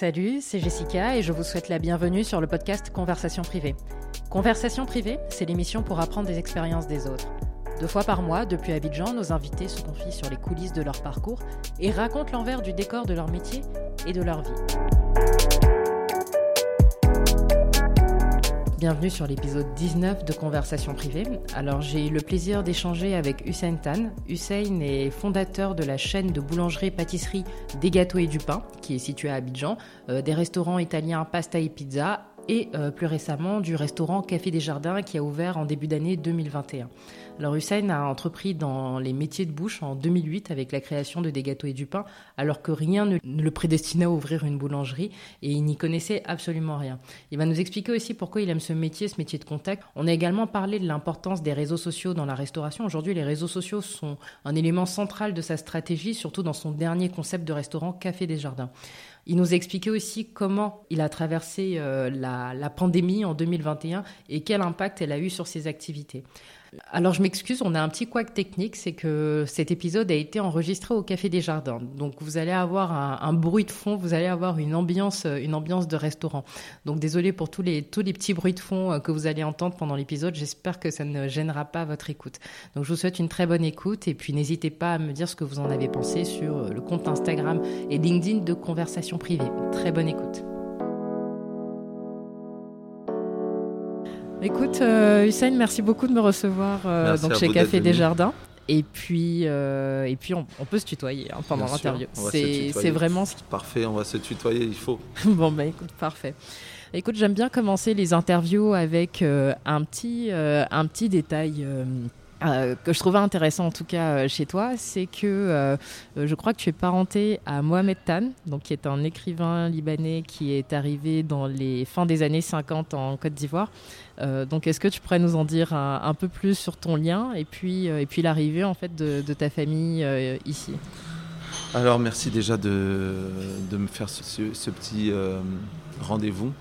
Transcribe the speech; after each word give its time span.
Salut, 0.00 0.40
c'est 0.40 0.60
Jessica 0.60 1.18
et 1.18 1.22
je 1.22 1.30
vous 1.30 1.42
souhaite 1.42 1.68
la 1.68 1.78
bienvenue 1.78 2.24
sur 2.24 2.40
le 2.40 2.46
podcast 2.46 2.88
Conversation 2.88 3.42
privée. 3.42 3.74
Conversation 4.30 4.86
privée, 4.86 5.18
c'est 5.28 5.44
l'émission 5.44 5.82
pour 5.82 6.00
apprendre 6.00 6.26
des 6.26 6.38
expériences 6.38 6.86
des 6.86 7.06
autres. 7.06 7.28
Deux 7.80 7.86
fois 7.86 8.02
par 8.02 8.22
mois, 8.22 8.46
depuis 8.46 8.72
Abidjan, 8.72 9.12
nos 9.12 9.30
invités 9.30 9.68
se 9.68 9.82
confient 9.82 10.10
sur 10.10 10.30
les 10.30 10.38
coulisses 10.38 10.72
de 10.72 10.80
leur 10.80 11.02
parcours 11.02 11.40
et 11.80 11.90
racontent 11.90 12.32
l'envers 12.32 12.62
du 12.62 12.72
décor 12.72 13.04
de 13.04 13.12
leur 13.12 13.30
métier 13.30 13.60
et 14.06 14.14
de 14.14 14.22
leur 14.22 14.40
vie. 14.40 15.59
Bienvenue 18.80 19.10
sur 19.10 19.26
l'épisode 19.26 19.74
19 19.74 20.24
de 20.24 20.32
Conversation 20.32 20.94
privée. 20.94 21.24
Alors 21.54 21.82
j'ai 21.82 22.06
eu 22.06 22.10
le 22.10 22.22
plaisir 22.22 22.62
d'échanger 22.62 23.14
avec 23.14 23.46
Hussein 23.46 23.74
Tan. 23.74 24.10
Hussein 24.26 24.80
est 24.80 25.10
fondateur 25.10 25.74
de 25.74 25.84
la 25.84 25.98
chaîne 25.98 26.28
de 26.28 26.40
boulangerie-pâtisserie 26.40 27.44
Des 27.82 27.90
Gâteaux 27.90 28.16
et 28.16 28.26
du 28.26 28.38
Pain, 28.38 28.62
qui 28.80 28.94
est 28.94 28.98
située 28.98 29.28
à 29.28 29.34
Abidjan, 29.34 29.76
euh, 30.08 30.22
des 30.22 30.32
restaurants 30.32 30.78
italiens 30.78 31.26
Pasta 31.26 31.58
et 31.58 31.68
Pizza 31.68 32.29
et 32.50 32.68
euh, 32.74 32.90
plus 32.90 33.06
récemment 33.06 33.60
du 33.60 33.76
restaurant 33.76 34.22
Café 34.22 34.50
des 34.50 34.58
Jardins 34.58 35.02
qui 35.02 35.16
a 35.16 35.22
ouvert 35.22 35.56
en 35.56 35.64
début 35.64 35.86
d'année 35.86 36.16
2021. 36.16 36.88
Alors 37.38 37.54
Hussein 37.54 37.88
a 37.90 38.02
entrepris 38.02 38.54
dans 38.54 38.98
les 38.98 39.12
métiers 39.12 39.46
de 39.46 39.52
bouche 39.52 39.84
en 39.84 39.94
2008 39.94 40.50
avec 40.50 40.72
la 40.72 40.80
création 40.80 41.20
de 41.20 41.30
Des 41.30 41.44
Gâteaux 41.44 41.68
et 41.68 41.72
du 41.72 41.86
Pain, 41.86 42.04
alors 42.36 42.60
que 42.60 42.72
rien 42.72 43.06
ne 43.06 43.18
le 43.22 43.50
prédestinait 43.52 44.06
à 44.06 44.10
ouvrir 44.10 44.44
une 44.44 44.58
boulangerie 44.58 45.12
et 45.42 45.52
il 45.52 45.62
n'y 45.62 45.76
connaissait 45.76 46.24
absolument 46.26 46.76
rien. 46.76 46.98
Il 47.30 47.38
va 47.38 47.46
nous 47.46 47.60
expliquer 47.60 47.92
aussi 47.92 48.14
pourquoi 48.14 48.42
il 48.42 48.50
aime 48.50 48.58
ce 48.58 48.72
métier, 48.72 49.06
ce 49.06 49.14
métier 49.16 49.38
de 49.38 49.44
contact. 49.44 49.84
On 49.94 50.08
a 50.08 50.12
également 50.12 50.48
parlé 50.48 50.80
de 50.80 50.88
l'importance 50.88 51.42
des 51.42 51.52
réseaux 51.52 51.76
sociaux 51.76 52.14
dans 52.14 52.26
la 52.26 52.34
restauration. 52.34 52.84
Aujourd'hui, 52.84 53.14
les 53.14 53.22
réseaux 53.22 53.48
sociaux 53.48 53.80
sont 53.80 54.18
un 54.44 54.56
élément 54.56 54.86
central 54.86 55.34
de 55.34 55.40
sa 55.40 55.56
stratégie, 55.56 56.14
surtout 56.14 56.42
dans 56.42 56.52
son 56.52 56.72
dernier 56.72 57.10
concept 57.10 57.46
de 57.46 57.52
restaurant 57.52 57.92
Café 57.92 58.26
des 58.26 58.38
Jardins. 58.38 58.70
Il 59.26 59.36
nous 59.36 59.52
a 59.52 59.56
expliqué 59.56 59.90
aussi 59.90 60.26
comment 60.26 60.82
il 60.90 61.00
a 61.00 61.08
traversé 61.08 61.74
euh, 61.76 62.10
la, 62.10 62.54
la 62.54 62.70
pandémie 62.70 63.24
en 63.24 63.34
2021 63.34 64.02
et 64.28 64.42
quel 64.42 64.62
impact 64.62 65.02
elle 65.02 65.12
a 65.12 65.18
eu 65.18 65.30
sur 65.30 65.46
ses 65.46 65.66
activités. 65.66 66.24
Alors 66.92 67.12
je 67.12 67.22
m'excuse, 67.22 67.62
on 67.62 67.74
a 67.74 67.80
un 67.80 67.88
petit 67.88 68.06
couac 68.06 68.32
technique, 68.32 68.76
c'est 68.76 68.92
que 68.92 69.44
cet 69.48 69.72
épisode 69.72 70.10
a 70.10 70.14
été 70.14 70.38
enregistré 70.38 70.94
au 70.94 71.02
Café 71.02 71.28
des 71.28 71.40
Jardins. 71.40 71.80
Donc 71.96 72.14
vous 72.20 72.36
allez 72.36 72.52
avoir 72.52 72.92
un, 72.92 73.32
bruit 73.32 73.64
de 73.64 73.72
fond, 73.72 73.96
vous 73.96 74.14
allez 74.14 74.26
avoir 74.26 74.58
une 74.58 74.74
ambiance, 74.74 75.24
une 75.24 75.54
ambiance 75.54 75.88
de 75.88 75.96
restaurant. 75.96 76.44
Donc 76.84 77.00
désolé 77.00 77.32
pour 77.32 77.50
tous 77.50 77.62
les, 77.62 77.82
tous 77.82 78.02
les 78.02 78.12
petits 78.12 78.34
bruits 78.34 78.54
de 78.54 78.60
fond 78.60 78.92
euh, 78.92 78.98
que 79.00 79.10
vous 79.10 79.26
allez 79.26 79.42
entendre 79.42 79.76
pendant 79.76 79.96
l'épisode. 79.96 80.34
J'espère 80.36 80.78
que 80.78 80.90
ça 80.90 81.04
ne 81.04 81.26
gênera 81.26 81.64
pas 81.64 81.84
votre 81.84 82.08
écoute. 82.08 82.38
Donc 82.76 82.84
je 82.84 82.90
vous 82.90 82.96
souhaite 82.96 83.18
une 83.18 83.28
très 83.28 83.46
bonne 83.46 83.64
écoute 83.64 84.06
et 84.06 84.14
puis 84.14 84.32
n'hésitez 84.32 84.70
pas 84.70 84.94
à 84.94 84.98
me 84.98 85.12
dire 85.12 85.28
ce 85.28 85.34
que 85.34 85.44
vous 85.44 85.58
en 85.58 85.70
avez 85.70 85.88
pensé 85.88 86.24
sur 86.24 86.56
euh, 86.56 86.70
le 86.70 86.80
compte 86.80 87.08
Instagram 87.08 87.62
et 87.90 87.98
LinkedIn 87.98 88.44
de 88.44 88.54
Conversation 88.54 89.18
Privée. 89.18 89.50
Très 89.72 89.90
bonne 89.90 90.08
écoute. 90.08 90.49
Écoute, 94.42 94.80
euh, 94.80 95.26
Hussein, 95.26 95.50
merci 95.50 95.82
beaucoup 95.82 96.06
de 96.06 96.14
me 96.14 96.20
recevoir 96.20 96.80
euh, 96.86 97.18
donc 97.18 97.34
chez 97.34 97.48
Café 97.48 97.80
des 97.80 97.92
Jardins. 97.92 98.32
Et 98.68 98.82
puis, 98.82 99.42
euh, 99.44 100.04
et 100.04 100.16
puis 100.16 100.32
on, 100.32 100.46
peut 100.64 100.78
se 100.78 100.86
tutoyer 100.86 101.30
hein, 101.30 101.40
pendant 101.46 101.66
l'interview. 101.66 102.06
C'est 102.14 102.90
vraiment 102.90 103.26
ce 103.26 103.34
Parfait, 103.50 103.84
on 103.84 103.92
va 103.92 104.04
se 104.04 104.16
tutoyer, 104.16 104.64
il 104.64 104.74
faut. 104.74 104.98
bon, 105.26 105.52
bah 105.52 105.66
écoute, 105.66 105.90
parfait. 105.98 106.34
Écoute, 106.94 107.16
j'aime 107.16 107.34
bien 107.34 107.50
commencer 107.50 107.92
les 107.92 108.14
interviews 108.14 108.72
avec 108.72 109.22
un, 109.22 109.84
petit, 109.84 110.30
un 110.32 110.86
petit 110.86 111.10
détail 111.10 111.66
euh, 112.42 112.74
que 112.84 112.94
je 112.94 112.98
trouvais 112.98 113.18
intéressant 113.18 113.66
en 113.66 113.70
tout 113.70 113.84
cas 113.84 114.12
euh, 114.12 114.28
chez 114.28 114.46
toi, 114.46 114.72
c'est 114.78 115.04
que 115.04 115.26
euh, 115.26 115.76
je 116.16 116.34
crois 116.34 116.54
que 116.54 116.58
tu 116.58 116.70
es 116.70 116.72
parenté 116.72 117.38
à 117.44 117.60
Mohamed 117.60 117.98
Tan, 118.06 118.30
donc 118.46 118.62
qui 118.62 118.72
est 118.72 118.86
un 118.86 119.04
écrivain 119.04 119.68
libanais 119.68 120.22
qui 120.26 120.54
est 120.54 120.72
arrivé 120.72 121.22
dans 121.22 121.46
les 121.46 121.84
fins 121.84 122.06
des 122.06 122.22
années 122.22 122.40
50 122.40 122.94
en 122.94 123.18
Côte 123.18 123.34
d'Ivoire. 123.34 123.70
Donc 124.20 124.66
est-ce 124.66 124.80
que 124.80 124.88
tu 124.88 125.00
pourrais 125.00 125.18
nous 125.18 125.36
en 125.36 125.44
dire 125.44 125.72
un, 125.72 126.14
peu 126.14 126.28
plus 126.28 126.56
sur 126.56 126.76
ton 126.76 126.96
lien 126.96 127.32
et 127.32 127.44
puis, 127.44 127.86
et 127.86 128.06
puis 128.06 128.22
l'arrivée 128.22 128.64
en 128.64 128.74
fait 128.74 128.94
de, 128.94 129.32
ta 129.32 129.50
famille 129.50 130.06
ici? 130.44 130.72
Alors 131.74 131.98
merci 131.98 132.30
déjà 132.30 132.56
de, 132.56 133.14
de 133.70 133.76
me 133.76 133.86
faire 133.86 134.08
ce 134.10 134.70
petit 134.70 135.12
rendez-vous. 136.00 136.52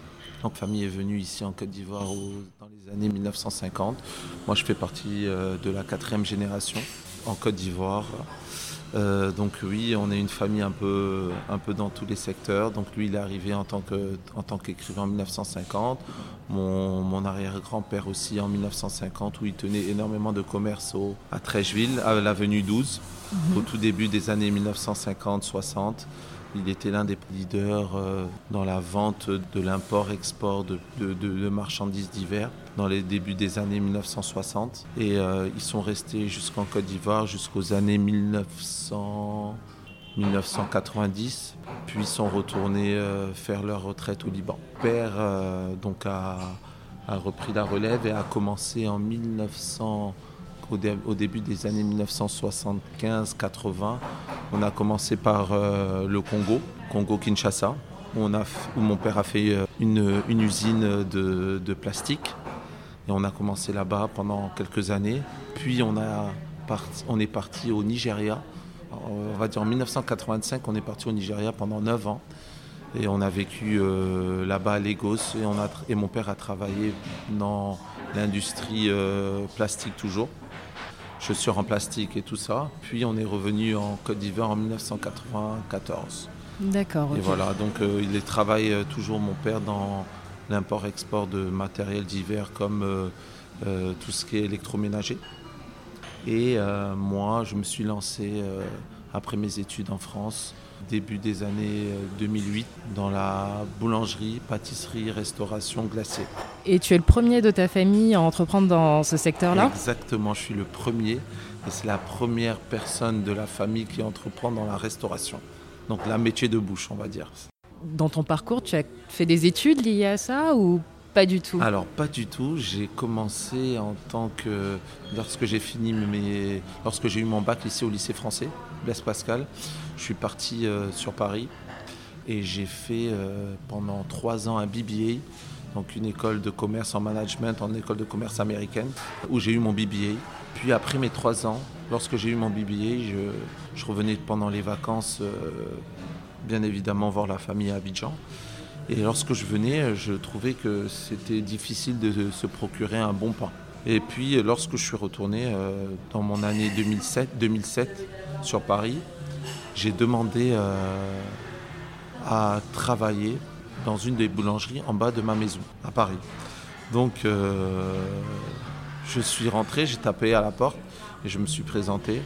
Donc 0.44 0.56
famille 0.56 0.86
est 0.86 0.88
venue 0.88 1.20
ici 1.20 1.44
en 1.44 1.52
Côte 1.52 1.70
d'Ivoire 1.70 2.06
dans 2.06 2.68
les 2.68 2.94
années 2.94 3.10
1950. 3.10 3.98
Moi 4.48 4.56
je 4.56 4.64
fais 4.64 4.74
partie 4.74 5.28
euh, 5.28 5.58
de 5.58 5.70
la 5.70 5.84
quatrième 5.84 6.26
génération 6.26 6.80
en 7.26 7.36
Côte 7.36 7.56
d'Ivoire. 7.56 8.06
Euh, 8.96 9.32
donc 9.32 9.52
oui, 9.64 9.96
on 9.96 10.12
est 10.12 10.20
une 10.20 10.30
famille 10.30 10.62
un 10.62 10.72
peu, 10.72 11.30
un 11.50 11.58
peu 11.58 11.74
dans 11.74 11.90
tous 11.90 12.06
les 12.06 12.16
secteurs. 12.16 12.72
Donc 12.72 12.88
lui, 12.96 13.08
il 13.08 13.16
est 13.16 13.20
arrivé 13.20 13.54
en 13.54 13.64
tant, 13.64 13.82
que, 13.82 14.18
en 14.36 14.44
tant 14.44 14.58
qu'écrivain 14.58 15.04
en 15.04 15.08
1950. 15.08 16.00
Mon, 16.50 17.02
mon 17.02 17.26
arrière-grand-père 17.26 18.08
aussi 18.08 18.40
en 18.40 18.48
1950, 18.48 19.42
où 19.42 19.46
il 19.46 19.54
tenait 19.54 19.84
énormément 19.84 20.34
de 20.34 20.42
commerce 20.42 20.96
à 21.32 21.40
Trècheville, 21.40 22.00
à 22.04 22.16
l'avenue 22.16 22.64
12, 22.64 23.02
mhm. 23.32 23.58
au 23.58 23.62
tout 23.62 23.78
début 23.78 24.08
des 24.08 24.32
années 24.32 24.52
1950-60. 24.52 26.06
Il 26.56 26.68
était 26.68 26.90
l'un 26.90 27.06
des 27.06 27.18
leaders 27.32 27.96
euh, 27.96 28.26
dans 28.50 28.66
la 28.66 28.80
vente 28.80 29.30
de 29.30 29.62
l'import-export 29.62 30.66
de, 30.66 31.50
marchandises 31.50 32.10
divers 32.10 32.50
dans 32.80 32.88
les 32.88 33.02
débuts 33.02 33.36
des 33.36 33.60
années 33.60 33.80
1960. 33.80 34.86
Et 34.98 35.18
euh, 35.18 35.50
ils 35.56 35.62
sont 35.62 35.82
restés 35.82 36.28
jusqu'en 36.28 36.64
Côte 36.64 36.86
d'Ivoire 36.86 37.28
jusqu'aux 37.28 37.74
années 37.74 37.98
1900, 37.98 39.56
1990, 40.18 41.56
puis 41.86 42.06
sont 42.06 42.30
retournés 42.30 42.96
euh, 42.96 43.34
faire 43.34 43.64
leur 43.64 43.84
retraite 43.84 44.26
au 44.26 44.30
Liban. 44.30 44.58
Père 44.82 45.12
donc 45.82 46.06
a, 46.06 46.40
repris 47.08 47.54
la 47.54 47.64
relève 47.64 48.08
et 48.08 48.12
a 48.12 48.24
commencé 48.24 48.88
en 48.88 48.98
1900 48.98 50.16
au, 50.72 51.16
début 51.16 51.42
des 51.42 51.66
années 51.66 51.84
1975-80. 51.84 53.98
On 54.54 54.62
a 54.62 54.72
commencé 54.72 55.16
par 55.16 55.50
euh, 55.52 56.08
le 56.08 56.22
Congo, 56.22 56.62
Congo-Kinshasa, 56.92 57.76
où, 58.16 58.30
mon 58.78 58.98
père 58.98 59.18
a 59.18 59.24
fait 59.24 59.52
euh, 59.52 59.66
une, 59.80 60.42
usine 60.42 61.04
de, 61.04 61.74
plastique. 61.74 62.36
Et 63.10 63.12
on 63.12 63.24
a 63.24 63.32
commencé 63.32 63.74
là-bas 63.74 64.10
pendant 64.14 64.52
quelques 64.56 64.92
années. 64.92 65.22
Puis 65.56 65.84
on, 65.84 65.98
a 65.98 66.28
on 67.08 67.20
est 67.20 67.28
parti 67.28 67.72
au 67.72 67.84
Nigeria. 67.84 68.42
On 68.92 69.36
va 69.38 69.48
dire 69.48 69.62
en 69.62 69.66
1985, 69.66 70.68
on 70.68 70.76
est 70.76 70.82
parti 70.82 71.08
au 71.08 71.12
Nigeria 71.12 71.52
pendant 71.52 71.82
9 71.82 72.08
ans. 72.08 72.22
Et 73.00 73.08
on 73.08 73.22
a 73.22 73.30
vécu 73.30 73.80
euh, 73.80 74.46
là-bas 74.46 74.74
à 74.74 74.80
Lagos 74.80 75.36
et, 75.40 75.46
on 75.46 75.60
a 75.60 75.70
et 75.90 75.96
mon 75.96 76.08
père 76.08 76.30
a 76.30 76.36
travaillé 76.36 76.94
dans 77.32 77.78
l'industrie 78.16 78.90
plastique 79.56 79.96
toujours 79.98 80.30
chaussures 81.20 81.58
en 81.58 81.64
plastique 81.64 82.18
et 82.18 82.22
tout 82.22 82.36
ça. 82.36 82.70
Puis 82.82 83.06
on 83.06 83.18
est 83.18 83.26
revenu 83.26 83.76
en 83.76 83.98
Côte 84.04 84.20
d'Ivoire 84.20 84.52
en 84.52 84.56
1994. 84.56 86.30
D'accord. 86.60 87.10
Et 87.16 87.20
voilà, 87.20 87.54
donc 87.54 87.82
euh, 87.82 88.02
il 88.02 88.22
travaille 88.22 88.74
euh, 88.74 88.84
toujours 88.84 89.20
mon 89.20 89.34
père 89.34 89.62
dans 89.62 90.06
l'import-export 90.50 91.28
de 91.28 91.44
matériel 91.44 92.06
divers 92.06 92.52
comme 92.54 92.84
euh, 92.84 93.94
tout 94.06 94.12
ce 94.12 94.26
qui 94.26 94.38
est 94.38 94.46
électroménager. 94.46 95.18
Et 96.28 96.58
moi, 96.98 97.44
je 97.46 97.56
me 97.56 97.64
suis 97.64 97.86
lancé 97.86 98.44
après 99.14 99.38
mes 99.38 99.60
études 99.60 99.90
en 99.90 99.98
France 99.98 100.54
début 100.90 101.18
des 101.18 101.44
années 101.44 101.88
2008 102.20 102.62
euh, 102.62 102.96
dans 102.96 103.10
la 103.10 103.66
boulangerie, 103.80 104.42
pâtisserie, 104.48 105.12
restauration 105.12 105.84
glacée. 105.84 106.26
Et 106.66 106.80
tu 106.80 106.94
es 106.94 106.98
le 106.98 107.04
premier 107.04 107.42
de 107.42 107.52
ta 107.52 107.68
famille 107.68 108.16
à 108.16 108.22
entreprendre 108.22 108.68
dans 108.68 109.04
ce 109.04 109.18
secteur-là? 109.18 109.72
Exactement, 109.74 110.34
je 110.34 110.42
suis 110.42 110.54
le 110.54 110.64
premier 110.64 111.14
et 111.14 111.70
c'est 111.70 111.88
la 111.88 111.98
première 111.98 112.58
personne 112.58 113.24
de 113.24 113.32
la 113.32 113.46
famille 113.46 113.86
qui 113.86 114.02
entreprend 114.02 114.52
dans 114.52 114.66
la 114.66 114.78
restauration. 114.78 115.40
Donc 115.90 116.06
la 116.08 116.18
métier 116.18 116.48
de 116.48 116.58
bouche, 116.58 116.90
on 116.92 116.96
va 116.96 117.08
dire. 117.08 117.32
Dans 117.84 118.10
ton 118.10 118.24
parcours, 118.24 118.62
tu 118.62 118.76
as 118.76 118.84
fait 119.08 119.26
des 119.26 119.46
études 119.46 119.86
liées 119.86 120.06
à 120.06 120.18
ça 120.18 120.56
ou 120.56 120.82
pas 121.14 121.26
du 121.26 121.42
tout? 121.42 121.60
Alors 121.62 121.86
pas 121.86 122.08
du 122.08 122.28
tout. 122.28 122.58
J'ai 122.58 122.88
commencé 122.88 123.78
en 123.78 123.96
tant 124.10 124.30
que 124.36 124.78
lorsque 125.16 125.46
j'ai 125.46 125.60
fini 125.60 125.94
mes 125.94 126.62
lorsque 126.84 127.08
j'ai 127.08 127.20
eu 127.22 127.26
mon 127.26 127.42
bac 127.42 127.66
ici 127.66 127.84
au 127.84 127.90
lycée 127.90 128.14
français 128.14 128.48
Blaise 128.84 129.02
Pascal, 129.02 129.46
je 129.98 130.04
suis 130.04 130.14
parti 130.14 130.66
euh, 130.66 130.92
sur 130.92 131.14
Paris 131.14 131.48
et 132.28 132.44
j'ai 132.44 132.66
fait 132.66 133.10
euh, 133.10 133.56
pendant 133.68 134.04
trois 134.08 134.48
ans 134.48 134.58
un 134.60 134.68
BBA, 134.68 135.20
donc 135.74 135.96
une 135.96 136.06
école 136.06 136.42
de 136.42 136.52
commerce 136.52 136.94
en 136.94 137.00
management 137.00 137.62
en 137.62 137.74
école 137.74 137.98
de 137.98 138.04
commerce 138.04 138.40
américaine, 138.40 138.90
où 139.30 139.40
j'ai 139.40 139.52
eu 139.52 139.60
mon 139.60 139.74
BBA. 139.74 140.16
Puis 140.54 140.72
après 140.72 141.00
mes 141.00 141.10
trois 141.10 141.48
ans, 141.48 141.60
lorsque 141.90 142.18
j'ai 142.18 142.30
eu 142.30 142.36
mon 142.36 142.50
BBA, 142.50 143.10
je, 143.76 143.86
revenais 143.86 144.16
pendant 144.16 144.50
les 144.50 144.62
vacances, 144.62 145.20
euh, 145.22 145.32
bien 146.50 146.64
évidemment, 146.64 147.10
voir 147.10 147.28
la 147.28 147.38
famille 147.38 147.72
à 147.72 147.76
Abidjan. 147.76 148.14
Et 148.90 148.96
lorsque 148.96 149.34
je 149.34 149.46
venais, 149.46 149.96
je 149.96 150.14
trouvais 150.14 150.54
que 150.54 150.88
c'était 150.88 151.42
difficile 151.42 152.00
de 152.00 152.32
se 152.32 152.48
procurer 152.48 152.98
un 152.98 153.14
bon 153.14 153.32
pain. 153.32 153.52
Et 153.86 154.00
puis 154.00 154.42
lorsque 154.42 154.72
je 154.72 154.84
suis 154.84 154.98
retourné 154.98 155.54
dans 156.12 156.24
mon 156.24 156.42
année 156.42 156.72
2007, 156.76 157.38
2007 157.38 158.08
sur 158.42 158.62
Paris, 158.62 158.98
j'ai 159.76 159.92
demandé 159.92 160.50
euh, 160.52 161.22
à 162.26 162.62
travailler 162.74 163.38
dans 163.86 163.98
une 163.98 164.16
des 164.16 164.28
boulangeries 164.28 164.82
en 164.88 164.94
bas 164.94 165.12
de 165.12 165.22
ma 165.22 165.36
maison, 165.36 165.62
à 165.86 165.92
Paris. 165.92 166.18
Donc, 166.92 167.24
euh, 167.24 167.94
je 169.08 169.22
suis 169.22 169.48
rentré, 169.48 169.86
j'ai 169.86 169.98
tapé 169.98 170.34
à 170.34 170.42
la 170.42 170.52
porte 170.52 170.78
et 171.24 171.30
je 171.30 171.40
me 171.40 171.46
suis 171.46 171.64
présenté 171.64 172.22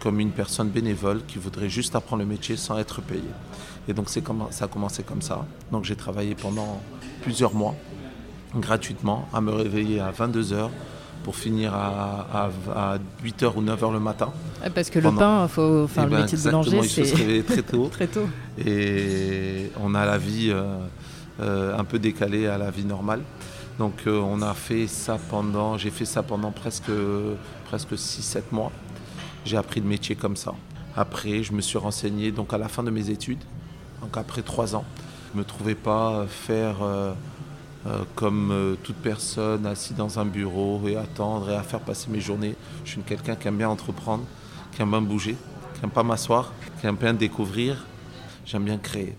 comme 0.00 0.20
une 0.20 0.30
personne 0.30 0.68
bénévole 0.68 1.20
qui 1.26 1.38
voudrait 1.38 1.68
juste 1.68 1.94
apprendre 1.94 2.22
le 2.22 2.28
métier 2.28 2.56
sans 2.56 2.78
être 2.78 3.00
payé. 3.02 3.22
Et 3.88 3.92
donc, 3.92 4.08
comme, 4.22 4.44
ça 4.50 4.66
a 4.66 4.68
commencé 4.68 5.02
comme 5.02 5.22
ça. 5.22 5.46
Donc, 5.72 5.84
j'ai 5.84 5.96
travaillé 5.96 6.34
pendant 6.34 6.80
plusieurs 7.22 7.54
mois, 7.54 7.74
gratuitement, 8.54 9.28
à 9.32 9.40
me 9.40 9.52
réveiller 9.52 10.00
à 10.00 10.12
22h 10.12 10.68
pour 11.24 11.36
finir 11.36 11.74
à, 11.74 12.48
8h 13.24 13.52
ou 13.56 13.62
9h 13.62 13.92
le 13.92 14.00
matin. 14.00 14.30
Parce 14.74 14.90
que 14.90 14.98
le 14.98 15.10
pain, 15.10 15.48
faut, 15.48 15.84
enfin, 15.84 16.02
le 16.02 16.08
eh 16.08 16.14
ben, 16.14 16.20
métier 16.22 16.38
de 16.38 16.42
boulanger, 16.42 16.82
c'est... 16.82 17.00
Il 17.02 17.06
faut 17.06 17.16
se 17.16 17.16
réveiller 17.16 17.42
très 17.42 17.62
tôt. 17.62 17.88
très 17.92 18.06
tôt. 18.06 18.28
Et 18.64 19.70
on 19.80 19.94
a 19.94 20.06
la 20.06 20.18
vie 20.18 20.50
euh, 20.50 20.78
euh, 21.40 21.78
un 21.78 21.84
peu 21.84 21.98
décalée 21.98 22.46
à 22.46 22.58
la 22.58 22.70
vie 22.70 22.84
normale. 22.84 23.20
Donc 23.78 24.06
euh, 24.06 24.18
on 24.18 24.42
a 24.42 24.54
fait 24.54 24.88
ça 24.88 25.18
pendant, 25.30 25.78
j'ai 25.78 25.90
fait 25.90 26.04
ça 26.04 26.22
pendant 26.22 26.50
presque, 26.50 26.90
presque 27.66 27.92
6-7 27.92 28.42
mois. 28.50 28.72
J'ai 29.48 29.56
appris 29.56 29.80
le 29.80 29.86
métier 29.86 30.14
comme 30.14 30.36
ça. 30.36 30.52
Après, 30.94 31.42
je 31.42 31.54
me 31.54 31.62
suis 31.62 31.78
renseigné 31.78 32.32
donc 32.32 32.52
à 32.52 32.58
la 32.58 32.68
fin 32.68 32.82
de 32.82 32.90
mes 32.90 33.08
études, 33.08 33.42
donc 34.02 34.14
après 34.18 34.42
3 34.42 34.76
ans. 34.76 34.84
Je 35.30 35.38
ne 35.38 35.42
me 35.42 35.48
trouvais 35.48 35.74
pas 35.74 36.26
faire 36.28 36.82
euh, 36.82 37.14
comme 38.14 38.50
euh, 38.52 38.74
toute 38.82 38.96
personne 38.96 39.64
assis 39.64 39.94
dans 39.94 40.18
un 40.18 40.26
bureau 40.26 40.86
et 40.86 40.96
attendre 40.96 41.48
et 41.48 41.54
à 41.54 41.62
faire 41.62 41.80
passer 41.80 42.10
mes 42.10 42.20
journées. 42.20 42.56
Je 42.84 42.90
suis 42.90 43.00
quelqu'un 43.00 43.36
qui 43.36 43.48
aime 43.48 43.56
bien 43.56 43.70
entreprendre, 43.70 44.24
qui 44.72 44.82
aime 44.82 44.90
bien 44.90 45.00
bouger, 45.00 45.34
qui 45.78 45.80
aime 45.82 45.92
pas 45.92 46.02
m'asseoir, 46.02 46.52
qui 46.78 46.86
aime 46.86 46.96
bien 46.96 47.14
découvrir. 47.14 47.86
J'aime 48.44 48.64
bien 48.64 48.76
créer. 48.76 49.16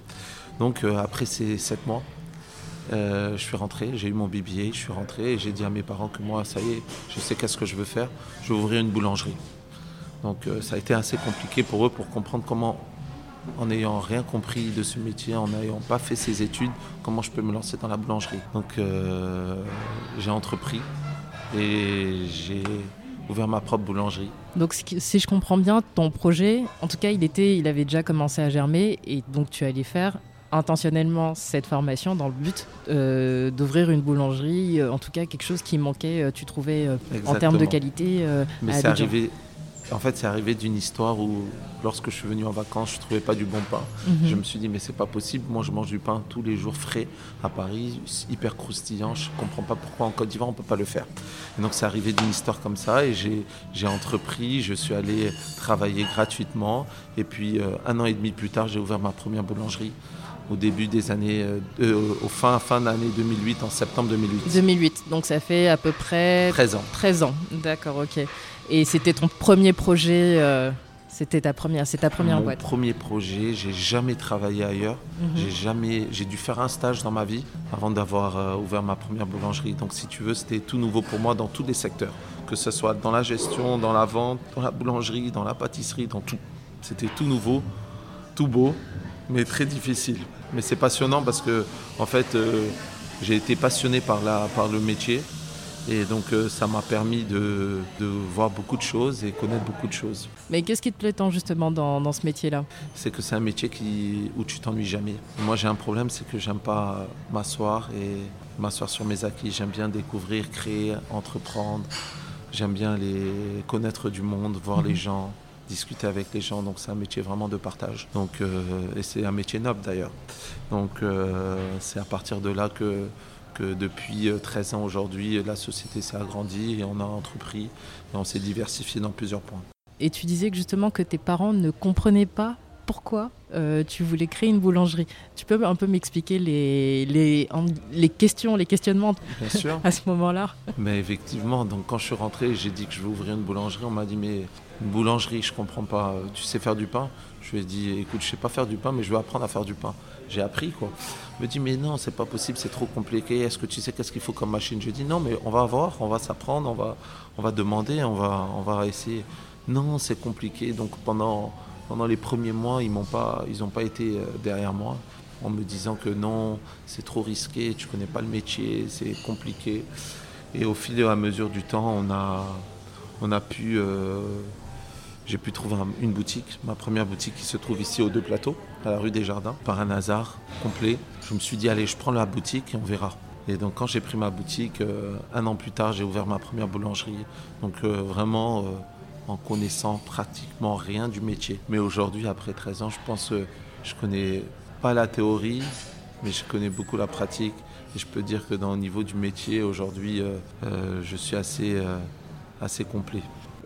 Donc 0.59 0.83
euh, 0.83 0.97
après 0.97 1.25
ces 1.25 1.57
sept 1.57 1.87
mois, 1.87 2.03
je 2.91 3.37
suis 3.37 3.57
rentré, 3.57 3.97
j'ai 3.97 4.09
eu 4.09 4.13
mon 4.13 4.27
BBA, 4.27 4.73
je 4.73 4.77
suis 4.77 4.93
rentré 4.93 5.33
et 5.33 5.39
j'ai 5.39 5.51
dit 5.51 5.63
à 5.63 5.71
mes 5.71 5.81
parents 5.81 6.07
que 6.07 6.21
moi, 6.21 6.45
ça 6.45 6.59
y 6.59 6.73
est, 6.73 6.83
je 7.09 7.19
sais 7.19 7.33
qu'est-ce 7.33 7.57
que 7.57 7.65
je 7.65 7.75
veux 7.75 7.83
faire. 7.83 8.09
Je 8.43 8.53
veux 8.53 8.59
ouvrir 8.59 8.79
une 8.79 8.89
boulangerie. 8.89 9.35
Donc 10.23 10.47
ça 10.61 10.75
a 10.75 10.77
été 10.77 10.93
assez 10.93 11.17
compliqué 11.17 11.63
pour 11.63 11.85
eux 11.85 11.89
pour 11.89 12.09
comprendre 12.09 12.43
comment 12.45 12.77
en 13.57 13.65
n'ayant 13.67 13.99
rien 13.99 14.23
compris 14.23 14.69
de 14.75 14.83
ce 14.83 14.99
métier, 14.99 15.35
en 15.35 15.47
n'ayant 15.47 15.79
pas 15.87 15.99
fait 15.99 16.15
ses 16.15 16.43
études, 16.43 16.71
comment 17.03 17.21
je 17.21 17.31
peux 17.31 17.41
me 17.41 17.51
lancer 17.51 17.77
dans 17.77 17.87
la 17.87 17.97
boulangerie. 17.97 18.39
Donc 18.53 18.77
euh, 18.77 19.55
j'ai 20.19 20.31
entrepris 20.31 20.81
et 21.57 22.25
j'ai 22.27 22.63
ouvert 23.29 23.47
ma 23.47 23.61
propre 23.61 23.85
boulangerie. 23.85 24.29
Donc 24.55 24.73
si 24.73 25.19
je 25.19 25.27
comprends 25.27 25.57
bien, 25.57 25.81
ton 25.95 26.11
projet, 26.11 26.63
en 26.81 26.87
tout 26.87 26.97
cas, 26.97 27.11
il, 27.11 27.23
était, 27.23 27.57
il 27.57 27.67
avait 27.67 27.85
déjà 27.85 28.03
commencé 28.03 28.41
à 28.41 28.49
germer 28.49 28.99
et 29.05 29.23
donc 29.31 29.49
tu 29.49 29.65
allais 29.65 29.83
faire 29.83 30.17
intentionnellement 30.51 31.35
cette 31.35 31.67
formation 31.67 32.15
dans 32.15 32.27
le 32.27 32.33
but 32.33 32.65
euh, 32.89 33.51
d'ouvrir 33.51 33.91
une 33.91 34.01
boulangerie, 34.01 34.81
euh, 34.81 34.91
en 34.91 34.97
tout 34.97 35.11
cas 35.11 35.27
quelque 35.27 35.43
chose 35.43 35.61
qui 35.61 35.77
manquait, 35.77 36.31
tu 36.33 36.45
trouvais, 36.45 36.89
en 37.25 37.35
termes 37.35 37.57
de 37.57 37.65
qualité. 37.65 38.25
Mais 38.61 38.73
c'est 38.73 38.87
arrivé 38.87 39.29
en 39.91 39.99
fait, 39.99 40.17
c'est 40.17 40.27
arrivé 40.27 40.55
d'une 40.55 40.75
histoire 40.75 41.19
où, 41.19 41.45
lorsque 41.83 42.09
je 42.09 42.15
suis 42.15 42.27
venu 42.27 42.45
en 42.45 42.51
vacances, 42.51 42.91
je 42.91 42.97
ne 42.97 43.01
trouvais 43.01 43.19
pas 43.19 43.35
du 43.35 43.45
bon 43.45 43.61
pain. 43.69 43.81
Mhm. 44.07 44.27
Je 44.27 44.35
me 44.35 44.43
suis 44.43 44.59
dit, 44.59 44.69
mais 44.69 44.79
c'est 44.79 44.95
pas 44.95 45.05
possible. 45.05 45.45
Moi, 45.49 45.63
je 45.63 45.71
mange 45.71 45.87
du 45.87 45.99
pain 45.99 46.23
tous 46.29 46.41
les 46.41 46.55
jours 46.55 46.75
frais 46.75 47.07
à 47.43 47.49
Paris, 47.49 47.99
hyper 48.29 48.55
croustillant. 48.55 49.15
Je 49.15 49.29
ne 49.29 49.39
comprends 49.39 49.63
pas 49.63 49.75
pourquoi 49.75 50.07
en 50.07 50.11
Côte 50.11 50.29
d'Ivoire, 50.29 50.49
on 50.49 50.53
ne 50.53 50.57
peut 50.57 50.63
pas 50.63 50.75
le 50.75 50.85
faire. 50.85 51.05
Et 51.57 51.61
donc, 51.61 51.73
c'est 51.73 51.85
arrivé 51.85 52.13
d'une 52.13 52.29
histoire 52.29 52.59
comme 52.61 52.77
ça. 52.77 53.05
Et 53.05 53.13
j'ai 53.13 53.87
entrepris, 53.87 54.61
je 54.61 54.73
suis 54.73 54.93
allé 54.93 55.31
travailler 55.57 56.03
gratuitement. 56.03 56.85
Et 57.17 57.23
puis, 57.23 57.59
euh, 57.59 57.75
un 57.85 57.99
an 57.99 58.05
et 58.05 58.13
demi 58.13 58.31
plus 58.31 58.49
tard, 58.49 58.67
j'ai 58.67 58.79
ouvert 58.79 58.99
ma 58.99 59.11
première 59.11 59.43
boulangerie 59.43 59.91
au 60.51 60.55
début 60.55 60.87
des 60.87 61.11
années, 61.11 61.43
euh, 61.43 61.59
euh, 61.81 62.13
au 62.23 62.27
fin, 62.27 62.57
fin 62.59 62.81
d'année 62.81 63.09
2008, 63.15 63.63
en 63.63 63.69
septembre 63.69 64.09
2008. 64.09 64.53
2008, 64.53 65.03
donc 65.09 65.25
ça 65.25 65.39
fait 65.39 65.67
à 65.67 65.77
peu 65.77 65.91
près 65.91 66.49
13 66.49 66.75
ans. 66.75 66.83
13 66.93 67.23
ans, 67.23 67.33
d'accord, 67.51 67.97
ok. 67.97 68.25
Et 68.69 68.85
c'était 68.85 69.13
ton 69.13 69.27
premier 69.27 69.73
projet 69.73 70.37
euh, 70.39 70.71
C'était 71.07 71.41
ta 71.41 71.53
première, 71.53 71.87
c'est 71.87 71.97
ta 71.97 72.09
première 72.09 72.37
Mon 72.37 72.43
boîte. 72.43 72.59
Premier 72.59 72.93
projet. 72.93 73.53
J'ai 73.53 73.73
jamais 73.73 74.15
travaillé 74.15 74.63
ailleurs. 74.63 74.97
Mhm. 75.19 75.29
J'ai 75.35 75.51
jamais, 75.51 76.07
j'ai 76.11 76.25
dû 76.25 76.37
faire 76.37 76.59
un 76.59 76.67
stage 76.67 77.01
dans 77.01 77.11
ma 77.11 77.25
vie 77.25 77.43
avant 77.73 77.89
d'avoir 77.89 78.37
euh, 78.37 78.55
ouvert 78.55 78.83
ma 78.83 78.95
première 78.95 79.25
boulangerie. 79.25 79.73
Donc, 79.73 79.93
si 79.93 80.07
tu 80.07 80.23
veux, 80.23 80.33
c'était 80.35 80.59
tout 80.59 80.77
nouveau 80.77 81.01
pour 81.01 81.19
moi 81.19 81.33
dans 81.33 81.47
tous 81.47 81.63
les 81.63 81.73
secteurs, 81.73 82.13
que 82.47 82.55
ce 82.55 82.69
soit 82.69 82.93
dans 82.93 83.11
la 83.11 83.23
gestion, 83.23 83.77
dans 83.77 83.93
la 83.93 84.05
vente, 84.05 84.39
dans 84.55 84.61
la 84.61 84.71
boulangerie, 84.71 85.31
dans 85.31 85.43
la 85.43 85.55
pâtisserie, 85.55 86.07
dans 86.07 86.21
tout. 86.21 86.37
C'était 86.81 87.07
tout 87.07 87.25
nouveau, 87.25 87.63
tout 88.35 88.47
beau, 88.47 88.75
mais 89.29 89.45
très 89.45 89.65
difficile. 89.65 90.19
Mais 90.53 90.61
c'est 90.61 90.75
passionnant 90.75 91.21
parce 91.21 91.41
que, 91.41 91.65
en 91.97 92.05
fait, 92.05 92.35
euh, 92.35 92.67
j'ai 93.21 93.35
été 93.35 93.55
passionné 93.55 93.99
par, 93.99 94.21
la, 94.23 94.47
par 94.55 94.67
le 94.67 94.79
métier. 94.79 95.21
Et 95.87 96.03
donc 96.05 96.33
euh, 96.33 96.49
ça 96.49 96.67
m'a 96.67 96.81
permis 96.81 97.23
de, 97.23 97.79
voir 98.33 98.49
beaucoup 98.49 98.77
de 98.77 98.81
choses 98.81 99.23
et 99.23 99.31
connaître 99.31 99.63
beaucoup 99.63 99.87
de 99.87 99.93
choses. 99.93 100.27
Mais 100.49 100.61
qu'est-ce 100.61 100.81
qui 100.81 100.91
te 100.91 100.99
plaît 100.99 101.13
tant 101.13 101.31
justement 101.31 101.71
dans, 101.71 102.11
ce 102.11 102.25
métier-là? 102.25 102.65
C'est 102.95 103.11
que 103.11 103.21
c'est 103.21 103.35
un 103.35 103.39
métier 103.39 103.69
qui, 103.69 104.31
où 104.37 104.43
tu 104.43 104.59
t'ennuies 104.59 104.85
jamais. 104.85 105.15
Moi 105.39 105.55
j'ai 105.55 105.67
un 105.67 105.75
problème, 105.75 106.09
c'est 106.09 106.27
que 106.27 106.37
j'aime 106.37 106.59
pas 106.59 107.07
m'asseoir 107.31 107.89
et 107.93 108.17
m'asseoir 108.59 108.89
sur 108.89 109.05
mes 109.05 109.23
acquis. 109.25 109.51
J'aime 109.51 109.69
bien 109.69 109.89
découvrir, 109.89 110.49
créer, 110.51 110.95
entreprendre. 111.09 111.85
J'aime 112.51 112.73
bien 112.73 112.97
les 112.97 113.63
connaître 113.67 114.09
du 114.09 114.21
monde, 114.21 114.57
voir 114.63 114.81
les 114.81 114.91
mhm. 114.91 114.95
gens, 114.95 115.33
discuter 115.67 116.07
avec 116.07 116.27
les 116.33 116.41
gens. 116.41 116.61
Donc 116.61 116.75
c'est 116.77 116.91
un 116.91 116.95
métier 116.95 117.21
vraiment 117.21 117.47
de 117.47 117.57
partage. 117.57 118.07
Donc, 118.13 118.41
euh, 118.41 118.61
et 118.95 119.03
c'est 119.03 119.25
un 119.25 119.31
métier 119.31 119.59
noble 119.59 119.81
d'ailleurs. 119.81 120.11
Donc 120.71 120.91
euh, 121.01 121.57
c'est 121.79 121.99
à 121.99 122.05
partir 122.05 122.41
de 122.41 122.49
là 122.49 122.69
que 122.69 123.07
depuis 123.59 124.31
13 124.41 124.73
euh, 124.73 124.77
ans 124.77 124.83
aujourd'hui, 124.83 125.41
la 125.43 125.55
société 125.55 126.01
s'est 126.01 126.17
agrandie 126.17 126.79
et 126.79 126.83
on 126.83 126.99
a 126.99 127.03
entrepris 127.03 127.65
et 128.13 128.17
on 128.17 128.23
s'est 128.23 128.39
diversifié 128.39 129.01
dans 129.01 129.11
plusieurs 129.11 129.41
points. 129.41 129.61
Et 129.99 130.09
tu 130.09 130.25
disais 130.25 130.49
que 130.49 130.55
justement 130.55 130.91
que 130.91 131.03
tes 131.03 131.17
parents 131.17 131.53
ne 131.53 131.71
comprenaient 131.71 132.25
pas 132.25 132.55
pourquoi 132.85 133.29
euh, 133.53 133.83
tu 133.83 134.03
voulais 134.03 134.25
créer 134.25 134.49
une 134.49 134.59
boulangerie. 134.59 135.05
Tu 135.35 135.45
peux 135.45 135.63
un 135.63 135.75
peu 135.75 135.85
m'expliquer 135.85 136.39
les, 136.39 137.05
les, 137.05 137.47
les, 137.91 138.09
questions, 138.09 138.55
les 138.55 138.65
questionnements 138.65 139.13
à 139.83 139.91
ce 139.91 140.01
moment-là? 140.07 140.55
Mais 140.77 140.97
effectivement, 140.97 141.65
donc 141.65 141.85
quand 141.85 141.99
je 141.99 142.05
suis 142.05 142.15
rentré, 142.15 142.55
j'ai 142.55 142.71
dit 142.71 142.87
que 142.87 142.93
je 142.93 143.01
veux 143.01 143.09
ouvrir 143.09 143.35
une 143.35 143.41
boulangerie. 143.41 143.85
On 143.85 143.91
m'a 143.91 144.05
dit 144.05 144.15
mais 144.15 144.47
une 144.81 144.87
boulangerie, 144.87 145.43
je 145.43 145.53
comprends 145.53 145.83
pas. 145.83 146.15
Tu 146.33 146.41
sais 146.41 146.57
faire 146.57 146.75
du 146.75 146.87
pain? 146.87 147.09
Je 147.41 147.51
lui 147.51 147.59
ai 147.59 147.63
dit 147.63 147.99
écoute, 147.99 148.21
je 148.21 148.27
sais 148.27 148.37
pas 148.37 148.49
faire 148.49 148.65
du 148.65 148.77
pain, 148.77 148.91
mais 148.91 149.03
je 149.03 149.11
veux 149.11 149.17
apprendre 149.17 149.45
à 149.45 149.47
faire 149.47 149.65
du 149.65 149.75
pain. 149.75 149.93
J'ai 150.29 150.41
appris 150.41 150.71
quoi. 150.71 150.89
Il 151.39 151.43
me 151.43 151.47
dit 151.47 151.59
mais 151.59 151.77
non, 151.77 151.97
c'est 151.97 152.15
pas 152.15 152.25
possible, 152.25 152.57
c'est 152.57 152.71
trop 152.71 152.85
compliqué. 152.85 153.41
Est-ce 153.41 153.57
que 153.57 153.65
tu 153.65 153.81
sais 153.81 153.91
qu'est-ce 153.91 154.11
qu'il 154.11 154.21
faut 154.21 154.33
comme 154.33 154.51
machine? 154.51 154.81
Je 154.81 154.91
dis 154.91 155.03
non, 155.03 155.19
mais 155.19 155.37
on 155.45 155.49
va 155.49 155.65
voir, 155.65 155.97
on 155.99 156.07
va 156.07 156.19
s'apprendre, 156.19 156.69
on 156.69 156.73
va, 156.73 156.95
on 157.37 157.41
va 157.41 157.51
demander, 157.51 158.03
on 158.03 158.13
va, 158.13 158.47
on 158.57 158.61
va 158.61 158.85
essayer. 158.85 159.25
Non, 159.67 159.97
c'est 159.97 160.19
compliqué. 160.19 160.71
Donc 160.73 160.91
pendant 160.99 161.53
pendant 161.89 162.05
les 162.05 162.17
premiers 162.17 162.51
mois, 162.51 162.83
ils 162.83 162.91
n'ont 162.91 163.03
pas, 163.03 163.43
ils 163.49 163.57
pas 163.67 163.81
été 163.81 164.17
euh, 164.17 164.25
derrière 164.43 164.73
moi 164.73 164.95
en 165.43 165.49
me 165.49 165.63
disant 165.63 165.95
que 165.95 166.09
non, 166.09 166.59
c'est 166.85 167.03
trop 167.03 167.21
risqué, 167.21 167.73
tu 167.73 167.87
connais 167.87 168.05
pas 168.05 168.21
le 168.21 168.27
métier, 168.27 168.85
c'est 168.89 169.13
compliqué. 169.23 169.83
Et 170.53 170.65
au 170.65 170.73
fil 170.73 170.99
et 170.99 171.03
à 171.03 171.15
mesure 171.15 171.49
du 171.49 171.63
temps, 171.63 171.95
on 171.97 172.11
a, 172.11 172.45
on 173.21 173.31
a 173.31 173.39
pu, 173.39 173.79
euh, 173.79 174.21
j'ai 175.29 175.37
pu 175.37 175.51
trouver 175.51 175.75
une 176.01 176.11
boutique, 176.11 176.59
ma 176.63 176.75
première 176.75 177.05
boutique 177.05 177.35
qui 177.35 177.45
se 177.45 177.55
trouve 177.55 177.79
ici 177.79 178.01
aux 178.01 178.09
deux 178.09 178.21
plateaux, 178.21 178.57
à 178.83 178.91
la 178.91 178.97
rue 178.97 179.11
des 179.11 179.23
Jardins, 179.23 179.55
par 179.63 179.79
un 179.79 179.91
hasard 179.91 180.37
complet. 180.63 180.97
Je 181.27 181.33
me 181.33 181.39
suis 181.39 181.55
dit, 181.55 181.69
allez, 181.69 181.87
je 181.87 181.95
prends 181.95 182.11
la 182.11 182.25
boutique 182.25 182.73
et 182.73 182.77
on 182.77 182.83
verra. 182.83 183.15
Et 183.47 183.55
donc 183.55 183.75
quand 183.75 183.87
j'ai 183.87 184.01
pris 184.01 184.17
ma 184.17 184.29
boutique, 184.29 184.81
euh, 184.81 185.17
un 185.33 185.45
an 185.45 185.55
plus 185.55 185.71
tard, 185.71 185.93
j'ai 185.93 186.03
ouvert 186.03 186.25
ma 186.25 186.39
première 186.39 186.67
boulangerie. 186.67 187.25
Donc 187.61 187.83
vraiment 187.83 188.65
en 189.27 189.37
connaissant 189.37 190.01
pratiquement 190.05 190.75
rien 190.75 191.07
du 191.07 191.21
métier. 191.21 191.59
Mais 191.69 191.77
aujourd'hui, 191.77 192.27
après 192.27 192.53
13 192.53 192.81
ans, 192.81 192.89
je 192.89 192.97
pense 193.05 193.29
que 193.29 193.45
je 193.83 193.93
connais 193.95 194.43
pas 194.81 194.93
la 194.93 195.07
théorie, 195.07 195.61
mais 196.23 196.31
je 196.31 196.43
connais 196.43 196.69
beaucoup 196.69 196.97
la 196.97 197.07
pratique. 197.07 197.53
Et 197.95 197.99
je 197.99 198.05
peux 198.05 198.21
dire 198.21 198.47
que 198.47 198.55
dans 198.55 198.73
le 198.73 198.79
niveau 198.79 199.03
du 199.03 199.15
métier, 199.15 199.63
aujourd'hui, 199.63 200.21
euh, 200.21 200.37
euh, 200.63 201.01
je 201.03 201.15
suis 201.15 201.35
assez, 201.35 201.75
euh, 201.75 201.97
assez 202.61 202.83
complet. 202.83 203.21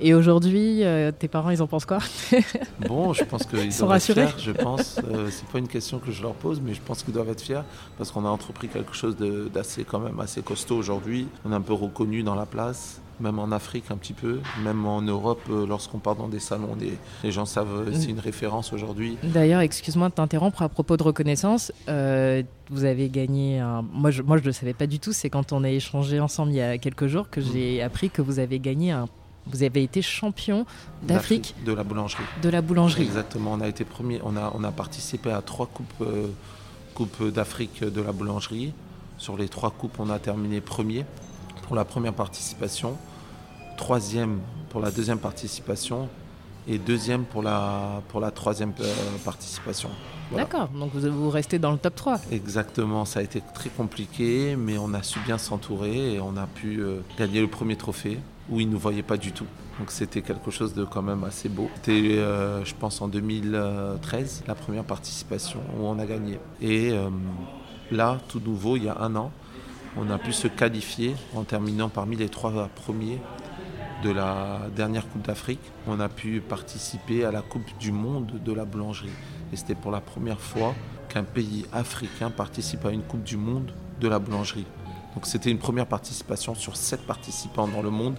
Et 0.05 0.13
aujourd'hui, 0.13 0.83
tes 1.17 1.27
parents, 1.27 1.49
ils 1.49 1.61
en 1.61 1.67
pensent 1.67 1.85
quoi 1.85 1.99
Bon, 2.87 3.13
je 3.13 3.23
pense 3.23 3.45
qu'ils 3.45 3.71
sont 3.71 3.87
rassurés. 3.87 4.27
Fiers, 4.27 4.43
je 4.43 4.51
pense. 4.51 4.99
c'est 5.29 5.47
pas 5.47 5.59
une 5.59 5.67
question 5.67 5.99
que 5.99 6.11
je 6.11 6.21
leur 6.21 6.33
pose, 6.33 6.61
mais 6.63 6.73
je 6.73 6.81
pense 6.81 7.03
qu'ils 7.03 7.13
doivent 7.13 7.29
être 7.29 7.41
fiers 7.41 7.61
parce 7.97 8.11
qu'on 8.11 8.25
a 8.25 8.29
entrepris 8.29 8.67
quelque 8.67 8.93
chose 8.93 9.15
d'assez 9.53 9.83
quand 9.85 9.99
même 9.99 10.19
assez 10.19 10.41
costaud 10.41 10.75
aujourd'hui. 10.75 11.27
On 11.45 11.51
est 11.51 11.55
un 11.55 11.61
peu 11.61 11.73
reconnu 11.73 12.21
dans 12.23 12.35
la 12.35 12.45
place 12.45 13.01
même 13.19 13.39
en 13.39 13.51
Afrique 13.51 13.85
un 13.89 13.97
petit 13.97 14.13
peu, 14.13 14.39
même 14.63 14.85
en 14.85 15.01
Europe, 15.01 15.41
euh, 15.49 15.65
lorsqu'on 15.65 15.99
part 15.99 16.15
dans 16.15 16.27
des 16.27 16.39
salons, 16.39 16.75
les, 17.23 17.31
gens 17.31 17.45
savent, 17.45 17.91
c'est 17.93 18.09
une 18.09 18.19
référence 18.19 18.73
aujourd'hui. 18.73 19.17
D'ailleurs, 19.23 19.61
excuse-moi 19.61 20.09
de 20.09 20.13
t'interrompre 20.13 20.61
à 20.61 20.69
propos 20.69 20.97
de 20.97 21.03
reconnaissance. 21.03 21.71
Euh, 21.89 22.43
vous 22.69 22.85
avez 22.85 23.09
gagné 23.09 23.59
un... 23.59 23.83
Moi, 23.93 24.11
je 24.11 24.21
ne 24.21 24.27
moi, 24.27 24.37
je 24.37 24.43
le 24.43 24.51
savais 24.51 24.73
pas 24.73 24.87
du 24.87 24.99
tout. 24.99 25.13
C'est 25.13 25.29
quand 25.29 25.53
on 25.53 25.63
a 25.63 25.69
échangé 25.69 26.19
ensemble 26.19 26.51
il 26.51 26.57
y 26.57 26.61
a 26.61 26.77
quelques 26.77 27.07
jours 27.07 27.29
que 27.29 27.41
j'ai 27.41 27.81
appris 27.81 28.09
que 28.09 28.21
vous 28.21 28.39
avez 28.39 28.59
gagné 28.59 28.91
un 28.91 29.07
Vous 29.47 29.63
avez 29.63 29.83
été 29.83 30.01
champion 30.01 30.65
d'Afrique 31.01 31.55
de 31.65 31.73
la 31.73 31.83
boulangerie. 31.83 32.23
De 32.41 32.49
la 32.49 32.61
boulangerie. 32.61 33.03
Exactement. 33.03 33.53
On 33.53 33.61
a 33.61 33.67
été 33.67 33.83
premier. 33.83 34.21
On 34.23 34.37
a, 34.37 34.51
on 34.55 34.63
a 34.63 34.71
participé 34.71 35.31
à 35.31 35.41
trois 35.41 35.67
coupes, 35.67 35.93
euh, 36.01 36.27
coupes 36.93 37.23
d'Afrique 37.29 37.83
de 37.83 38.01
la 38.01 38.11
boulangerie. 38.11 38.73
Sur 39.17 39.37
les 39.37 39.49
trois 39.49 39.71
coupes, 39.71 39.99
on 39.99 40.09
a 40.09 40.19
terminé 40.19 40.61
premier 40.61 41.05
pour 41.63 41.75
la 41.75 41.85
première 41.85 42.13
participation, 42.13 42.97
troisième 43.77 44.39
pour 44.69 44.81
la 44.81 44.91
deuxième 44.91 45.19
participation 45.19 46.09
et 46.67 46.77
deuxième 46.77 47.25
pour 47.25 47.43
la, 47.43 48.01
pour 48.09 48.19
la 48.19 48.31
troisième 48.31 48.73
euh, 48.79 48.93
participation. 49.23 49.89
D'accord, 50.31 50.69
donc 50.69 50.91
vous, 50.93 51.11
vous 51.11 51.29
restez 51.29 51.59
dans 51.59 51.71
le 51.71 51.77
top 51.77 51.95
3. 51.95 52.21
Exactement, 52.31 53.05
ça 53.05 53.19
a 53.19 53.23
été 53.23 53.41
très 53.53 53.69
compliqué, 53.69 54.55
mais 54.57 54.77
on 54.77 54.93
a 54.93 55.03
su 55.03 55.19
bien 55.19 55.37
s'entourer 55.37 56.13
et 56.13 56.19
on 56.19 56.37
a 56.37 56.47
pu 56.47 56.79
euh, 56.79 57.01
gagner 57.17 57.41
le 57.41 57.47
premier 57.47 57.75
trophée 57.75 58.17
où 58.49 58.59
ils 58.59 58.67
ne 58.67 58.73
nous 58.73 58.79
voyaient 58.79 59.03
pas 59.03 59.17
du 59.17 59.31
tout. 59.31 59.47
Donc 59.79 59.91
c'était 59.91 60.21
quelque 60.21 60.51
chose 60.51 60.73
de 60.73 60.83
quand 60.85 61.01
même 61.01 61.23
assez 61.23 61.49
beau. 61.49 61.69
C'était, 61.75 62.17
euh, 62.17 62.63
je 62.63 62.75
pense, 62.75 63.01
en 63.01 63.07
2013, 63.07 64.43
la 64.47 64.55
première 64.55 64.83
participation 64.83 65.59
où 65.77 65.85
on 65.85 65.97
a 65.99 66.05
gagné. 66.05 66.39
Et 66.61 66.91
là, 67.91 68.19
tout 68.27 68.41
nouveau, 68.43 68.77
il 68.77 68.83
y 68.83 68.89
a 68.89 68.99
un 68.99 69.15
an, 69.15 69.31
on 69.97 70.09
a 70.09 70.17
pu 70.17 70.33
se 70.33 70.47
qualifier 70.47 71.15
en 71.35 71.43
terminant 71.43 71.89
parmi 71.89 72.15
les 72.15 72.29
trois 72.29 72.67
premiers 72.75 73.19
de 74.03 74.11
la 74.11 74.61
dernière 74.75 75.07
Coupe 75.07 75.25
d'Afrique. 75.25 75.61
On 75.87 75.99
a 75.99 76.09
pu 76.09 76.41
participer 76.41 77.25
à 77.25 77.31
la 77.31 77.41
Coupe 77.41 77.77
du 77.79 77.91
Monde 77.91 78.39
de 78.43 78.53
la 78.53 78.65
boulangerie. 78.65 79.11
Et 79.51 79.55
c'était 79.55 79.75
pour 79.75 79.91
la 79.91 80.01
première 80.01 80.39
fois 80.39 80.73
qu'un 81.09 81.23
pays 81.23 81.65
africain 81.71 82.29
participe 82.29 82.85
à 82.85 82.91
une 82.91 83.03
Coupe 83.03 83.23
du 83.23 83.37
Monde 83.37 83.71
de 84.01 84.07
la 84.07 84.19
boulangerie. 84.19 84.65
Donc 85.15 85.25
c'était 85.25 85.51
une 85.51 85.59
première 85.59 85.85
participation 85.85 86.55
sur 86.55 86.75
sept 86.75 87.01
participants 87.01 87.67
dans 87.67 87.81
le 87.81 87.89
monde. 87.89 88.15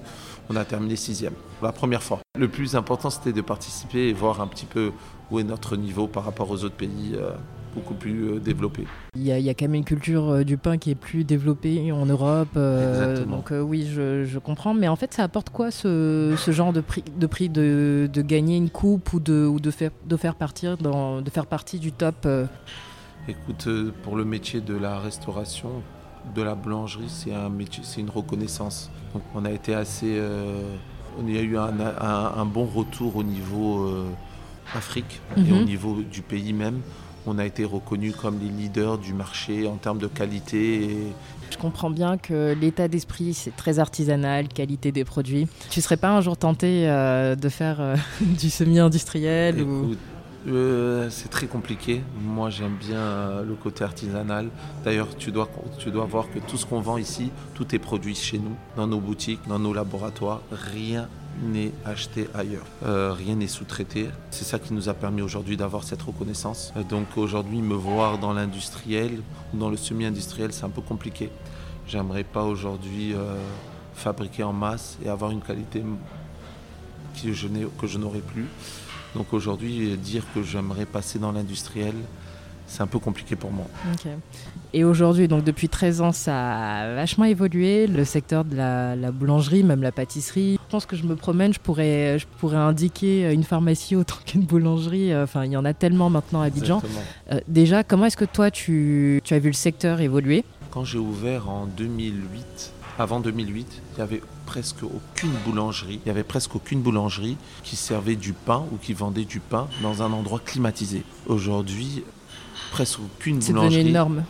On 0.49 0.57
a 0.57 0.65
terminé 0.65 0.97
sixième, 0.97 1.35
la 1.63 1.73
première 1.73 2.03
fois. 2.03 2.21
Le 2.39 2.49
plus 2.49 2.77
important, 2.77 3.11
c'était 3.11 3.33
de 3.33 3.41
participer 3.41 4.09
et 4.09 4.13
voir 4.13 4.41
un 4.41 4.47
petit 4.47 4.67
peu 4.67 4.93
où 5.31 5.39
est 5.39 5.45
notre 5.45 5.77
niveau 5.77 6.07
par 6.07 6.25
rapport 6.25 6.51
aux 6.51 6.65
autres 6.65 6.77
pays 6.77 7.13
euh, 7.15 7.31
beaucoup 7.75 7.95
plus 7.95 8.31
euh, 8.31 8.39
développé. 8.39 8.87
Il 9.17 9.23
y, 9.23 9.33
a, 9.33 9.39
il 9.39 9.45
y, 9.45 9.51
a, 9.51 9.55
quand 9.55 9.65
même 9.65 9.75
une 9.75 9.85
culture 9.85 10.31
euh, 10.31 10.45
du 10.45 10.57
pain 10.57 10.79
qui 10.79 10.91
est 10.91 10.95
plus 10.95 11.25
développée 11.25 11.91
en 11.93 12.07
Europe. 12.07 12.49
Euh, 12.57 13.25
donc 13.25 13.53
oui, 13.53 13.87
je, 13.93 14.25
je, 14.25 14.39
comprends. 14.39 14.75
Mais 14.75 14.89
en 14.89 14.97
fait, 14.97 15.13
ça 15.13 15.25
apporte 15.25 15.51
quoi 15.51 15.71
ce, 15.71 16.35
ce 16.37 16.51
genre 16.53 16.73
de 16.73 16.81
prix, 16.81 17.05
de, 17.17 17.27
prix 17.27 17.49
de, 17.49 18.09
de, 18.13 18.23
gagner 18.23 18.57
une 18.57 18.71
coupe 18.71 19.13
ou 19.13 19.21
de, 19.21 19.45
ou 19.45 19.61
de, 19.61 19.71
faire, 19.71 19.91
de, 20.07 20.17
faire, 20.17 20.37
partir 20.37 20.77
dans, 20.77 21.21
de 21.21 21.31
faire 21.31 21.47
partie 21.47 21.79
du 21.79 21.93
top 21.93 22.27
Écoute, 23.27 23.69
pour 24.03 24.17
le 24.17 24.25
métier 24.25 24.61
de 24.61 24.77
la 24.77 24.99
restauration, 24.99 25.83
de 26.35 26.43
la 26.43 26.54
boulangerie, 26.54 27.09
c'est 27.09 27.35
un 27.35 27.49
métier, 27.49 27.83
c'est 27.85 28.00
une 28.00 28.11
reconnaissance. 28.11 28.90
Donc 29.12 29.23
on 29.35 29.45
a 29.45 29.50
été 29.50 29.75
assez, 29.75 30.16
euh, 30.19 30.75
on 31.21 31.26
a 31.26 31.31
eu 31.40 31.57
un, 31.57 31.73
un, 32.00 32.33
un, 32.43 32.45
bon 32.47 32.64
retour 32.66 33.16
au 33.16 33.23
niveau 33.23 33.85
euh, 33.87 34.07
Afrique 34.75 35.21
mm 35.37 35.40
-hmm. 35.43 35.49
et 35.49 35.52
au 35.52 35.57
Mhm. 35.61 35.64
niveau 35.64 35.93
du 36.16 36.23
pays 36.23 36.52
même 36.52 36.81
on 37.26 37.38
a 37.38 37.45
été 37.47 37.64
reconnus 37.64 38.14
comme 38.23 38.37
les 38.45 38.50
leaders 38.61 38.99
du 38.99 39.14
marché 39.14 39.66
en 39.66 39.76
termes 39.85 39.99
de 40.07 40.09
qualité. 40.09 40.62
Et... 40.85 41.12
Je 41.50 41.57
comprends 41.57 41.88
bien 42.00 42.19
que 42.19 42.54
l'état 42.62 42.87
d'esprit, 42.87 43.33
c'est 43.33 43.57
très 43.62 43.78
artisanal, 43.78 44.43
qualité 44.49 44.93
des 44.93 45.04
produits. 45.12 45.47
Tu 45.71 45.81
serais 45.81 45.97
pas 46.04 46.11
un 46.19 46.21
jour 46.21 46.37
tenté 46.37 46.71
euh, 46.87 47.35
de 47.45 47.49
faire 47.49 47.78
du 48.43 48.50
semi-industriel 48.50 49.54
ou... 49.62 49.95
euh, 50.47 51.09
C'est 51.11 51.29
très 51.29 51.47
compliqué. 51.47 52.03
Moi, 52.21 52.51
j'aime 52.51 52.77
bien 52.77 52.99
euh, 52.99 53.45
le 53.45 53.55
côté 53.55 53.85
artisanal. 53.85 54.49
D'ailleurs, 54.85 55.09
tu 55.17 55.33
dois, 55.33 55.49
tu 55.79 55.91
dois 55.91 56.05
voir 56.05 56.31
que 56.31 56.39
tout 56.39 56.57
ce 56.57 56.67
qu'on 56.67 56.81
vend 56.81 56.99
ici, 56.99 57.31
tout 57.55 57.75
est 57.75 57.79
produit 57.79 58.15
chez 58.15 58.39
nous, 58.39 58.57
dans 58.77 58.87
nos 58.87 59.01
boutiques, 59.01 59.41
dans 59.49 59.59
nos 59.59 59.73
laboratoires. 59.73 60.41
Rien 60.51 61.09
n'est 61.43 61.73
acheté 61.85 62.29
ailleurs. 62.35 62.65
Euh, 62.85 63.13
rien 63.13 63.37
n'est 63.37 63.49
sous-traité. 63.49 64.09
C'est 64.31 64.45
ça 64.45 64.59
qui 64.59 64.73
nous 64.73 64.89
a 64.89 64.95
permis 64.95 65.23
aujourd'hui 65.23 65.57
d'avoir 65.57 65.85
cette 65.85 66.03
reconnaissance. 66.03 66.73
Donc 66.89 67.07
aujourd'hui, 67.17 67.61
me 67.61 67.75
voir 67.75 68.19
dans 68.19 68.33
l'industriel 68.33 69.21
ou 69.53 69.59
dans 69.59 69.71
le 69.71 69.77
semi-industriel, 69.77 70.53
c'est 70.53 70.65
un 70.65 70.71
peu 70.71 70.83
compliqué. 70.83 71.31
J'aimerais 71.89 72.25
pas 72.25 72.45
aujourd'hui 72.45 73.15
fabriquer 73.95 74.43
en 74.45 74.53
masse 74.53 74.97
et 75.05 75.09
avoir 75.09 75.33
une 75.33 75.43
qualité 75.43 75.83
que 77.23 77.87
je 77.87 77.99
n'aurais 77.99 78.21
plus. 78.21 78.47
Donc 79.14 79.33
aujourd'hui, 79.33 79.97
dire 79.97 80.25
que 80.35 80.42
j'aimerais 80.42 80.87
passer 80.87 81.18
dans 81.18 81.33
l'industriel, 81.33 81.94
c'est 82.66 82.83
un 82.83 82.87
peu 82.87 82.99
compliqué 82.99 83.37
pour 83.37 83.52
moi. 83.52 83.66
Okay. 83.94 84.11
Et 84.73 84.85
aujourd'hui, 84.85 85.28
donc 85.28 85.44
depuis 85.44 85.68
13 85.68 86.00
ans, 86.00 86.12
ça 86.12 86.80
a 86.80 86.94
vachement 86.94 87.26
évolué, 87.26 87.87
le 87.87 88.04
secteur 88.04 88.44
de 88.44 88.56
la, 88.56 88.97
la, 88.97 89.12
boulangerie, 89.12 89.62
même 89.62 89.83
la 89.83 89.92
pâtisserie. 89.92 90.59
Je 90.66 90.71
pense 90.71 90.87
que 90.87 90.97
je 90.97 91.04
me 91.04 91.14
promène, 91.14 91.52
je 91.52 91.61
pourrais, 91.61 92.18
je 92.18 92.26
pourrais 92.38 92.56
indiquer 92.56 93.30
une 93.33 93.44
pharmacie 93.44 93.94
autant 93.94 94.16
qu'une 94.26 94.42
boulangerie. 94.42 95.14
Enfin, 95.16 95.44
il 95.44 95.52
y 95.52 95.56
en 95.56 95.64
a 95.64 95.75
tellement 95.75 96.11
maintenant 96.11 96.40
à 96.40 96.47
Abidjan. 96.47 96.83
Euh, 97.30 97.40
déjà, 97.47 97.85
comment 97.85 98.06
est-ce 98.06 98.16
que 98.16 98.25
toi, 98.25 98.50
tu, 98.50 99.21
tu 99.25 99.35
as 99.35 99.38
vu 99.38 99.49
le 99.49 99.54
secteur 99.54 100.00
évoluer? 100.00 100.44
Quand 100.71 100.85
j'ai 100.85 100.99
ouvert 100.99 101.49
en 101.49 101.66
2008, 101.66 102.73
avant 102.99 103.21
2008, 103.21 103.66
il 103.92 103.97
n'y 103.97 104.02
avait 104.02 104.23
presque 104.47 104.83
aucune 104.83 105.33
boulangerie. 105.45 106.01
Il 106.05 106.09
y 106.09 106.11
avait 106.11 106.25
presque 106.25 106.55
aucune 106.55 106.81
boulangerie 106.81 107.37
qui 107.63 107.77
servait 107.77 108.17
du 108.17 108.33
pain 108.33 108.65
ou 108.73 108.77
qui 108.77 108.93
vendait 108.93 109.25
du 109.25 109.41
pain 109.41 109.69
dans 109.83 110.03
un 110.03 110.13
endroit 110.13 110.41
climatisé. 110.45 111.03
Aujourd'hui, 111.27 112.05
presque 112.73 113.01
aucune 113.01 113.39
boulangerie. 113.39 113.71
C'est 113.71 113.79
devenu 113.79 113.89
une 113.89 113.93
norme. 113.93 114.25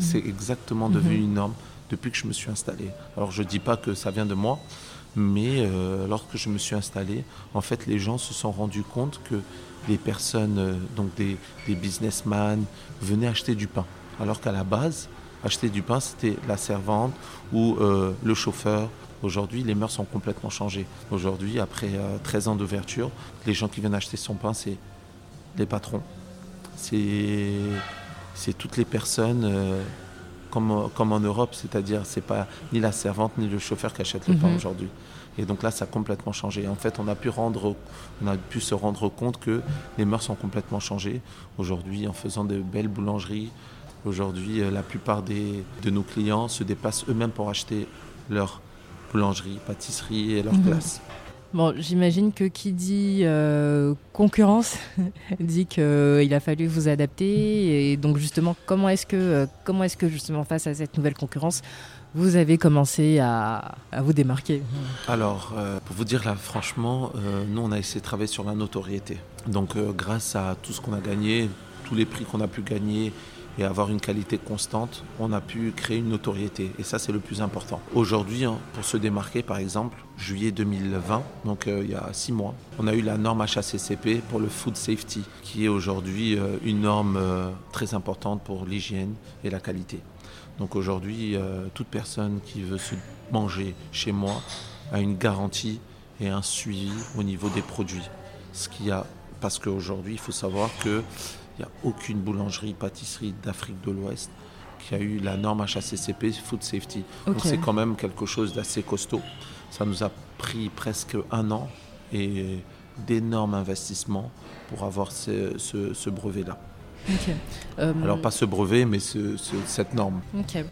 C'est 0.00 0.18
exactement 0.18 0.88
devenu 0.88 1.18
mmh. 1.18 1.24
une 1.24 1.34
norme 1.34 1.54
depuis 1.90 2.10
que 2.10 2.16
je 2.16 2.26
me 2.26 2.32
suis 2.32 2.50
installé. 2.50 2.90
Alors 3.16 3.30
je 3.30 3.42
ne 3.42 3.48
dis 3.48 3.58
pas 3.58 3.76
que 3.76 3.94
ça 3.94 4.10
vient 4.10 4.26
de 4.26 4.34
moi, 4.34 4.58
mais 5.16 5.60
euh, 5.60 6.06
lorsque 6.06 6.36
je 6.36 6.48
me 6.48 6.58
suis 6.58 6.74
installé, 6.74 7.24
en 7.54 7.60
fait, 7.60 7.86
les 7.86 7.98
gens 7.98 8.18
se 8.18 8.34
sont 8.34 8.50
rendus 8.50 8.82
compte 8.82 9.20
que 9.28 9.36
les 9.88 9.96
personnes, 9.96 10.58
euh, 10.58 10.74
donc 10.96 11.14
des, 11.16 11.36
des 11.66 11.74
businessmen, 11.74 12.64
venaient 13.00 13.28
acheter 13.28 13.54
du 13.54 13.66
pain. 13.66 13.86
Alors 14.20 14.40
qu'à 14.40 14.52
la 14.52 14.64
base, 14.64 15.08
acheter 15.44 15.68
du 15.68 15.82
pain, 15.82 16.00
c'était 16.00 16.36
la 16.46 16.56
servante 16.56 17.12
ou 17.52 17.76
euh, 17.80 18.12
le 18.22 18.34
chauffeur. 18.34 18.88
Aujourd'hui, 19.22 19.62
les 19.64 19.74
mœurs 19.74 19.90
sont 19.92 20.04
complètement 20.04 20.50
changées. 20.50 20.86
Aujourd'hui, 21.10 21.58
après 21.60 21.90
13 22.22 22.48
ans 22.48 22.54
d'ouverture, 22.56 23.10
les 23.46 23.54
gens 23.54 23.68
qui 23.68 23.80
viennent 23.80 23.94
acheter 23.94 24.16
son 24.16 24.34
pain, 24.34 24.52
c'est 24.54 24.76
les 25.56 25.66
patrons, 25.66 26.02
c'est 26.76 28.52
toutes 28.56 28.76
les 28.76 28.84
personnes 28.84 29.44
euh, 29.44 29.82
comme, 30.50 30.88
comme 30.94 31.12
en 31.12 31.20
Europe, 31.20 31.54
c'est-à-dire 31.54 32.02
c'est 32.04 32.20
pas 32.20 32.46
ni 32.72 32.80
la 32.80 32.92
servante 32.92 33.32
ni 33.38 33.48
le 33.48 33.58
chauffeur 33.58 33.92
qui 33.92 34.00
achète 34.02 34.28
le 34.28 34.34
Mhm. 34.34 34.40
pain 34.40 34.54
aujourd'hui. 34.54 34.88
Et 35.36 35.44
donc 35.44 35.62
là, 35.62 35.70
ça 35.70 35.84
a 35.84 35.88
complètement 35.88 36.32
changé. 36.32 36.66
En 36.66 36.74
fait, 36.74 36.98
on 36.98 37.06
a 37.06 37.14
pu, 37.14 37.28
rendre, 37.28 37.76
on 38.22 38.26
a 38.26 38.36
pu 38.36 38.60
se 38.60 38.74
rendre 38.74 39.08
compte 39.08 39.38
que 39.38 39.60
les 39.96 40.04
mœurs 40.04 40.22
sont 40.22 40.34
complètement 40.34 40.80
changées. 40.80 41.20
Aujourd'hui, 41.58 42.08
en 42.08 42.12
faisant 42.12 42.44
de 42.44 42.58
belles 42.60 42.88
boulangeries, 42.88 43.50
aujourd'hui, 44.04 44.60
euh, 44.62 44.70
la 44.70 44.82
plupart 44.82 45.22
des, 45.22 45.64
de 45.82 45.90
nos 45.90 46.02
clients 46.02 46.48
se 46.48 46.64
déplacent 46.64 47.04
eux-mêmes 47.08 47.30
pour 47.30 47.50
acheter 47.50 47.86
leur 48.30 48.60
boulangerie, 49.12 49.58
pâtisserie 49.66 50.34
et 50.38 50.42
leur 50.42 50.54
Mhm. 50.54 50.62
glace. 50.62 51.00
Bon, 51.54 51.72
j'imagine 51.78 52.32
que 52.34 52.44
qui 52.44 52.72
dit 52.72 53.20
euh, 53.22 53.94
concurrence 54.12 54.76
dit 55.40 55.64
qu'il 55.64 56.34
a 56.34 56.40
fallu 56.40 56.66
vous 56.66 56.88
adapter. 56.88 57.90
Et 57.92 57.96
donc 57.96 58.18
justement, 58.18 58.54
comment 58.66 58.88
est-ce 58.90 59.06
que, 59.06 59.16
euh, 59.16 59.46
comment 59.64 59.84
est-ce 59.84 59.96
que 59.96 60.08
justement 60.08 60.44
face 60.44 60.66
à 60.66 60.74
cette 60.74 60.96
nouvelle 60.98 61.14
concurrence, 61.14 61.62
vous 62.14 62.36
avez 62.36 62.58
commencé 62.58 63.18
à, 63.18 63.76
à 63.92 64.02
vous 64.02 64.12
démarquer? 64.12 64.62
Alors, 65.08 65.54
euh, 65.56 65.78
pour 65.86 65.96
vous 65.96 66.04
dire 66.04 66.22
là, 66.26 66.34
franchement, 66.34 67.12
euh, 67.16 67.44
nous 67.48 67.62
on 67.62 67.72
a 67.72 67.78
essayé 67.78 68.00
de 68.00 68.04
travailler 68.04 68.26
sur 68.28 68.44
la 68.44 68.54
notoriété. 68.54 69.16
Donc, 69.46 69.76
euh, 69.76 69.92
grâce 69.92 70.36
à 70.36 70.54
tout 70.62 70.72
ce 70.74 70.80
qu'on 70.82 70.92
a 70.92 71.00
gagné, 71.00 71.48
tous 71.84 71.94
les 71.94 72.04
prix 72.04 72.24
qu'on 72.24 72.40
a 72.42 72.48
pu 72.48 72.60
gagner 72.60 73.12
et 73.58 73.64
avoir 73.64 73.90
une 73.90 74.00
qualité 74.00 74.38
constante, 74.38 75.02
on 75.18 75.32
a 75.32 75.40
pu 75.40 75.72
créer 75.74 75.98
une 75.98 76.10
notoriété. 76.10 76.70
Et 76.78 76.84
ça, 76.84 76.98
c'est 76.98 77.10
le 77.12 77.18
plus 77.18 77.42
important. 77.42 77.80
Aujourd'hui, 77.94 78.44
hein, 78.44 78.58
pour 78.72 78.84
se 78.84 78.96
démarquer, 78.96 79.42
par 79.42 79.58
exemple, 79.58 79.98
juillet 80.16 80.52
2020, 80.52 81.22
donc 81.44 81.66
euh, 81.66 81.82
il 81.82 81.90
y 81.90 81.94
a 81.94 82.08
six 82.12 82.32
mois, 82.32 82.54
on 82.78 82.86
a 82.86 82.94
eu 82.94 83.02
la 83.02 83.18
norme 83.18 83.40
HACCP 83.40 84.22
pour 84.28 84.38
le 84.38 84.48
food 84.48 84.76
safety, 84.76 85.22
qui 85.42 85.64
est 85.64 85.68
aujourd'hui 85.68 86.38
euh, 86.38 86.56
une 86.64 86.82
norme 86.82 87.16
euh, 87.16 87.50
très 87.72 87.94
importante 87.94 88.42
pour 88.42 88.64
l'hygiène 88.64 89.14
et 89.42 89.50
la 89.50 89.58
qualité. 89.60 89.98
Donc 90.58 90.74
aujourd'hui, 90.74 91.36
toute 91.74 91.86
personne 91.86 92.40
qui 92.44 92.62
veut 92.62 92.78
se 92.78 92.96
manger 93.30 93.76
chez 93.92 94.10
moi 94.10 94.42
a 94.90 94.98
une 94.98 95.16
garantie 95.16 95.78
et 96.20 96.26
un 96.28 96.42
suivi 96.42 96.90
au 97.16 97.22
niveau 97.22 97.48
des 97.48 97.62
produits. 97.62 98.02
Ce 98.52 98.68
a, 98.90 99.06
parce 99.40 99.60
qu'aujourd'hui, 99.60 100.14
il 100.14 100.18
faut 100.18 100.32
savoir 100.32 100.68
que 100.82 101.04
il 101.58 101.62
n'y 101.62 101.64
a 101.64 101.70
aucune 101.84 102.18
boulangerie, 102.18 102.74
pâtisserie 102.74 103.34
d'Afrique 103.42 103.80
de 103.84 103.90
l'Ouest 103.90 104.30
qui 104.78 104.94
a 104.94 104.98
eu 104.98 105.18
la 105.18 105.36
norme 105.36 105.62
HACCP 105.62 106.32
Food 106.32 106.62
Safety. 106.62 107.02
Okay. 107.22 107.32
Donc 107.32 107.40
c'est 107.42 107.58
quand 107.58 107.72
même 107.72 107.96
quelque 107.96 108.26
chose 108.26 108.54
d'assez 108.54 108.82
costaud. 108.82 109.20
Ça 109.70 109.84
nous 109.84 110.04
a 110.04 110.10
pris 110.38 110.68
presque 110.68 111.16
un 111.30 111.50
an 111.50 111.68
et 112.12 112.60
d'énormes 113.06 113.54
investissements 113.54 114.30
pour 114.68 114.84
avoir 114.84 115.12
ce, 115.12 115.58
ce, 115.58 115.94
ce 115.94 116.10
brevet-là. 116.10 116.58
Okay. 117.08 117.34
Euh... 117.78 117.92
Alors 118.02 118.20
pas 118.20 118.30
ce 118.30 118.44
brevet, 118.44 118.84
mais 118.84 118.98
ce, 118.98 119.36
cette 119.66 119.94
norme. 119.94 120.20
Okay. 120.40 120.64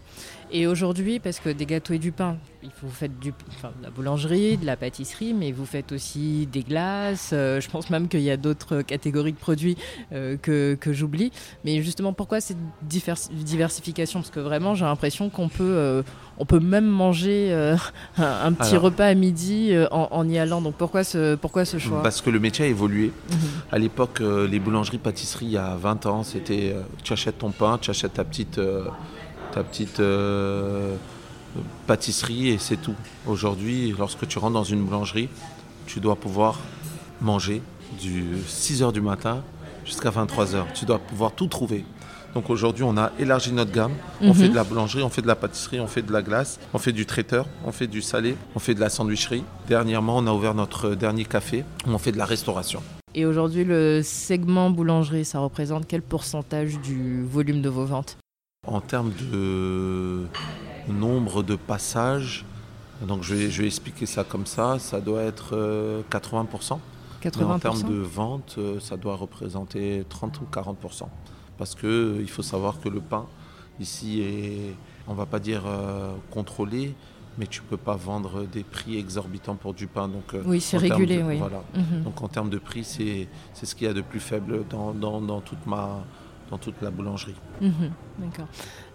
Et 0.50 0.66
aujourd'hui, 0.66 1.18
parce 1.18 1.40
que 1.40 1.48
des 1.48 1.66
gâteaux 1.66 1.94
et 1.94 1.98
du 1.98 2.12
pain, 2.12 2.36
vous 2.82 2.90
faites 2.90 3.18
du, 3.18 3.30
de 3.30 3.82
la 3.82 3.90
boulangerie, 3.90 4.56
de 4.56 4.66
la 4.66 4.76
pâtisserie, 4.76 5.34
mais 5.34 5.52
vous 5.52 5.66
faites 5.66 5.92
aussi 5.92 6.46
des 6.50 6.62
glaces. 6.62 7.30
Euh, 7.32 7.60
je 7.60 7.68
pense 7.68 7.90
même 7.90 8.08
qu'il 8.08 8.20
y 8.20 8.30
a 8.30 8.36
d'autres 8.36 8.82
catégories 8.82 9.32
de 9.32 9.38
produits 9.38 9.76
euh, 10.12 10.36
que, 10.36 10.76
que 10.80 10.92
j'oublie. 10.92 11.32
Mais 11.64 11.82
justement, 11.82 12.12
pourquoi 12.12 12.40
cette 12.40 12.58
diversification? 12.82 14.20
Parce 14.20 14.30
que 14.30 14.40
vraiment, 14.40 14.74
j'ai 14.74 14.84
l'impression 14.84 15.30
qu'on 15.30 15.48
peut, 15.48 15.62
euh, 15.62 16.02
on 16.38 16.44
peut 16.44 16.60
même 16.60 16.86
manger 16.86 17.52
un, 18.18 18.52
petit 18.52 18.76
repas 18.76 19.06
à 19.06 19.14
midi 19.14 19.72
en, 19.90 20.28
y 20.28 20.38
allant. 20.38 20.60
Donc 20.60 20.74
pourquoi 20.74 21.04
ce, 21.04 21.34
pourquoi 21.34 21.64
ce 21.64 21.78
choix? 21.78 22.02
Parce 22.02 22.20
que 22.20 22.30
le 22.30 22.38
métier 22.38 22.64
a 22.64 22.68
évolué. 22.68 23.12
Mhm. 23.30 23.38
À 23.72 23.78
l'époque, 23.78 24.20
les 24.20 24.58
boulangeries-pâtisseries, 24.58 25.46
il 25.46 25.52
y 25.52 25.58
a 25.58 25.76
20 25.76 26.06
ans, 26.06 26.22
c'était 26.22 26.74
tu 27.02 27.12
achètes 27.12 27.38
ton 27.38 27.50
pain, 27.50 27.78
tu 27.80 27.90
achètes 27.90 28.14
ta 28.14 28.24
petite 28.24 28.60
ta 29.56 29.64
petite 29.64 30.00
euh, 30.00 30.96
pâtisserie 31.86 32.48
et 32.48 32.58
c'est 32.58 32.76
tout. 32.76 32.94
Aujourd'hui, 33.26 33.94
lorsque 33.98 34.28
tu 34.28 34.38
rentres 34.38 34.52
dans 34.52 34.64
une 34.64 34.84
boulangerie, 34.84 35.30
tu 35.86 35.98
dois 35.98 36.14
pouvoir 36.14 36.58
manger 37.22 37.62
du 37.98 38.36
6h 38.46 38.92
du 38.92 39.00
matin 39.00 39.42
jusqu'à 39.86 40.10
23h. 40.10 40.64
Tu 40.74 40.84
dois 40.84 40.98
pouvoir 40.98 41.32
tout 41.32 41.46
trouver. 41.46 41.86
Donc 42.34 42.50
aujourd'hui, 42.50 42.84
on 42.84 42.98
a 42.98 43.12
élargi 43.18 43.50
notre 43.50 43.72
gamme. 43.72 43.94
On 44.20 44.34
fait 44.34 44.44
mhm. 44.44 44.50
de 44.50 44.56
la 44.56 44.64
boulangerie, 44.64 45.02
on 45.02 45.08
fait 45.08 45.22
de 45.22 45.26
la 45.26 45.36
pâtisserie, 45.36 45.80
on 45.80 45.86
fait 45.86 46.02
de 46.02 46.12
la 46.12 46.20
glace, 46.20 46.60
on 46.74 46.78
fait 46.78 46.92
du 46.92 47.06
traiteur, 47.06 47.46
on 47.64 47.72
fait 47.72 47.86
du 47.86 48.02
salé, 48.02 48.36
on 48.54 48.58
fait 48.58 48.74
de 48.74 48.80
la 48.80 48.90
sandwicherie. 48.90 49.42
Dernièrement, 49.68 50.18
on 50.18 50.26
a 50.26 50.32
ouvert 50.32 50.52
notre 50.52 50.94
dernier 50.94 51.24
café 51.24 51.64
où 51.86 51.92
on 51.92 51.98
fait 51.98 52.12
de 52.12 52.18
la 52.18 52.26
restauration. 52.26 52.82
Et 53.14 53.24
aujourd'hui, 53.24 53.64
le 53.64 54.02
segment 54.04 54.68
boulangerie, 54.68 55.24
ça 55.24 55.38
représente 55.38 55.86
quel 55.88 56.02
pourcentage 56.02 56.78
du 56.80 57.24
volume 57.24 57.62
de 57.62 57.70
vos 57.70 57.86
ventes? 57.86 58.18
En 58.66 58.80
termes 58.80 59.12
de 59.32 60.26
nombre 60.88 61.42
de 61.42 61.56
passages, 61.56 62.44
donc 63.06 63.22
je 63.22 63.34
vais, 63.34 63.66
expliquer 63.66 64.06
ça 64.06 64.24
comme 64.24 64.46
ça, 64.46 64.78
ça 64.78 65.00
doit 65.00 65.22
être 65.22 66.02
80%. 66.10 66.78
Euh, 67.26 67.44
en 67.44 67.58
termes 67.58 67.82
de 67.82 67.94
vente, 67.94 68.56
euh, 68.58 68.78
ça 68.78 68.96
doit 68.96 69.16
représenter 69.16 70.04
30 70.08 70.40
ou 70.40 70.44
40%. 70.52 71.08
Parce 71.58 71.74
qu'il 71.74 71.88
euh, 71.88 72.26
faut 72.26 72.42
savoir 72.42 72.80
que 72.80 72.88
le 72.88 73.00
pain, 73.00 73.26
ici, 73.80 74.20
est, 74.20 74.74
on 75.08 75.12
ne 75.12 75.16
va 75.16 75.26
pas 75.26 75.38
dire 75.38 75.62
contrôlé, 76.30 76.94
mais 77.38 77.46
tu 77.46 77.62
ne 77.62 77.66
peux 77.66 77.76
pas 77.76 77.96
vendre 77.96 78.44
des 78.44 78.62
prix 78.62 78.96
exorbitants 78.96 79.56
pour 79.56 79.74
du 79.74 79.86
pain. 79.86 80.08
Donc, 80.08 80.34
oui, 80.46 80.60
c'est 80.60 80.78
régulé, 80.78 81.22
oui. 81.22 81.38
Voilà. 81.38 81.62
Mhm. 81.74 82.02
Donc 82.04 82.22
en 82.22 82.28
termes 82.28 82.50
de 82.50 82.58
prix, 82.58 82.84
c'est 82.84 83.28
ce 83.54 83.74
qu'il 83.74 83.86
y 83.86 83.90
a 83.90 83.94
de 83.94 84.00
plus 84.00 84.20
faible 84.20 84.64
dans, 84.68 84.92
dans 84.92 85.40
toute 85.40 85.66
ma 85.66 86.04
dans 86.50 86.58
toute 86.58 86.80
la 86.82 86.90
boulangerie. 86.90 87.34
Mhm, 87.60 87.90
d'accord. 88.18 88.46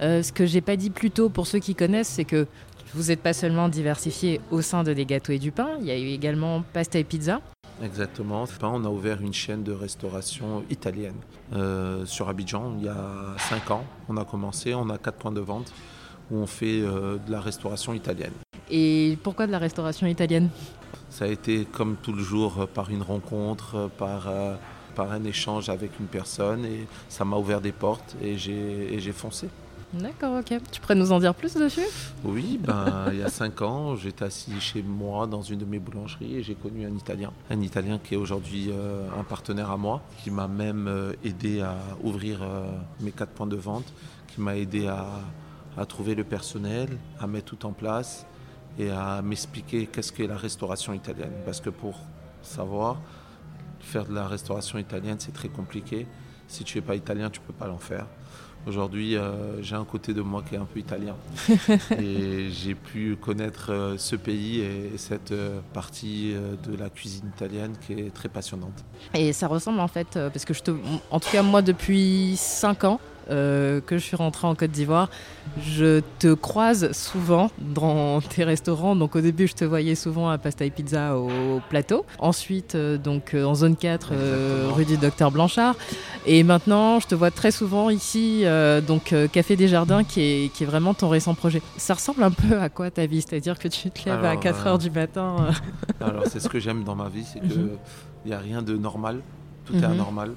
Euh, 0.02 0.24
ce 0.24 0.32
que 0.32 0.46
j'ai 0.46 0.62
pas 0.62 0.76
dit 0.76 0.90
plus 0.90 1.12
tôt 1.12 1.30
pour 1.30 1.48
ceux 1.48 1.60
qui 1.60 1.76
connaissent, 1.76 2.10
c'est 2.10 2.26
que 2.26 2.48
vous 2.94 3.04
n'êtes 3.04 3.22
pas 3.22 3.34
seulement 3.34 3.70
diversifié 3.70 4.42
au 4.52 4.62
sein 4.62 4.84
de 4.84 4.94
des 4.94 5.06
gâteaux 5.06 5.32
et 5.32 5.40
du 5.40 5.52
pain, 5.52 5.70
il 5.80 5.86
y 5.86 5.92
a 5.92 5.98
eu 5.98 6.08
également 6.08 6.64
pasta 6.74 7.00
et 7.00 7.04
pizza. 7.04 7.42
Exactement. 7.84 8.46
On 8.62 8.86
a 8.86 8.90
ouvert 8.90 9.22
une 9.22 9.34
chaîne 9.34 9.64
de 9.64 9.72
restauration 9.72 10.64
italienne 10.70 11.16
euh, 11.54 12.06
sur 12.06 12.30
Abidjan 12.30 12.76
il 12.78 12.86
y 12.86 12.90
a 12.90 13.36
5 13.38 13.72
ans. 13.72 13.86
On 14.08 14.18
a 14.18 14.26
commencé, 14.26 14.76
on 14.76 14.90
a 14.90 14.98
quatre 14.98 15.18
points 15.18 15.32
de 15.32 15.40
vente 15.40 15.74
où 16.30 16.38
on 16.38 16.46
fait 16.46 16.82
euh, 16.82 17.18
de 17.26 17.32
la 17.32 17.42
restauration 17.42 17.94
italienne. 17.94 18.34
Et 18.70 19.18
pourquoi 19.24 19.48
de 19.48 19.52
la 19.52 19.58
restauration 19.58 20.06
italienne? 20.06 20.50
Ça 21.10 21.26
a 21.26 21.28
été 21.28 21.66
comme 21.66 21.96
tout 21.96 22.14
le 22.14 22.24
jour 22.24 22.68
par 22.74 22.90
une 22.90 23.02
rencontre, 23.02 23.90
par 23.98 24.30
par 25.02 25.14
un 25.14 25.24
échange 25.24 25.70
avec 25.70 26.00
une 26.00 26.06
personne 26.06 26.64
et 26.64 26.86
ça 27.10 27.26
m'a 27.26 27.36
ouvert 27.36 27.60
des 27.60 27.72
portes 27.72 28.16
et 28.22 28.38
j'ai 28.38 29.12
foncé. 29.14 29.50
D'accord, 29.94 30.40
ok. 30.40 30.62
Tu 30.72 30.80
pourrais 30.80 30.96
nous 30.96 31.12
en 31.12 31.20
dire 31.20 31.34
plus 31.34 31.56
dessus? 31.56 31.88
Oui, 32.24 32.60
ben, 32.62 33.08
il 33.12 33.18
y 33.18 33.24
a 33.24 33.30
cinq 33.30 33.64
ans, 33.64 33.96
j'étais 33.96 34.26
assis 34.26 34.54
chez 34.62 34.84
moi 34.84 35.26
dans 35.26 35.42
une 35.42 35.58
de 35.58 35.66
mes 35.66 35.80
boulangeries 35.80 36.36
et 36.36 36.44
j'ai 36.44 36.54
connu 36.54 36.86
un 36.86 36.96
Italien. 36.96 37.32
Un 37.50 37.62
Italien 37.62 38.00
qui 38.02 38.14
est 38.14 38.18
aujourd'hui 38.18 38.70
euh, 38.70 39.20
un 39.20 39.24
partenaire 39.24 39.72
à 39.72 39.78
moi, 39.78 40.02
qui 40.24 40.30
m'a 40.30 40.48
même 40.48 40.88
euh, 40.88 41.14
aidé 41.26 41.62
à 41.62 41.76
ouvrir 42.04 42.44
euh, 42.44 42.68
mes 43.00 43.12
quatre 43.12 43.32
points 43.32 43.48
de 43.48 43.58
vente, 43.58 43.92
qui 44.28 44.40
m'a 44.40 44.56
aidé 44.56 44.88
à, 44.88 45.08
à, 45.78 45.86
trouver 45.88 46.14
le 46.14 46.24
personnel, 46.24 46.90
à 47.20 47.26
mettre 47.26 47.56
tout 47.56 47.66
en 47.66 47.74
place 47.74 48.28
et 48.78 48.92
à 48.92 49.24
m'expliquer 49.24 49.88
qu'est-ce 49.88 50.14
qu'est 50.14 50.28
la 50.28 50.38
restauration 50.38 50.94
italienne. 50.94 51.34
Parce 51.44 51.60
que 51.60 51.72
pour 51.72 51.96
savoir, 52.44 52.98
faire 53.84 54.06
de 54.06 54.14
la 54.14 54.28
restauration 54.28 54.78
italienne, 54.78 55.18
c'est 55.20 55.34
très 55.34 55.50
compliqué. 55.50 56.08
Si 56.48 56.64
tu 56.64 56.78
n'es 56.78 56.82
pas 56.82 56.96
italien, 56.96 57.30
tu 57.30 57.40
ne 57.40 57.46
peux 57.46 57.54
pas 57.54 57.68
l'en 57.68 57.78
faire. 57.78 58.08
Aujourd'hui, 58.68 59.18
euh, 59.18 59.62
j'ai 59.64 59.76
un 59.76 59.86
côté 59.86 60.14
de 60.14 60.22
moi 60.22 60.44
qui 60.48 60.54
est 60.54 60.60
un 60.60 60.66
peu 60.66 60.80
italien. 60.80 61.16
et 61.98 62.52
j'ai 62.52 62.76
pu 62.76 63.16
connaître 63.16 63.72
euh, 63.72 63.98
ce 63.98 64.16
pays 64.16 64.60
et 64.60 64.98
cette 64.98 65.32
euh, 65.32 65.60
partie 65.74 66.36
de 66.64 66.76
la 66.78 66.90
cuisine 66.90 67.32
italienne 67.36 67.74
qui 67.86 67.94
est 67.94 68.14
très 68.14 68.30
passionnante. 68.30 68.86
Et 69.16 69.34
ça 69.34 69.48
ressemble 69.48 69.80
en 69.80 69.88
fait, 69.88 70.14
parce 70.14 70.46
que 70.46 70.54
je 70.54 70.62
te, 70.62 70.72
en 71.10 71.20
tout 71.20 71.30
cas 71.32 71.42
moi 71.42 71.62
depuis 71.62 72.36
5 72.38 72.84
ans, 72.84 73.00
euh, 73.30 73.82
que 73.82 73.98
je 73.98 74.04
suis 74.04 74.16
rentrée 74.16 74.48
en 74.48 74.56
Côte 74.56 74.72
d'Ivoire, 74.72 75.10
je 75.62 76.02
te 76.20 76.34
croise 76.34 76.92
souvent 76.92 77.52
dans 77.60 78.22
tes 78.22 78.44
restaurants. 78.44 78.96
Donc 78.96 79.16
au 79.16 79.22
début, 79.22 79.48
je 79.48 79.54
te 79.54 79.66
voyais 79.66 79.96
souvent 79.96 80.30
à 80.30 80.38
Pasta 80.38 80.66
et 80.66 80.70
Pizza 80.70 81.18
au 81.18 81.62
plateau. 81.70 82.06
Ensuite, 82.20 82.76
euh, 82.76 82.98
donc 82.98 83.34
euh, 83.34 83.44
en 83.44 83.56
zone 83.56 83.76
4, 83.76 84.14
rue 84.74 84.86
du 84.86 84.98
Docteur 84.98 85.32
Blanchard. 85.32 85.76
Et 86.26 86.44
maintenant, 86.44 87.00
je 87.00 87.08
te 87.08 87.16
vois 87.16 87.32
très 87.32 87.52
souvent 87.52 87.90
ici, 87.90 88.44
donc 88.88 89.16
Café 89.32 89.56
des 89.56 89.68
Jardins, 89.68 90.04
qui 90.04 90.22
est, 90.22 90.54
qui 90.54 90.64
est 90.64 90.68
vraiment 90.68 90.94
ton 90.94 91.10
récent 91.10 91.34
projet. 91.34 91.62
Ça 91.78 91.96
ressemble 91.96 92.24
un 92.24 92.32
peu 92.32 92.60
à 92.60 92.70
quoi 92.70 92.92
ta 92.92 93.06
vie? 93.06 93.22
C'est-à-dire 93.22 93.58
que 93.58 93.68
tu 93.68 93.90
te 93.90 94.08
lèves 94.08 94.24
à 94.24 94.36
4 94.36 94.68
heures 94.68 94.78
du 94.78 94.92
matin 94.92 95.36
Alors 96.00 96.26
c'est 96.28 96.40
ce 96.40 96.50
que 96.50 96.60
j'aime 96.60 96.84
dans 96.84 96.96
ma 96.96 97.10
vie, 97.10 97.24
c'est 97.24 97.40
qu'il 97.40 97.70
n'y 98.26 98.34
a 98.34 98.40
rien 98.40 98.62
de 98.62 98.78
normal. 98.78 99.22
Tout 99.66 99.76
est 99.76 99.88
mhm. 99.88 99.92
anormal. 99.92 100.34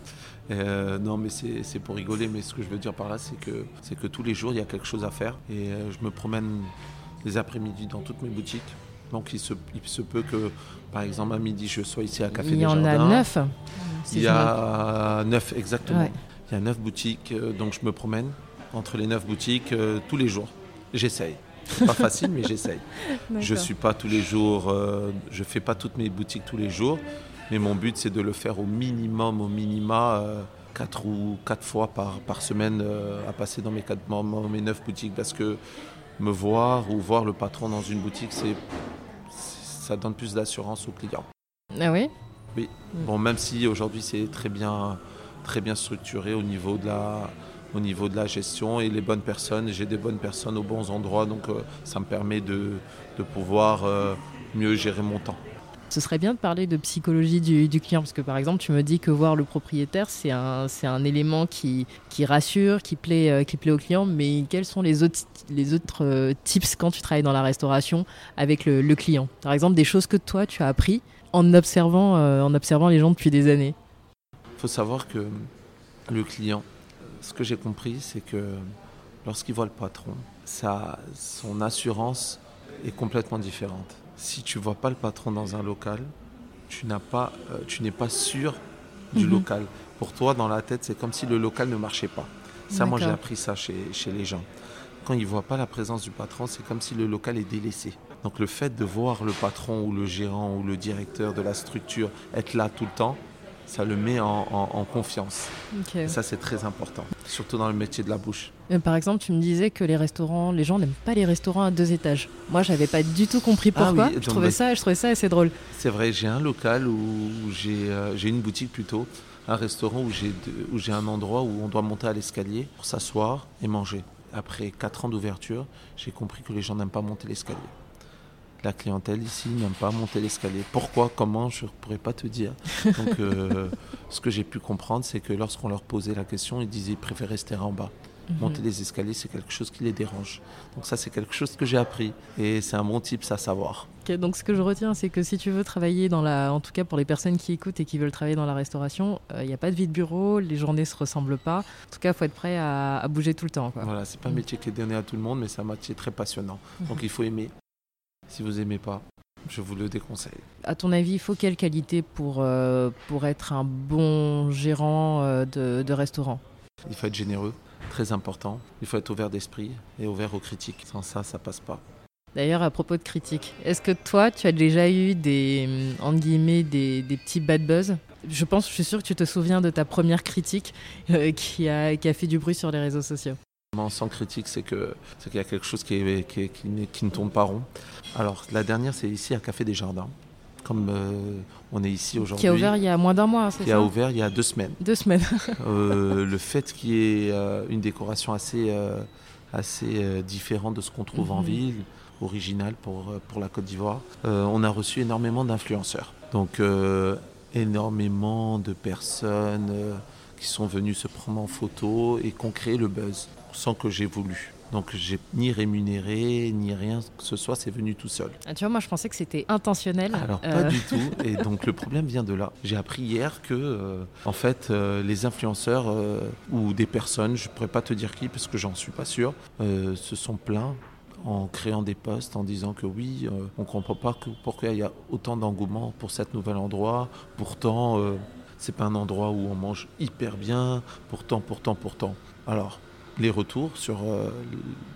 Euh, 0.51 0.99
non, 0.99 1.17
mais 1.17 1.29
c'est 1.31 1.79
pour 1.79 1.97
rigoler, 1.97 2.29
mais 2.29 2.43
ce 2.43 2.55
que 2.55 2.63
je 2.63 2.69
veux 2.69 2.77
dire 2.77 2.95
par 2.95 3.09
là, 3.09 3.19
c'est 3.19 3.39
que, 3.41 3.65
que 3.95 4.07
tous 4.07 4.23
les 4.23 4.35
jours, 4.35 4.53
il 4.53 4.59
y 4.59 4.61
a 4.61 4.65
quelque 4.65 4.87
chose 4.87 5.05
à 5.05 5.11
faire. 5.11 5.37
Et 5.51 5.69
euh, 5.69 5.91
je 5.91 6.05
me 6.05 6.11
promène 6.11 6.63
les 7.25 7.37
après-midi 7.37 7.87
dans 7.87 8.01
toutes 8.01 8.23
mes 8.23 8.29
boutiques. 8.29 8.63
Donc 9.11 9.33
il 9.33 9.39
se, 9.39 9.55
il 9.75 9.81
se, 9.85 10.03
peut 10.03 10.23
que, 10.23 10.51
par 10.93 11.03
exemple, 11.03 11.35
à 11.35 11.39
midi, 11.39 11.69
je 11.69 11.83
sois 11.83 12.03
ici 12.03 12.23
à 12.23 12.29
Café 12.29 12.51
Il 12.51 12.61
y 12.61 12.67
en 12.67 12.85
a 12.85 12.99
neuf 12.99 13.39
Il 14.13 14.23
y 14.23 14.27
a 14.27 15.25
neuf, 15.25 15.55
exactement. 15.57 16.09
Il 16.51 16.55
y 16.55 16.57
a 16.57 16.61
neuf 16.61 16.79
boutiques, 16.79 17.33
euh, 17.33 17.53
donc 17.53 17.79
je 17.81 17.85
me 17.87 17.93
promène 17.93 18.31
entre 18.73 18.97
les 18.99 19.07
neuf 19.07 19.25
boutiques 19.25 19.73
tous 20.09 20.17
les 20.17 20.29
jours. 20.29 20.49
J'essaye. 20.93 21.37
C'est 21.67 21.87
pas 21.87 21.95
facile, 21.95 22.31
mais 22.31 22.43
j'essaye. 22.43 22.81
Je 23.41 23.55
suis 23.55 23.75
pas 23.75 23.95
tous 23.95 24.09
les 24.09 24.21
jours, 24.21 24.75
je 25.31 25.45
fais 25.45 25.61
pas 25.61 25.75
toutes 25.75 25.97
mes 25.97 26.11
boutiques 26.11 26.45
tous 26.45 26.59
les 26.59 26.69
jours. 26.69 26.99
Mais 27.51 27.59
mon 27.59 27.75
but, 27.75 27.97
c'est 27.97 28.11
de 28.11 28.21
le 28.21 28.33
faire 28.33 28.59
au 28.59 28.65
minimum, 28.65 29.41
au 29.41 29.49
minima, 29.49 30.17
euh, 30.17 30.43
quatre 30.75 31.05
ou 31.07 31.37
quatre 31.45 31.63
fois 31.63 31.89
par, 31.89 32.21
par 32.21 32.41
semaine 32.41 32.81
euh, 32.83 33.29
à 33.29 33.33
passer 33.33 33.61
dans 33.61 33.71
mes, 33.71 33.83
quatre, 33.83 34.01
mes 34.51 34.61
neuf 34.61 34.83
boutiques. 34.83 35.15
Parce 35.15 35.33
que 35.33 35.57
me 36.21 36.31
voir 36.31 36.91
ou 36.91 36.99
voir 36.99 37.25
le 37.25 37.33
patron 37.33 37.69
dans 37.69 37.83
une 37.83 38.01
boutique, 38.01 38.33
c'est, 38.33 38.57
ça 39.31 39.97
donne 39.97 40.15
plus 40.15 40.33
d'assurance 40.33 40.89
aux 40.89 40.93
clients. 40.93 41.25
Ah 41.79 41.93
oui? 41.93 42.09
Oui. 42.57 42.69
Mm. 42.95 43.05
Bon, 43.05 43.19
même 43.19 43.37
si 43.37 43.67
aujourd'hui 43.67 44.01
c'est 44.01 44.31
très 44.31 44.49
bien, 44.49 44.99
très 45.45 45.61
bien 45.61 45.75
structuré 45.75 46.33
au 46.33 46.43
niveau 46.43 46.79
de 46.79 46.87
la, 46.87 47.29
au 47.75 47.81
niveau 47.81 48.09
de 48.09 48.17
la 48.17 48.27
gestion 48.27 48.81
et 48.81 48.89
les 48.89 49.03
bonnes 49.03 49.21
personnes. 49.21 49.69
J'ai 49.69 49.87
des 49.87 49.99
bonnes 49.99 50.19
personnes 50.19 50.57
aux 50.57 50.63
bons 50.63 50.91
endroits, 50.91 51.27
donc 51.27 51.49
euh, 51.51 51.63
ça 51.85 52.01
me 52.01 52.07
permet 52.07 52.41
de, 52.41 52.73
de 53.19 53.23
pouvoir 53.23 53.83
mieux 54.55 54.77
gérer 54.77 55.03
mon 55.03 55.19
temps. 55.19 55.37
Ce 55.91 56.01
serait 56.01 56.19
bien 56.19 56.35
de 56.35 56.39
parler 56.39 56.67
de 56.67 56.77
psychologie 56.77 57.41
du, 57.41 57.81
client, 57.81 58.01
parce 58.01 58.13
que 58.13 58.21
par 58.21 58.37
exemple, 58.37 58.59
tu 58.59 58.73
me 58.73 58.83
dis 58.83 58.99
que 58.99 59.11
voir 59.11 59.37
le 59.37 59.45
propriétaire, 59.45 60.11
c'est 60.11 60.31
un, 60.31 60.67
c'est 60.67 60.87
un 60.87 61.05
élément 61.05 61.47
qui, 61.47 61.87
qui 62.11 62.25
rassure, 62.25 62.83
qui 62.83 62.97
plaît, 62.97 63.31
euh, 63.31 63.45
qui 63.45 63.57
plaît 63.57 63.71
au 63.71 63.77
client, 63.77 64.05
mais 64.05 64.45
quels 64.49 64.65
sont 64.65 64.83
les 64.83 65.03
autres, 65.03 65.21
les 65.51 65.73
autres 65.73 66.05
euh, 66.05 66.33
tips 66.43 66.75
quand 66.77 66.91
tu 66.91 67.01
travailles 67.01 67.23
dans 67.23 67.33
la 67.33 67.43
restauration 67.43 68.07
avec 68.37 68.65
le, 68.65 68.95
client? 68.95 69.29
Par 69.41 69.53
exemple, 69.53 69.75
des 69.75 69.85
choses 69.85 70.07
que 70.07 70.17
toi, 70.17 70.47
tu 70.47 70.63
as 70.63 70.69
appris 70.69 71.01
en 71.33 71.55
observant, 71.55 72.17
euh, 72.17 72.43
en 72.43 72.55
observant 72.55 72.89
les 72.89 72.99
gens 72.99 73.11
depuis 73.11 73.31
des 73.31 73.49
années. 73.49 73.75
Il 74.57 74.61
faut 74.61 74.69
savoir 74.69 75.07
que 75.07 75.27
le 76.11 76.25
client, 76.25 76.63
ce 77.21 77.33
que 77.33 77.45
j'ai 77.45 77.57
compris, 77.57 77.99
c'est 78.01 78.25
que 78.25 78.57
lorsqu'il 79.27 79.55
voit 79.55 79.67
le 79.67 79.71
patron, 79.71 80.15
son 80.45 81.61
assurance 81.61 82.41
est 82.85 82.95
complètement 82.95 83.39
différente 83.39 83.95
si 84.17 84.43
tu 84.43 84.59
vois 84.59 84.75
pas 84.75 84.89
le 84.91 84.95
patron 84.95 85.33
dans 85.33 85.57
un 85.57 85.63
local, 85.63 86.01
tu 86.69 86.87
n'as 86.87 86.99
pas, 86.99 87.33
euh, 87.51 87.59
tu 87.67 87.83
n'es 87.83 87.91
pas 87.91 88.09
sûr 88.09 88.55
du 89.13 89.27
mhm. 89.27 89.31
local. 89.31 89.67
Pour 89.99 90.13
toi, 90.13 90.35
dans 90.35 90.49
la 90.49 90.63
tête, 90.63 90.85
c'est 90.85 90.99
comme 90.99 91.13
si 91.13 91.27
le 91.27 91.39
local 91.39 91.69
ne 91.69 91.77
marchait 91.77 92.09
pas. 92.09 92.27
Ça, 92.69 92.87
moi, 92.87 92.99
j'ai 92.99 93.07
appris 93.07 93.37
ça 93.37 93.55
chez, 93.55 93.93
chez 93.93 94.11
les 94.11 94.25
gens. 94.25 94.43
Quand 95.05 95.15
ils 95.15 95.21
ne 95.21 95.27
voient 95.27 95.43
pas 95.43 95.57
la 95.57 95.67
présence 95.67 96.03
du 96.03 96.11
patron, 96.11 96.47
c'est 96.47 96.67
comme 96.67 96.81
si 96.81 96.95
le 96.95 97.07
local 97.07 97.37
est 97.37 97.49
délaissé. 97.49 97.93
Donc 98.23 98.39
le 98.39 98.47
fait 98.47 98.75
de 98.75 98.85
voir 98.85 99.23
le 99.23 99.33
patron 99.33 99.83
ou 99.83 99.93
le 99.93 100.07
gérant 100.07 100.57
ou 100.57 100.63
le 100.63 100.79
directeur 100.79 101.35
de 101.35 101.43
la 101.43 101.53
structure 101.53 102.11
être 102.35 102.55
là 102.55 102.71
tout 102.71 102.85
le 102.85 102.91
temps, 102.97 103.17
ça 103.75 103.85
le 103.85 103.97
met 103.97 104.21
en, 104.21 104.87
confiance. 104.93 105.49
ça, 106.07 106.23
c'est 106.23 106.37
très 106.37 106.65
important, 106.65 107.05
surtout 107.27 107.59
dans 107.59 107.67
le 107.67 107.75
métier 107.75 108.05
de 108.05 108.11
la 108.11 108.19
bouche. 108.19 108.53
Euh, 108.71 108.79
par 108.79 108.95
exemple, 108.95 109.19
tu 109.25 109.33
me 109.33 109.41
disais 109.41 109.71
que 109.71 109.83
les 109.83 109.97
restaurants, 109.97 110.53
les 110.53 110.63
gens 110.63 110.79
n'aiment 110.79 111.01
pas 111.05 111.15
les 111.15 111.25
restaurants 111.25 111.65
à 111.65 111.71
deux 111.73 111.91
étages. 111.91 112.29
Moi, 112.51 112.63
j'avais 112.63 112.87
pas 112.87 113.03
du 113.03 113.27
tout 113.27 113.41
compris 113.41 113.73
ah 113.75 113.85
pourquoi. 113.85 114.11
je, 114.15 114.29
trouvais 114.29 114.53
ça, 114.53 114.75
je 114.75 114.81
trouvais 114.81 114.95
ça 114.95 115.09
assez 115.09 115.29
drôle. 115.29 115.51
C'est 115.77 115.89
vrai, 115.89 116.13
j'ai 116.13 116.29
un 116.29 116.39
local 116.39 116.87
où 116.87 117.51
j'ai 117.51 117.91
euh, 117.91 118.17
une 118.17 118.41
boutique 118.41 118.71
plutôt, 118.71 119.09
un 119.49 119.57
restaurant 119.57 120.03
où 120.03 120.79
j'ai 120.79 120.93
un 120.93 121.07
endroit 121.09 121.43
où 121.43 121.61
on 121.65 121.67
doit 121.67 121.83
monter 121.83 122.07
à 122.07 122.13
l'escalier 122.13 122.69
pour 122.77 122.85
s'asseoir 122.85 123.49
et 123.61 123.67
manger. 123.67 124.05
Après 124.33 124.71
4 124.71 125.07
ans 125.07 125.09
d'ouverture, 125.09 125.67
j'ai 125.97 126.13
compris 126.13 126.43
que 126.43 126.53
les 126.53 126.63
gens 126.63 126.77
n'aiment 126.77 126.91
pas 126.91 127.03
monter 127.03 127.27
l'escalier. 127.27 127.59
La 128.65 128.73
clientèle 128.73 129.23
ici 129.23 129.51
n'aime 129.51 129.73
pas 129.73 129.91
monter 129.91 130.21
l'escalier. 130.21 130.63
Pourquoi, 130.73 131.11
comment, 131.15 131.51
je 131.51 131.67
ne 131.67 131.71
pourrais 131.83 131.99
pas 131.99 132.15
te 132.15 132.27
dire. 132.27 132.55
Donc, 132.87 133.21
euh, 133.21 133.69
ce 134.09 134.23
que 134.23 134.31
j'ai 134.31 134.43
pu 134.43 134.59
comprendre, 134.59 135.05
c'est 135.05 135.21
que 135.21 135.35
lorsqu'on 135.35 135.69
leur 135.69 135.83
posait 135.83 136.15
la 136.15 136.25
question, 136.25 136.63
ils 136.63 136.69
disaient 136.69 136.93
qu'ils 136.93 136.97
préfèrent 136.97 137.29
rester 137.29 137.57
en 137.57 137.73
bas. 137.73 137.91
Mhm. 138.31 138.37
Monter 138.41 138.63
les 138.63 138.81
escaliers, 138.81 139.13
c'est 139.13 139.31
quelque 139.31 139.53
chose 139.53 139.71
qui 139.71 139.85
les 139.85 139.93
dérange. 139.93 140.41
Donc 140.75 140.87
ça, 140.87 140.97
c'est 140.97 141.11
quelque 141.11 141.35
chose 141.35 141.57
que 141.57 141.67
j'ai 141.67 141.77
appris. 141.77 142.15
Et 142.39 142.63
c'est 142.63 142.77
un 142.77 142.85
bon 142.85 143.01
type, 143.01 143.23
ça, 143.23 143.35
à 143.35 143.39
savoir. 143.39 143.87
donc 144.19 144.35
ce 144.35 144.45
que 144.45 144.55
je 144.55 144.63
retiens, 144.63 144.95
c'est 144.95 145.11
que 145.11 145.23
si 145.23 145.37
tu 145.37 145.51
veux 145.51 145.63
travailler 145.63 146.09
dans 146.09 146.23
la... 146.23 146.51
En 146.51 146.61
tout 146.61 146.73
cas, 146.73 146.85
pour 146.85 146.97
les 146.97 147.05
personnes 147.05 147.37
qui 147.37 147.53
écoutent 147.53 147.81
et 147.81 147.85
qui 147.85 147.99
veulent 147.99 148.13
travailler 148.13 148.37
dans 148.37 148.47
la 148.47 148.55
restauration, 148.55 149.21
il 149.29 149.37
euh, 149.37 149.45
n'y 149.45 149.53
a 149.53 149.59
pas 149.59 149.71
de 149.71 149.77
vie 149.77 149.87
de 149.87 149.93
bureau, 149.93 150.41
les 150.41 150.57
journées 150.57 150.81
ne 150.81 150.87
se 150.87 150.97
ressemblent 150.97 151.37
pas. 151.37 151.59
En 151.59 151.93
tout 151.93 151.99
cas, 152.01 152.13
il 152.13 152.15
faut 152.15 152.25
être 152.25 152.35
prêt 152.35 152.57
à, 152.59 153.07
bouger 153.11 153.35
tout 153.35 153.45
le 153.45 153.51
temps. 153.51 153.71
Quoi. 153.73 153.85
Voilà, 153.85 154.07
c'est 154.07 154.19
pas 154.19 154.31
un 154.31 154.33
mhm. 154.33 154.37
métier 154.39 154.57
qui 154.57 154.71
est 154.71 154.73
donné 154.73 154.95
à 154.95 155.03
tout 155.03 155.17
le 155.17 155.23
monde, 155.23 155.41
mais 155.41 155.49
c'est 155.49 155.61
un 155.61 155.65
métier 155.65 155.95
très 155.95 156.11
passionnant. 156.11 156.59
Mhm. 156.81 156.87
Donc 156.87 157.03
il 157.03 157.11
faut 157.11 157.25
aimer. 157.25 157.51
Si 158.29 158.43
vous 158.43 158.61
aimez 158.61 158.79
pas, 158.79 159.03
je 159.49 159.61
vous 159.61 159.75
le 159.75 159.89
déconseille. 159.89 160.33
À 160.65 160.75
ton 160.75 160.93
avis, 160.93 161.13
il 161.13 161.19
faut 161.19 161.35
quelle 161.35 161.57
qualité 161.57 162.03
pour, 162.03 162.37
euh, 162.39 162.91
pour 163.09 163.27
être 163.27 163.53
un 163.53 163.65
bon 163.65 164.51
gérant 164.51 165.23
euh, 165.23 165.45
de, 165.45 165.93
restaurant? 165.93 166.41
Il 166.89 166.97
faut 166.97 167.07
être 167.07 167.15
généreux, 167.15 167.55
très 167.91 168.13
important. 168.13 168.61
Il 168.81 168.89
faut 168.89 168.97
être 168.97 169.11
ouvert 169.11 169.31
d'esprit 169.31 169.71
et 170.01 170.07
ouvert 170.07 170.35
aux 170.35 170.39
critiques. 170.39 170.83
Sans 170.85 171.03
ça, 171.03 171.23
ça 171.23 171.39
passe 171.39 171.61
pas. 171.61 171.81
D'ailleurs, 172.35 172.63
à 172.63 172.71
propos 172.71 172.97
de 172.97 173.03
critiques, 173.03 173.55
est-ce 173.65 173.81
que 173.81 173.93
toi, 173.93 174.31
tu 174.33 174.49
as 174.49 174.53
déjà 174.53 174.91
eu 174.91 175.15
des, 175.15 175.69
entre 176.01 176.19
guillemets, 176.19 176.65
des, 176.65 177.03
des 177.03 177.17
petits 177.17 177.39
bad 177.39 177.65
buzz? 177.65 177.97
Je 178.29 178.45
pense, 178.45 178.69
je 178.69 178.73
suis 178.73 178.85
sûr 178.85 178.99
que 178.99 179.07
tu 179.07 179.15
te 179.15 179.25
souviens 179.25 179.61
de 179.61 179.71
ta 179.71 179.85
première 179.85 180.25
critique 180.25 180.75
euh, 181.11 181.31
qui, 181.31 181.69
a, 181.69 181.97
qui 181.97 182.09
a 182.09 182.15
fait 182.15 182.27
du 182.27 182.39
bruit 182.39 182.55
sur 182.55 182.71
les 182.73 182.81
réseaux 182.81 183.03
sociaux. 183.03 183.37
Sans 183.91 184.09
critique, 184.09 184.49
c'est 184.49 184.63
qu'il 184.63 184.95
y 185.35 185.39
a 185.39 185.45
quelque 185.45 185.67
chose 185.67 185.83
qui, 185.83 186.25
qui, 186.25 187.05
ne 187.05 187.11
tourne 187.11 187.31
pas 187.31 187.43
rond. 187.43 187.63
Alors, 188.17 188.45
la 188.53 188.63
dernière, 188.63 188.95
c'est 188.95 189.09
ici 189.09 189.35
à 189.35 189.41
Café 189.41 189.65
des 189.65 189.75
Jardins. 189.75 190.09
Comme 190.63 190.89
euh, 190.89 191.41
on 191.73 191.85
est 191.85 191.91
ici 191.91 192.19
aujourd'hui. 192.19 192.41
Qui 192.41 192.49
a 192.49 192.55
ouvert 192.55 192.77
il 192.77 192.85
y 192.85 192.89
a 192.89 192.97
moins 192.97 193.13
d'un 193.13 193.27
mois, 193.27 193.51
c'est 193.51 193.59
ça 193.59 193.65
Qui 193.65 193.73
a 193.73 193.83
ouvert 193.83 194.11
il 194.11 194.17
y 194.17 194.23
a 194.23 194.31
deux 194.31 194.43
semaines. 194.43 194.73
Deux 194.81 194.95
semaines. 194.95 195.21
Euh, 195.67 196.25
le 196.25 196.39
fait 196.39 196.73
qu'il 196.73 196.91
y 196.91 197.29
ait 197.29 197.33
euh, 197.33 197.65
une 197.69 197.81
décoration 197.81 198.33
assez, 198.33 198.75
assez 199.53 200.23
différente 200.23 200.75
de 200.75 200.81
ce 200.81 200.91
qu'on 200.91 201.05
trouve 201.05 201.33
en 201.33 201.41
mhm. 201.41 201.47
ville, 201.47 201.85
originale 202.21 202.75
pour, 202.81 203.13
pour 203.29 203.41
la 203.41 203.49
Côte 203.49 203.65
d'Ivoire, 203.65 204.01
on 204.25 204.63
a 204.65 204.69
reçu 204.69 205.01
énormément 205.01 205.45
d'influenceurs. 205.45 206.13
Donc, 206.33 206.61
énormément 207.55 208.59
de 208.59 208.73
personnes 208.73 209.73
qui 210.39 210.47
sont 210.47 210.67
venues 210.67 210.95
se 210.95 211.09
prendre 211.09 211.41
en 211.41 211.47
photo 211.47 212.19
et 212.19 212.33
qui 212.33 212.47
ont 212.47 212.51
créé 212.51 212.77
le 212.77 212.89
buzz 212.89 213.29
sans 213.55 213.75
que 213.75 213.89
j'ai 213.89 214.07
voulu. 214.07 214.53
Donc 214.73 214.91
j'ai 214.93 215.21
ni 215.35 215.53
rémunéré, 215.53 216.51
ni 216.53 216.75
rien 216.75 216.99
que 217.17 217.23
ce 217.23 217.37
soit, 217.37 217.55
c'est 217.55 217.71
venu 217.71 217.95
tout 217.95 218.09
seul. 218.09 218.31
Ah, 218.45 218.55
tu 218.55 218.65
vois, 218.65 218.71
moi 218.71 218.81
je 218.81 218.89
pensais 218.89 219.09
que 219.09 219.15
c'était 219.15 219.45
intentionnel. 219.49 220.17
Alors 220.17 220.41
pas 220.41 220.49
euh. 220.49 220.69
du 220.69 220.81
tout. 220.89 221.11
Et 221.25 221.37
donc 221.37 221.65
le 221.65 221.73
problème 221.73 222.07
vient 222.07 222.25
de 222.25 222.35
là. 222.35 222.53
J'ai 222.65 222.77
appris 222.77 223.03
hier 223.03 223.41
que, 223.43 223.55
euh, 223.55 224.05
en 224.25 224.33
fait, 224.33 224.69
euh, 224.71 225.01
les 225.03 225.27
influenceurs 225.27 225.87
ou 226.51 226.73
des 226.73 226.87
personnes, 226.87 227.37
je 227.37 227.49
pourrais 227.49 227.69
pas 227.69 227.83
te 227.83 227.95
dire 227.95 228.15
qui 228.17 228.29
parce 228.29 228.49
que 228.49 228.59
j'en 228.59 228.75
suis 228.75 228.91
pas 228.91 229.05
sûr, 229.05 229.33
se 229.61 230.17
sont 230.17 230.37
plaints 230.37 230.75
en 231.25 231.47
créant 231.47 231.83
des 231.83 231.95
posts 231.95 232.37
en 232.37 232.43
disant 232.43 232.73
que 232.73 232.87
oui, 232.87 233.29
on 233.57 233.63
ne 233.63 233.67
comprend 233.67 233.95
pas 233.95 234.17
pourquoi 234.43 234.71
il 234.71 234.79
y 234.79 234.83
a 234.83 234.91
autant 235.09 235.37
d'engouement 235.37 235.95
pour 235.99 236.11
cet 236.11 236.35
nouvel 236.35 236.57
endroit. 236.57 237.09
Pourtant, 237.37 238.01
c'est 238.59 238.75
pas 238.75 238.85
un 238.85 238.95
endroit 238.95 239.31
où 239.31 239.49
on 239.49 239.55
mange 239.55 239.89
hyper 240.01 240.37
bien. 240.37 240.83
Pourtant, 241.09 241.41
pourtant, 241.41 241.75
pourtant. 241.75 242.15
Alors, 242.47 242.81
les 243.19 243.31
retours 243.31 243.77
sur, 243.77 244.03
euh, 244.05 244.31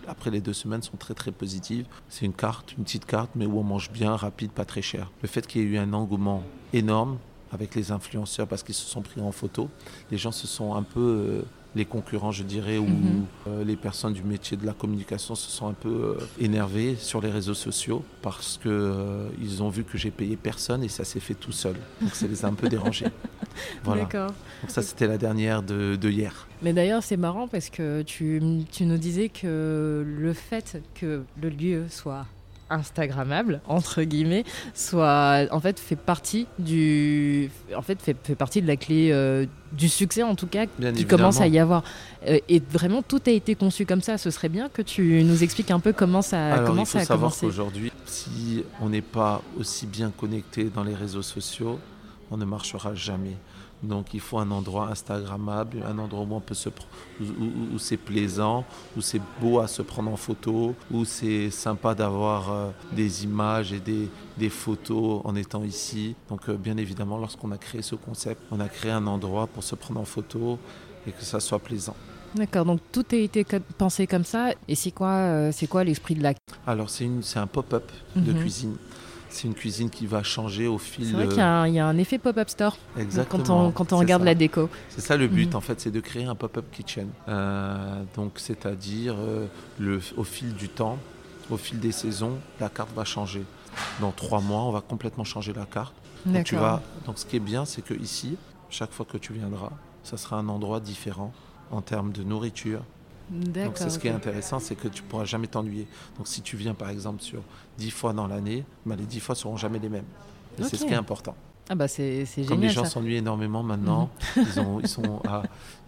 après 0.07 0.31
les 0.31 0.41
deux 0.41 0.53
semaines 0.53 0.83
sont 0.83 0.97
très 0.97 1.15
très 1.15 1.31
positifs. 1.31 1.87
C'est 2.09 2.27
une 2.27 2.33
carte, 2.33 2.75
une 2.77 2.85
petite 2.85 3.05
carte, 3.05 3.31
mais 3.35 3.47
où 3.47 3.59
on 3.59 3.63
mange 3.63 3.91
bien, 3.91 4.17
rapide, 4.17 4.51
pas 4.51 4.65
très 4.65 4.83
cher. 4.83 5.11
Le 5.23 5.29
fait 5.29 5.47
qu'il 5.47 5.63
y 5.63 5.65
ait 5.65 5.69
eu 5.69 5.79
un 5.79 5.93
engouement 5.93 6.43
énorme 6.73 7.19
avec 7.53 7.75
les 7.75 7.93
influenceurs 7.93 8.47
parce 8.47 8.63
qu'ils 8.63 8.75
se 8.75 8.87
sont 8.87 9.03
pris 9.03 9.21
en 9.21 9.33
photo, 9.33 9.69
les 10.11 10.19
gens 10.19 10.33
se 10.33 10.47
sont 10.47 10.75
un 10.75 10.83
peu 10.83 11.01
euh, 11.01 11.43
les 11.75 11.85
concurrents, 11.85 12.33
je 12.33 12.43
dirais, 12.43 12.79
ou 12.79 12.87
mhm. 12.87 13.27
euh, 13.47 13.65
les 13.65 13.77
personnes 13.77 14.13
du 14.13 14.23
métier 14.23 14.57
de 14.57 14.67
la 14.67 14.73
communication 14.73 15.35
se 15.35 15.51
sont 15.51 15.69
un 15.69 15.75
peu 15.75 15.89
euh, 15.89 16.15
énervés 16.41 16.97
sur 16.97 17.21
les 17.21 17.31
réseaux 17.31 17.55
sociaux 17.55 18.05
parce 18.23 18.59
que 18.63 18.69
euh, 18.69 19.29
ils 19.41 19.63
ont 19.63 19.69
vu 19.69 19.85
que 19.85 19.99
j'ai 19.99 20.11
payé 20.11 20.37
personne 20.37 20.83
et 20.83 20.89
ça 20.89 21.05
s'est 21.05 21.21
fait 21.21 21.35
tout 21.35 21.53
seul. 21.53 21.77
Donc 22.01 22.15
ça 22.15 22.27
les 22.27 22.45
a 22.45 22.49
un 22.49 22.55
peu 22.55 22.69
dérangés. 22.69 23.07
Voilà. 23.83 24.03
D'accord. 24.03 24.29
Donc 24.29 24.71
ça 24.71 24.83
c'était 24.83 25.09
la 25.09 25.19
dernière 25.19 25.65
de, 25.65 25.97
de 25.97 26.11
hier. 26.11 26.47
Mais 26.63 26.73
d'ailleurs 26.73 27.03
c'est 27.03 27.17
marrant 27.17 27.49
parce 27.49 27.71
que 27.71 28.03
tu, 28.03 28.41
tu 28.71 28.87
nous 28.87 28.99
disais 28.99 29.31
que 29.31 30.05
le 30.07 30.33
fait 30.33 30.81
que 30.95 31.25
le 31.43 31.49
lieu 31.49 31.87
soit 31.91 32.27
instagrammable 32.71 33.61
entre 33.67 34.03
guillemets 34.03 34.45
soit 34.75 35.47
en 35.51 35.61
fait 35.61 35.79
fait 35.81 35.97
partie 35.97 36.47
du 36.59 37.51
en 37.77 37.83
fait 37.83 38.01
fait, 38.01 38.17
fait 38.23 38.35
partie 38.35 38.63
de 38.63 38.67
la 38.67 38.77
clé 38.77 39.11
euh, 39.13 39.47
du 39.73 39.89
succès 39.89 40.23
en 40.23 40.35
tout 40.35 40.47
cas 40.47 40.67
qui 40.95 41.05
commence 41.05 41.41
à 41.41 41.47
y 41.47 41.59
avoir. 41.59 41.83
Euh, 42.27 42.39
et 42.49 42.61
vraiment 42.71 43.03
tout 43.03 43.21
a 43.27 43.31
été 43.31 43.55
conçu 43.55 43.87
comme 43.87 44.01
ça. 44.01 44.19
Ce 44.19 44.31
serait 44.31 44.49
bien 44.49 44.69
que 44.69 44.83
tu 44.83 45.23
nous 45.25 45.43
expliques 45.43 45.71
un 45.71 45.81
peu 45.81 45.93
comment 45.93 46.23
ça 46.23 46.55
Alors, 46.55 46.67
comment 46.67 46.83
il 46.83 46.87
faut 46.87 46.99
ça 46.99 47.01
a 47.01 47.05
savoir 47.05 47.37
qu'aujourd'hui 47.37 47.93
si 48.07 48.65
on 48.81 48.89
n'est 48.89 49.03
pas 49.03 49.43
aussi 49.59 49.87
bien 49.87 50.11
connecté 50.11 50.65
dans 50.65 50.85
les 50.85 50.95
réseaux 50.95 51.23
sociaux 51.23 51.79
on 52.31 52.37
ne 52.37 52.45
marchera 52.45 52.95
jamais 52.95 53.37
donc 53.83 54.15
il 54.15 54.21
faut 54.21 54.39
un 54.39 54.51
endroit 54.51 54.89
instagrammable, 54.89 55.85
un 55.87 55.99
endroit 55.99 56.27
où 56.29 56.35
on 56.35 56.41
peut 56.41 56.55
se 56.55 56.69
où, 57.21 57.79
c'est 57.79 57.97
plaisant, 57.97 58.65
où 58.97 59.01
c'est 59.01 59.21
beau 59.41 59.61
à 59.61 59.69
se 59.69 59.83
prendre 59.83 60.11
en 60.11 60.17
photo, 60.17 60.75
où 60.91 61.05
c'est 61.05 61.51
sympa 61.51 61.95
d'avoir 61.95 62.53
euh, 62.53 62.71
des 62.93 63.25
images 63.25 63.73
et 63.73 63.81
des, 63.81 64.09
des, 64.37 64.49
photos 64.49 65.21
en 65.25 65.35
étant 65.37 65.63
ici. 65.65 66.15
Donc 66.29 66.49
euh, 66.49 66.57
bien 66.57 66.77
évidemment, 66.77 67.19
lorsqu'on 67.19 67.53
a 67.53 67.59
créé 67.59 67.83
ce 67.83 67.95
concept, 67.95 68.41
on 68.51 68.61
a 68.61 68.69
créé 68.69 68.91
un 68.91 69.07
endroit 69.07 69.47
pour 69.47 69.63
se 69.63 69.75
prendre 69.75 70.01
en 70.01 70.05
photo 70.05 70.59
et 71.07 71.13
que 71.13 71.25
ça 71.25 71.41
soit 71.41 71.59
plaisant. 71.59 71.97
D'accord, 72.35 72.65
donc 72.67 72.81
tout 72.93 73.05
a 73.13 73.17
été 73.17 73.45
pensé 73.79 74.07
comme 74.07 74.25
ça. 74.25 74.51
Et 74.67 74.75
c'est 74.75 74.91
quoi, 74.91 75.13
euh, 75.13 75.51
c'est 75.53 75.67
quoi 75.67 75.85
l'esprit 75.85 76.15
de 76.15 76.23
l'acte 76.23 76.43
Alors 76.67 76.91
c'est 76.91 77.09
un 77.37 77.47
pop-up 77.47 77.91
de 78.17 78.33
mhm. 78.33 78.41
cuisine. 78.41 78.77
C'est 79.31 79.47
une 79.47 79.55
cuisine 79.55 79.91
qui 79.91 80.07
va 80.07 80.23
changer 80.23 80.67
au 80.67 80.79
fil. 80.79 81.07
C'est 81.07 81.13
vrai 81.13 81.29
qu'il 81.29 81.37
y, 81.37 81.79
a 81.79 81.87
un 81.87 81.99
effet 81.99 82.19
pop-up 82.19 82.49
store 82.49 82.77
quand 83.29 83.51
on, 83.51 83.71
quand 83.71 83.93
on 83.93 83.99
regarde 83.99 84.23
la 84.25 84.35
déco. 84.35 84.69
C'est 84.89 85.01
ça 85.01 85.17
le 85.17 85.29
but, 85.29 85.51
mhm. 85.51 85.57
en 85.57 85.61
fait, 85.61 85.81
c'est 85.81 85.91
de 85.91 86.01
créer 86.01 86.25
un 86.25 86.35
pop-up 86.35 86.65
kitchen. 86.73 87.09
Euh, 87.29 88.03
donc, 88.17 88.33
c'est-à-dire, 88.37 89.15
euh, 89.19 89.47
le, 89.79 90.01
au 90.17 90.25
fil 90.25 90.55
du 90.55 90.69
temps, 90.69 90.99
au 91.51 91.57
fil 91.57 91.79
des 91.79 91.93
saisons, 91.93 92.39
la 92.61 92.69
carte 92.69 92.91
va 92.95 93.05
changer. 93.05 93.45
Dans 94.01 94.13
trois 94.13 94.41
mois, 94.41 94.63
on 94.63 94.73
va 94.73 94.81
complètement 94.81 95.25
changer 95.25 95.53
la 95.53 95.67
carte. 95.67 95.95
Donc, 96.27 96.45
tu 96.45 96.57
vas, 96.57 96.83
donc 97.07 97.19
ce 97.19 97.27
qui 97.27 97.37
est 97.37 97.41
bien, 97.41 97.65
c'est 97.65 97.83
que 97.83 97.95
ici, 97.95 98.37
chaque 98.71 98.93
fois 98.93 99.07
que 99.11 99.19
tu 99.19 99.33
viendras, 99.33 99.71
ça 100.03 100.17
sera 100.17 100.37
un 100.37 100.49
endroit 100.49 100.81
différent 100.81 101.33
en 101.71 101.81
termes 101.81 102.13
de 102.13 102.23
nourriture, 102.23 102.83
donc 103.31 103.73
c'est 103.77 103.91
ce 103.91 103.99
qui 103.99 104.09
est 104.09 104.13
intéressant, 104.13 104.59
c'est 104.59 104.75
que 104.75 104.89
tu 104.89 105.03
pourras 105.03 105.25
jamais 105.25 105.47
t'ennuyer. 105.47 105.87
Donc 106.17 106.27
si 106.27 106.43
tu 106.43 106.57
viens 106.57 106.75
par 106.75 106.91
exemple 106.91 107.23
sur 107.23 107.43
10 107.79 107.91
fois 107.91 108.13
dans 108.13 108.27
l'année, 108.27 108.65
bah, 108.87 108.97
les 108.97 109.05
10 109.05 109.21
fois 109.21 109.35
seront 109.35 109.57
jamais 109.57 109.79
les 109.79 109.89
mêmes. 109.89 110.07
Et 110.59 110.63
c'est 110.65 110.77
ce 110.77 110.85
qui 110.85 110.93
est 110.93 110.97
important. 110.97 111.35
Ah 111.71 111.75
bah 111.75 111.87
c'est 111.87 112.25
génial. 112.25 112.49
Comme 112.49 112.61
les 112.63 112.71
gens 112.71 112.85
s'ennuient 112.87 113.17
énormément 113.17 113.63
maintenant, 113.63 114.09
mhm. 114.37 114.45
ils, 114.47 114.61
ont, 114.61 114.81
ils, 114.81 114.89
sont 114.89 115.23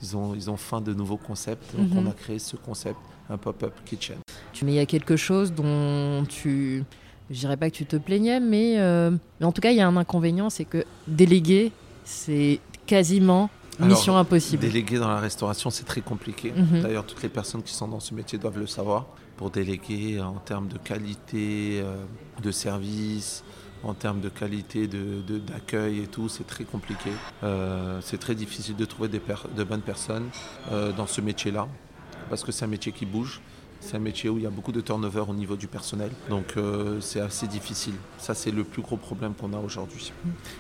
ils, 0.02 0.16
ont, 0.16 0.34
ils 0.34 0.50
ont 0.50 0.56
faim 0.56 0.80
de 0.82 0.92
nouveaux 0.92 1.16
concepts. 1.16 1.74
Donc 1.74 1.88
on 1.96 2.02
mhm. 2.02 2.08
a 2.08 2.12
créé 2.12 2.38
ce 2.38 2.56
concept, 2.56 2.98
un 3.30 3.38
pop-up 3.38 3.72
kitchen. 3.86 4.18
Mais 4.62 4.72
il 4.72 4.76
y 4.76 4.80
a 4.80 4.86
quelque 4.86 5.16
chose 5.16 5.52
dont 5.52 6.24
tu... 6.28 6.84
Je 7.30 7.38
dirais 7.38 7.56
pas 7.56 7.70
que 7.70 7.76
tu 7.76 7.86
te 7.86 7.96
plaignais, 7.96 8.40
mais, 8.40 8.78
euh, 8.78 9.12
mais 9.38 9.46
en 9.46 9.52
tout 9.52 9.60
cas, 9.60 9.70
il 9.70 9.76
y 9.76 9.80
a 9.80 9.86
un 9.86 9.96
inconvénient, 9.96 10.50
c'est 10.50 10.64
que 10.64 10.84
déléguer, 11.06 11.70
c'est 12.04 12.58
quasiment 12.86 13.48
Mission 13.86 14.16
impossible. 14.16 14.62
Déléguer 14.62 14.98
dans 14.98 15.08
la 15.08 15.20
restauration, 15.20 15.70
c'est 15.70 15.84
très 15.84 16.00
compliqué. 16.00 16.52
Mhm. 16.54 16.82
D'ailleurs, 16.82 17.06
toutes 17.06 17.22
les 17.22 17.28
personnes 17.28 17.62
qui 17.62 17.74
sont 17.74 17.88
dans 17.88 18.00
ce 18.00 18.14
métier 18.14 18.38
doivent 18.38 18.58
le 18.58 18.66
savoir. 18.66 19.06
Pour 19.36 19.50
déléguer 19.50 20.20
en 20.20 20.34
termes 20.34 20.68
de 20.68 20.76
qualité 20.76 21.80
euh, 21.82 21.96
de 22.42 22.50
service, 22.50 23.42
en 23.82 23.94
termes 23.94 24.20
de 24.20 24.28
qualité 24.28 24.86
d'accueil 24.86 25.98
de, 25.98 26.04
et 26.04 26.06
tout, 26.06 26.28
c'est 26.28 26.46
très 26.46 26.64
compliqué. 26.64 27.10
Euh, 27.42 28.00
c'est 28.02 28.18
très 28.18 28.34
difficile 28.34 28.76
de 28.76 28.84
trouver 28.84 29.08
des 29.08 29.20
de 29.56 29.64
bonnes 29.64 29.80
personnes 29.80 30.28
euh, 30.70 30.92
dans 30.92 31.06
ce 31.06 31.20
métier-là, 31.20 31.66
parce 32.28 32.44
que 32.44 32.52
c'est 32.52 32.64
un 32.64 32.68
métier 32.68 32.92
qui 32.92 33.06
bouge. 33.06 33.40
C'est 33.80 33.96
un 33.96 34.00
métier 34.00 34.28
où 34.28 34.36
il 34.36 34.44
y 34.44 34.46
a 34.46 34.50
beaucoup 34.50 34.72
de 34.72 34.80
turnover 34.80 35.24
au 35.26 35.34
niveau 35.34 35.56
du 35.56 35.66
personnel, 35.66 36.10
donc 36.28 36.54
euh, 36.56 37.00
c'est 37.00 37.20
assez 37.20 37.46
difficile. 37.46 37.94
Ça, 38.18 38.34
c'est 38.34 38.50
le 38.50 38.62
plus 38.62 38.82
gros 38.82 38.96
problème 38.96 39.32
qu'on 39.34 39.52
a 39.54 39.58
aujourd'hui. 39.58 40.12